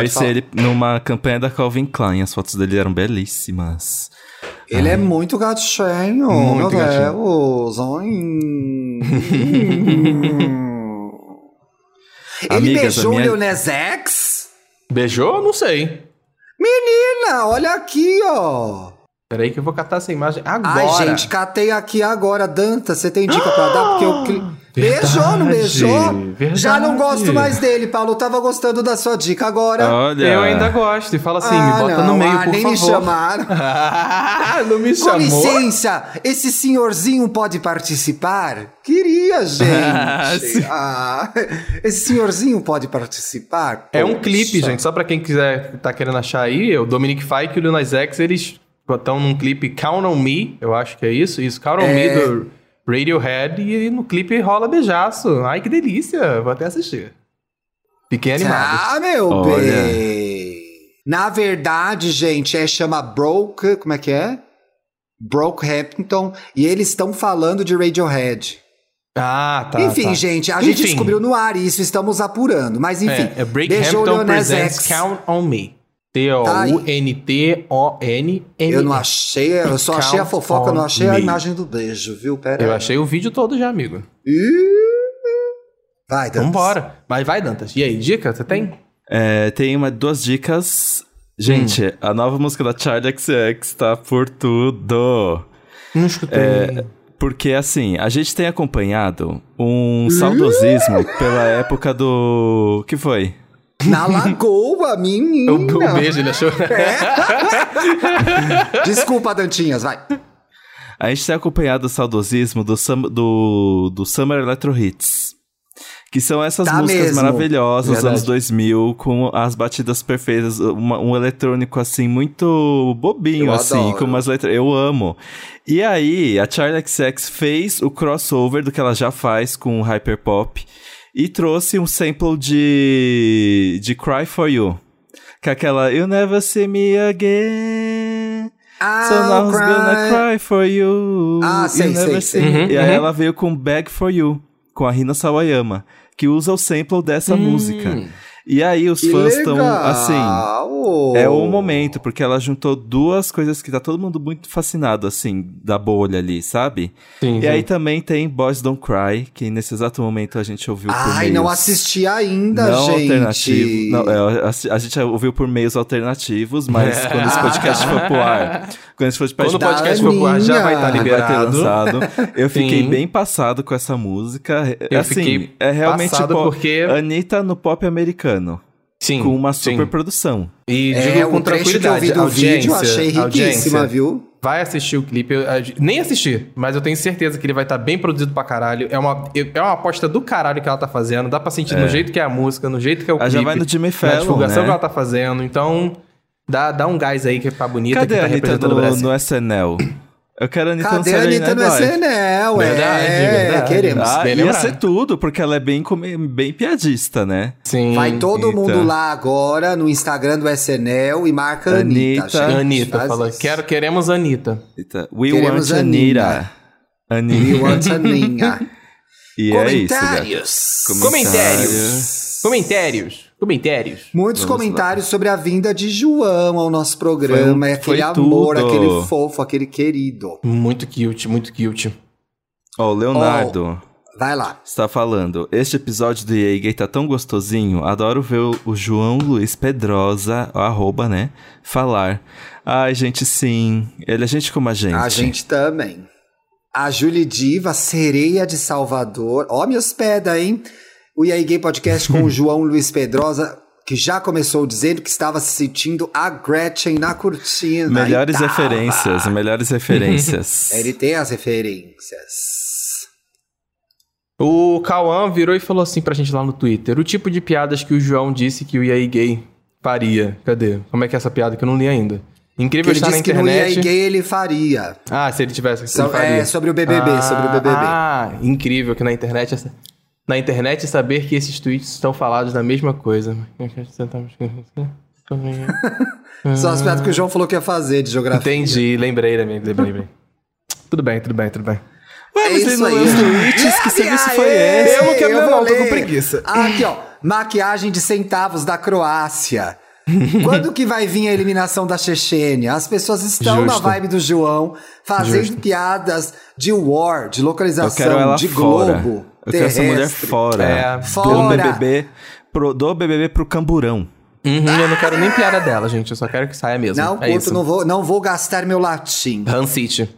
Conheci 0.00 0.14
falar. 0.14 0.26
ele 0.28 0.44
numa 0.54 1.00
campanha 1.00 1.38
da 1.40 1.50
Calvin 1.50 1.86
Klein. 1.86 2.22
As 2.22 2.32
fotos 2.34 2.54
dele 2.54 2.78
eram 2.78 2.92
belíssimas. 2.92 4.10
Ele 4.68 4.88
é 4.88 4.96
muito 4.96 5.38
gatinho, 5.38 6.30
Muito 6.30 6.56
meu 6.56 6.70
gatinho. 6.70 7.12
Deus. 7.12 7.78
Ai. 7.78 8.06
Ele 12.42 12.56
Amigas, 12.56 12.94
beijou 12.96 13.10
minha- 13.12 13.22
o 13.22 13.24
Lil 13.24 13.36
Nas 13.36 13.66
X? 13.66 14.48
Beijou? 14.92 15.42
Não 15.42 15.52
sei. 15.52 16.04
Menina, 16.60 17.46
olha 17.46 17.72
aqui, 17.72 18.20
ó. 18.24 18.92
Peraí 19.28 19.50
que 19.50 19.58
eu 19.58 19.62
vou 19.62 19.72
catar 19.72 19.96
essa 19.96 20.12
imagem 20.12 20.42
agora. 20.46 20.80
Ai, 20.98 21.06
gente, 21.08 21.28
catei 21.28 21.70
aqui 21.70 22.02
agora. 22.02 22.46
Danta, 22.46 22.94
você 22.94 23.10
tem 23.10 23.26
dica 23.26 23.50
pra 23.50 23.68
dar? 23.70 23.84
Porque 23.98 24.32
eu... 24.34 24.52
Beijou, 24.76 25.36
não 25.38 25.46
beijou? 25.46 26.12
verdade. 26.36 26.60
Já 26.60 26.78
não 26.78 26.96
gosto 26.98 27.32
mais 27.32 27.58
dele, 27.58 27.86
Paulo. 27.86 28.14
Tava 28.14 28.38
gostando 28.40 28.82
da 28.82 28.94
sua 28.96 29.16
dica 29.16 29.46
agora. 29.46 29.88
Olha. 29.88 30.22
Eu 30.26 30.42
ainda 30.42 30.68
gosto. 30.68 31.16
E 31.16 31.18
fala 31.18 31.38
assim, 31.38 31.54
Ah, 31.56 31.66
me 31.76 31.82
bota 31.82 31.96
não, 32.02 32.06
no 32.08 32.18
meio, 32.18 32.30
ah, 32.32 32.42
por 32.44 32.52
nem 32.52 32.62
favor. 32.62 32.70
me 32.72 32.76
chamaram. 32.78 33.46
não 34.68 34.78
me 34.78 34.90
Com 34.90 34.96
chamou? 34.96 35.18
licença, 35.18 36.04
esse 36.22 36.52
senhorzinho 36.52 37.26
pode 37.28 37.58
participar? 37.58 38.74
Queria, 38.84 39.38
Ah, 39.38 39.44
gente. 40.36 40.66
Ah, 40.68 41.32
esse 41.82 42.00
senhorzinho 42.06 42.60
pode 42.60 42.86
participar? 42.88 43.88
É 43.92 44.04
um 44.04 44.20
clipe, 44.20 44.60
gente. 44.60 44.82
Só 44.82 44.92
pra 44.92 45.04
quem 45.04 45.20
quiser, 45.20 45.78
tá 45.80 45.92
querendo 45.92 46.18
achar 46.18 46.42
aí, 46.42 46.76
o 46.76 46.84
Dominic 46.84 47.22
Fike 47.22 47.56
e 47.56 47.58
o 47.58 47.62
Lil 47.62 47.72
Nas 47.72 47.94
X, 47.94 48.20
eles 48.20 48.60
estão 48.88 49.18
num 49.18 49.34
clipe 49.36 49.70
Count 49.70 50.06
On 50.06 50.14
Me, 50.16 50.58
eu 50.60 50.74
acho 50.74 50.98
que 50.98 51.06
é 51.06 51.12
isso. 51.12 51.40
Isso, 51.40 51.60
Count 51.60 51.82
On 51.82 51.86
É. 51.86 51.94
Me 51.94 52.08
do 52.14 52.50
Radiohead. 52.86 53.60
E 53.60 53.90
no 53.90 54.04
clipe 54.04 54.38
rola 54.40 54.68
beijaço. 54.68 55.44
Ai, 55.44 55.60
que 55.60 55.68
delícia. 55.68 56.40
Vou 56.40 56.52
até 56.52 56.66
assistir. 56.66 57.12
Fiquem 58.08 58.34
animados. 58.34 58.80
Ah, 58.82 59.00
meu 59.00 59.28
Olha. 59.30 59.56
bem. 59.56 60.66
Na 61.04 61.28
verdade, 61.28 62.10
gente, 62.10 62.56
é 62.56 62.66
chama 62.66 63.00
Broke, 63.00 63.76
como 63.76 63.94
é 63.94 63.98
que 63.98 64.10
é? 64.10 64.38
Brokehampton, 65.18 66.32
e 66.54 66.66
eles 66.66 66.88
estão 66.88 67.12
falando 67.12 67.64
de 67.64 67.74
Radiohead. 67.74 68.58
Ah, 69.16 69.68
tá. 69.72 69.80
enfim, 69.80 70.04
tá. 70.04 70.14
gente, 70.14 70.52
a 70.52 70.60
gente 70.60 70.82
Enfim. 70.82 70.90
descobriu 70.90 71.18
no 71.18 71.34
ar 71.34 71.56
isso, 71.56 71.80
estamos 71.80 72.20
apurando. 72.20 72.78
Mas 72.78 73.00
enfim, 73.02 73.30
É, 73.34 73.40
é 73.40 73.44
beijou 73.44 74.02
o 74.02 74.04
Breakhampton 74.04 74.04
Lil 74.04 74.24
Nas 74.24 74.48
Presents 74.48 74.76
X. 74.76 74.86
Count 74.88 75.22
On 75.26 75.42
Me. 75.42 75.75
T-O-U-N-T-O-N-M. 76.16 78.42
Eu 78.58 78.82
não 78.82 78.92
achei, 78.92 79.52
eu 79.52 79.78
só 79.78 79.94
achei 79.94 80.18
a 80.18 80.24
fofoca, 80.24 80.70
eu 80.70 80.74
não 80.74 80.84
achei 80.84 81.08
a 81.08 81.18
imagem 81.18 81.54
do 81.54 81.64
beijo, 81.66 82.16
viu? 82.16 82.38
Pera 82.38 82.62
Eu 82.62 82.72
achei 82.72 82.96
o 82.96 83.04
vídeo 83.04 83.30
todo 83.30 83.58
já, 83.58 83.68
amigo. 83.68 84.02
Vai, 86.08 86.30
Dantas. 86.30 86.44
Vambora. 86.46 86.94
Mas 87.08 87.26
vai, 87.26 87.42
Dantas. 87.42 87.74
E 87.74 87.82
aí, 87.82 87.96
dica? 87.96 88.32
Você 88.32 88.44
tem? 88.44 88.72
É, 89.10 89.50
tem 89.50 89.74
uma, 89.76 89.90
duas 89.90 90.22
dicas. 90.22 91.04
Gente, 91.38 91.84
Hum. 91.84 91.90
a 92.00 92.14
nova 92.14 92.38
música 92.38 92.64
da 92.64 92.74
Charlie 92.76 93.14
XX 93.16 93.74
tá 93.74 93.96
por 93.96 94.28
tudo. 94.28 95.44
Não 95.94 96.06
escutei. 96.06 96.38
É, 96.38 96.84
porque, 97.18 97.52
assim, 97.52 97.98
a 97.98 98.08
gente 98.08 98.34
tem 98.34 98.46
acompanhado 98.46 99.42
um 99.58 100.08
saudosismo 100.10 101.04
pela 101.18 101.42
época 101.44 101.92
do. 101.92 102.84
que 102.86 102.96
foi? 102.96 103.34
Na 103.84 104.06
lagoa, 104.06 104.96
menina. 104.96 105.52
o, 105.52 105.56
o 105.66 105.94
beijo, 105.94 106.20
ele 106.20 106.30
achou. 106.30 106.50
Desculpa, 108.84 109.34
Dantinhas, 109.34 109.82
vai. 109.82 109.98
A 110.98 111.08
gente 111.10 111.26
tem 111.26 111.34
acompanhado 111.34 111.86
o 111.86 111.90
saudosismo 111.90 112.64
do, 112.64 112.76
Sum- 112.76 113.02
do, 113.02 113.90
do 113.94 114.06
Summer 114.06 114.38
Electro 114.40 114.76
Hits. 114.76 115.34
Que 116.10 116.20
são 116.20 116.42
essas 116.42 116.66
Tá 116.66 116.80
músicas 116.80 117.06
mesmo. 117.08 117.16
maravilhosas 117.22 117.96
dos 117.96 118.04
anos 118.04 118.22
2000, 118.22 118.94
com 118.96 119.30
as 119.34 119.54
batidas 119.54 120.02
perfeitas, 120.02 120.58
uma- 120.58 120.98
um 120.98 121.14
eletrônico 121.14 121.78
assim, 121.78 122.08
muito 122.08 122.94
bobinho, 122.98 123.46
Eu 123.46 123.52
assim, 123.52 123.78
adoro. 123.78 123.98
com 123.98 124.04
umas 124.06 124.26
letras. 124.26 124.54
Eu 124.54 124.72
amo. 124.72 125.14
E 125.66 125.82
aí, 125.82 126.38
a 126.40 126.48
Charlie 126.50 126.82
XX 126.86 127.28
fez 127.28 127.82
o 127.82 127.90
crossover 127.90 128.64
do 128.64 128.72
que 128.72 128.80
ela 128.80 128.94
já 128.94 129.10
faz 129.10 129.54
com 129.56 129.80
o 129.80 129.82
Hyperpop 129.82 130.64
e 131.18 131.28
trouxe 131.28 131.78
um 131.78 131.86
sample 131.86 132.36
de, 132.36 133.80
de 133.82 133.94
Cry 133.94 134.26
For 134.26 134.48
You. 134.50 134.78
Que 135.42 135.48
é 135.48 135.52
aquela 135.52 135.90
You 135.90 136.06
Never 136.06 136.42
See 136.42 136.68
Me 136.68 136.98
Again. 136.98 138.50
So 138.78 139.14
now 139.28 139.46
who's 139.46 139.58
gonna 139.58 140.08
cry 140.10 140.38
for 140.38 140.64
you. 140.66 141.40
Ah, 141.42 141.62
You 141.62 141.68
sei, 141.70 141.88
never 141.94 142.20
sei, 142.22 142.42
sei. 142.42 142.42
Uhum, 142.42 142.70
E 142.70 142.76
aí 142.76 142.88
uhum. 142.88 142.94
ela 142.94 143.12
veio 143.12 143.32
com 143.32 143.56
Bag 143.56 143.90
for 143.90 144.10
You, 144.10 144.42
com 144.74 144.84
a 144.86 144.90
Rina 144.92 145.14
Sawayama, 145.14 145.86
que 146.18 146.28
usa 146.28 146.52
o 146.52 146.58
sample 146.58 147.02
dessa 147.02 147.34
Hum. 147.34 147.38
música. 147.52 148.06
E 148.46 148.62
aí 148.62 148.90
os 148.90 149.00
Que 149.00 149.10
fãs 149.10 149.34
estão 149.38 149.54
legal. 149.54 149.82
É 151.16 151.28
o 151.28 151.46
momento, 151.46 151.98
porque 152.00 152.22
ela 152.22 152.38
juntou 152.38 152.76
duas 152.76 153.30
coisas 153.32 153.62
que 153.62 153.70
tá 153.70 153.80
todo 153.80 153.98
mundo 153.98 154.18
muito 154.20 154.48
fascinado, 154.48 155.06
assim, 155.06 155.44
da 155.62 155.78
bolha 155.78 156.18
ali, 156.18 156.42
sabe? 156.42 156.92
Sim, 157.20 157.38
E 157.38 157.42
sim. 157.42 157.46
aí 157.48 157.62
também 157.62 158.00
tem 158.00 158.28
Boys 158.28 158.60
Don't 158.62 158.80
Cry, 158.80 159.26
que 159.34 159.50
nesse 159.50 159.74
exato 159.74 160.00
momento 160.02 160.38
a 160.38 160.42
gente 160.42 160.70
ouviu 160.70 160.90
por 160.92 160.96
Ai, 160.98 161.30
não 161.30 161.48
assisti 161.48 162.06
ainda, 162.06 162.70
não 162.70 162.86
gente. 162.86 163.02
alternativo. 163.02 163.90
Não, 163.92 164.10
é, 164.10 164.40
a, 164.70 164.74
a 164.74 164.78
gente 164.78 165.00
ouviu 165.00 165.32
por 165.32 165.48
meios 165.48 165.76
alternativos, 165.76 166.68
mas 166.68 167.04
quando 167.06 167.26
esse 167.26 167.38
podcast 167.40 167.86
for 167.86 168.00
pro 168.02 168.16
ar, 168.20 168.68
quando 168.96 169.08
esse 169.08 169.18
podcast 169.18 169.36
Quando 169.36 169.62
o 169.62 169.66
podcast 169.74 170.02
for 170.02 170.12
pro 170.12 170.26
ar, 170.26 170.40
já 170.40 170.62
vai 170.62 170.74
estar 170.74 170.88
Aninha. 170.88 171.02
vai 171.04 171.10
ter 171.12 171.40
liberado. 171.40 171.56
lançado. 171.58 172.32
Eu 172.36 172.50
fiquei 172.50 172.82
bem 172.82 173.06
passado 173.08 173.62
com 173.64 173.74
essa 173.74 173.96
música. 173.96 174.76
Eu 174.90 175.00
assim, 175.00 175.14
fiquei 175.14 175.50
é 175.60 175.70
realmente 175.70 176.10
passado 176.10 176.34
pop- 176.34 176.44
porque- 176.54 176.86
Anitta 176.88 177.42
no 177.42 177.56
pop 177.56 177.84
americano, 177.86 178.60
Sim. 179.00 179.22
com 179.22 179.34
uma 179.34 179.52
sim. 179.52 179.72
super 179.72 179.86
produção. 179.86 180.50
E 180.68 180.92
É, 180.94 181.00
digo 181.12 181.30
com 181.30 181.36
o 181.36 181.40
trecho 181.40 181.64
que 181.70 181.76
eu 181.76 181.80
tranquilidade. 181.80 182.06
vi 182.06 182.12
do 182.12 182.28
vídeo, 182.28 182.72
audiência, 182.74 182.92
achei 182.92 183.04
riquíssima, 183.06 183.22
audiência, 183.24 183.86
viu? 183.86 184.28
Vai 184.42 184.60
assistir 184.60 184.96
o 184.96 185.02
clipe. 185.02 185.34
Eu, 185.34 185.44
nem 185.78 185.98
assisti, 185.98 186.46
mas 186.54 186.74
eu 186.76 186.80
tenho 186.80 186.96
certeza 186.96 187.38
que 187.38 187.44
ele 187.46 187.52
vai 187.52 187.64
estar 187.64 187.78
bem 187.78 187.98
produzido 187.98 188.32
pra 188.32 188.44
caralho. 188.44 188.86
É 188.90 188.98
uma, 188.98 189.24
é 189.34 189.60
uma 189.60 189.72
aposta 189.72 190.08
do 190.08 190.20
caralho 190.20 190.62
que 190.62 190.68
ela 190.68 190.78
tá 190.78 190.86
fazendo. 190.86 191.28
Dá 191.28 191.40
pra 191.40 191.50
sentir 191.50 191.76
no 191.76 191.88
jeito 191.88 192.12
que 192.12 192.20
é 192.20 192.22
a 192.22 192.28
música, 192.28 192.68
no 192.68 192.78
jeito 192.78 193.04
que 193.04 193.10
é 193.10 193.14
o 193.14 193.16
Ela 193.16 193.28
clipe. 193.28 193.38
já 193.42 193.44
vai 193.44 193.56
no 193.56 193.68
Jimmy 193.68 193.88
Na 193.88 193.92
Fallon, 193.92 194.20
divulgação 194.20 194.58
né? 194.58 194.64
que 194.64 194.70
ela 194.70 194.78
tá 194.78 194.88
fazendo. 194.88 195.42
Então, 195.42 195.92
dá, 196.48 196.70
dá 196.70 196.86
um 196.86 196.96
gás 196.96 197.26
aí 197.26 197.40
que 197.40 197.48
é 197.48 197.50
pra 197.50 197.66
bonita 197.66 198.00
Cadê 198.00 198.14
que 198.40 198.50
a 198.50 198.58
tá 198.58 198.66
o 198.66 198.68
no, 198.70 198.96
no 198.96 199.14
SNL? 199.14 199.76
Eu 200.38 200.48
quero 200.50 200.68
a 200.68 200.72
Anitta 200.74 200.90
Cadê 200.90 201.12
no 201.12 201.16
a 201.16 201.20
Anitta 201.22 201.54
no 201.54 201.62
Night 201.62 201.80
Live. 201.80 201.92
SNL? 201.94 202.56
Verdade, 202.58 203.06
é, 203.06 203.30
verdade. 203.30 203.68
queremos. 203.68 204.08
Ah, 204.08 204.22
Bem 204.22 204.36
ia 204.36 204.52
ser 204.52 204.76
tudo, 204.76 205.16
porque 205.16 205.40
ela 205.40 205.56
é 205.56 205.60
bem, 205.60 205.82
bem 206.28 206.52
piadista, 206.52 207.24
né? 207.24 207.54
Sim. 207.64 207.94
Vai 207.94 208.18
todo 208.18 208.48
Anitta. 208.48 208.60
mundo 208.60 208.82
lá 208.84 209.10
agora 209.12 209.74
no 209.76 209.88
Instagram 209.88 210.38
do 210.38 210.46
SNL 210.50 211.26
e 211.26 211.32
marca 211.32 211.70
a 211.70 211.78
Anitta. 211.78 212.22
Anitta. 212.24 212.28
gente. 212.48 212.60
Anitta, 212.60 212.98
Faz 212.98 213.08
fala, 213.08 213.28
isso. 213.30 213.38
quero, 213.38 213.64
queremos 213.64 214.10
Anitta. 214.10 214.62
Eita, 214.76 215.08
We 215.10 215.30
Queremos 215.30 215.70
want 215.70 215.78
a 215.78 215.80
Anita. 215.80 216.50
Anita. 217.08 217.44
We 217.56 217.60
want 217.62 217.86
Aninha. 217.90 218.60
E 219.38 219.52
é 219.54 219.70
isso. 219.70 219.94
Comentários. 219.94 220.84
Comentários. 220.86 222.38
Comentários. 222.42 223.25
Comentários. 223.38 224.08
Muitos 224.14 224.44
Vamos 224.44 224.56
comentários 224.56 225.06
sobre 225.06 225.28
a 225.28 225.36
vinda 225.36 225.74
de 225.74 225.90
João 225.90 226.58
ao 226.58 226.70
nosso 226.70 226.98
programa. 226.98 227.66
Foi 227.66 227.72
aquele 227.72 227.84
foi 227.84 228.00
amor, 228.00 228.56
tudo. 228.56 228.66
aquele 228.66 229.06
fofo, 229.06 229.42
aquele 229.42 229.66
querido. 229.66 230.40
Muito 230.42 230.86
cute, 230.86 231.28
muito 231.28 231.52
cute. 231.52 231.92
Ó, 232.78 232.92
o 232.92 232.94
Leonardo 232.94 233.80
Vai 234.18 234.34
lá. 234.34 234.58
está 234.64 234.88
falando. 234.88 235.46
Este 235.52 235.76
episódio 235.76 236.26
do 236.26 236.34
EA 236.34 236.58
Gay 236.58 236.72
tá 236.72 236.86
tão 236.88 237.06
gostosinho. 237.06 237.84
Adoro 237.84 238.22
ver 238.22 238.38
o, 238.38 238.58
o 238.64 238.74
João 238.74 239.18
Luiz 239.18 239.54
Pedrosa, 239.54 240.50
arroba, 240.54 241.06
né? 241.06 241.30
Falar. 241.62 242.22
Ai, 242.64 242.94
gente, 242.94 243.26
sim. 243.26 243.86
Ele 244.06 244.24
é 244.24 244.26
gente 244.26 244.50
como 244.50 244.70
a 244.70 244.74
gente. 244.74 244.94
A 244.94 245.08
gente 245.10 245.44
também. 245.44 246.08
A 246.74 246.90
Julie 246.90 247.26
Diva, 247.26 247.74
sereia 247.74 248.46
de 248.46 248.56
Salvador. 248.56 249.46
Ó, 249.50 249.66
me 249.66 249.76
hospeda, 249.76 250.40
hein? 250.40 250.62
O 251.16 251.24
EA 251.24 251.42
Gay 251.42 251.58
Podcast 251.58 252.10
com 252.12 252.22
o 252.22 252.30
João 252.30 252.62
Luiz 252.62 252.90
Pedrosa, 252.90 253.58
que 253.86 253.96
já 253.96 254.20
começou 254.20 254.66
dizendo 254.66 255.00
que 255.00 255.08
estava 255.08 255.40
se 255.40 255.52
sentindo 255.52 256.10
a 256.12 256.28
Gretchen 256.28 256.98
na 256.98 257.14
cortina. 257.14 257.88
Melhores 257.88 258.34
tava. 258.38 258.46
referências, 258.48 259.26
melhores 259.28 259.70
referências. 259.70 260.72
Ele 260.76 260.92
tem 260.92 261.14
as 261.14 261.30
referências. 261.30 263.06
O 264.38 264.80
Cauã 264.82 265.30
virou 265.32 265.54
e 265.56 265.60
falou 265.60 265.82
assim 265.82 266.02
pra 266.02 266.14
gente 266.14 266.30
lá 266.32 266.44
no 266.44 266.52
Twitter: 266.52 266.98
o 266.98 267.04
tipo 267.04 267.30
de 267.30 267.40
piadas 267.40 267.82
que 267.82 267.94
o 267.94 268.00
João 268.00 268.30
disse 268.32 268.64
que 268.66 268.78
o 268.78 268.84
EA 268.84 269.06
Gay 269.06 269.42
faria. 269.82 270.36
Cadê? 270.44 270.80
Como 270.90 271.02
é 271.04 271.08
que 271.08 271.16
é 271.16 271.18
essa 271.18 271.30
piada 271.30 271.56
que 271.56 271.64
eu 271.64 271.66
não 271.66 271.78
li 271.78 271.88
ainda? 271.88 272.20
Que 272.56 272.62
Incrível 272.62 272.90
ele 272.92 272.98
estar 272.98 273.06
na 273.10 273.12
disse 273.12 273.22
que 273.22 273.32
no 273.32 273.48
EA 273.48 273.70
internet. 273.70 273.80
Gay 273.82 273.98
ele 274.00 274.22
faria. 274.22 274.96
Ah, 275.10 275.32
se 275.32 275.42
ele 275.42 275.52
tivesse. 275.52 275.82
ele 275.82 275.88
So- 275.88 276.10
faria. 276.10 276.28
é, 276.36 276.44
sobre 276.44 276.68
o 276.68 276.74
BBB, 276.74 277.22
sobre 277.22 277.46
o 277.46 277.50
BBB. 277.52 277.68
Ah, 277.70 278.32
incrível 278.42 278.94
que 278.94 279.02
na 279.04 279.12
internet. 279.12 279.54
essa- 279.54 279.72
Na 280.26 280.36
internet 280.36 280.86
saber 280.88 281.26
que 281.26 281.36
esses 281.36 281.60
tweets 281.60 281.88
estão 281.90 282.12
falados 282.12 282.52
da 282.52 282.62
mesma 282.62 282.92
coisa. 282.92 283.36
Só 286.56 286.70
as 286.70 286.82
piadas 286.82 287.02
que 287.02 287.10
o 287.10 287.12
João 287.12 287.28
falou 287.28 287.46
que 287.46 287.54
ia 287.54 287.60
fazer 287.60 288.02
de 288.02 288.10
geografia. 288.10 288.52
Entendi, 288.54 288.96
lembrei, 288.96 289.36
lembrei, 289.36 289.74
lembrei. 289.74 290.08
Tudo 290.90 291.02
bem, 291.02 291.20
tudo 291.20 291.34
bem, 291.34 291.50
tudo 291.50 291.64
bem. 291.64 291.80
Ué, 292.36 292.42
É 292.44 292.52
isso 292.52 292.78
não 292.78 292.86
aí. 292.86 292.94
os 292.94 293.12
tweets, 293.14 293.80
que 293.80 293.90
serviço 293.90 294.30
foi 294.30 294.48
esse? 294.48 294.96
Eu 294.96 295.04
não 295.06 295.14
quero 295.14 295.40
vou 295.40 295.50
não, 295.50 295.64
tô 295.64 295.74
com 295.76 295.86
preguiça. 295.88 296.42
Aqui, 296.44 296.84
ó. 296.84 296.96
Maquiagem 297.22 297.90
de 297.90 298.00
centavos 298.00 298.64
da 298.64 298.78
Croácia. 298.78 299.78
Quando 300.44 300.70
que 300.72 300.86
vai 300.86 301.06
vir 301.06 301.28
a 301.28 301.32
eliminação 301.32 301.84
da 301.86 301.98
Chechênia? 301.98 302.74
As 302.74 302.86
pessoas 302.86 303.24
estão 303.24 303.62
na 303.62 303.68
Justo. 303.72 303.82
vibe 303.82 304.06
do 304.06 304.20
João, 304.20 304.76
fazendo 305.02 305.46
Justo. 305.46 305.60
piadas 305.60 306.32
de 306.58 306.72
war, 306.72 307.28
de 307.28 307.40
Eu 307.40 307.46
localização, 307.46 307.96
quero 307.96 308.18
ela 308.18 308.36
de 308.36 308.48
fora. 308.48 308.94
globo. 308.98 309.26
Eu 309.44 309.52
quero 309.52 309.64
essa 309.66 309.82
mulher 309.82 309.96
terrestre. 309.96 310.26
fora. 310.26 310.64
É, 310.64 310.98
do 310.98 311.04
fora. 311.06 311.56
BBB 311.56 312.08
pro, 312.52 312.74
do 312.74 312.94
BBB 312.94 313.28
pro 313.28 313.46
camburão. 313.46 314.08
Uhum, 314.44 314.64
eu 314.80 314.88
não 314.88 314.96
quero 314.96 315.18
nem 315.18 315.30
piada 315.30 315.60
dela, 315.60 315.88
gente. 315.88 316.10
Eu 316.12 316.16
só 316.16 316.26
quero 316.28 316.46
que 316.48 316.56
saia 316.56 316.78
mesmo. 316.78 317.02
Não, 317.02 317.14
é 317.20 317.30
curto, 317.30 317.36
isso. 317.38 317.52
não 317.54 317.64
vou, 317.64 317.84
não 317.84 318.02
vou 318.04 318.20
gastar 318.20 318.64
meu 318.64 318.78
latim. 318.78 319.44
Han 319.46 319.66
City. 319.66 320.08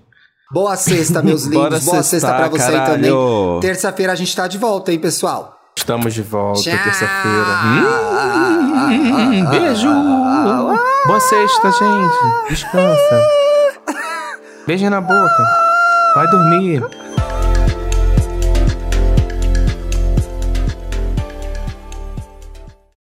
Boa 0.52 0.76
sexta, 0.76 1.22
meus 1.22 1.44
lindos. 1.46 1.84
Boa 1.84 2.02
sexta 2.02 2.32
pra 2.34 2.48
você 2.48 2.62
aí 2.64 2.72
caralho. 2.72 2.94
também. 2.94 3.60
Terça-feira 3.60 4.12
a 4.12 4.16
gente 4.16 4.34
tá 4.36 4.46
de 4.46 4.58
volta, 4.58 4.92
hein, 4.92 4.98
pessoal? 4.98 5.54
Estamos 5.76 6.12
de 6.12 6.22
volta, 6.22 6.62
terça-feira. 6.62 7.46
Beijo! 9.50 9.88
Boa 11.06 11.20
sexta, 11.20 11.70
gente. 11.70 12.48
Descansa. 12.50 13.20
Beijo 14.66 14.90
na 14.90 15.00
boca. 15.00 15.67
Vai 16.14 16.26
dormir. 16.30 16.82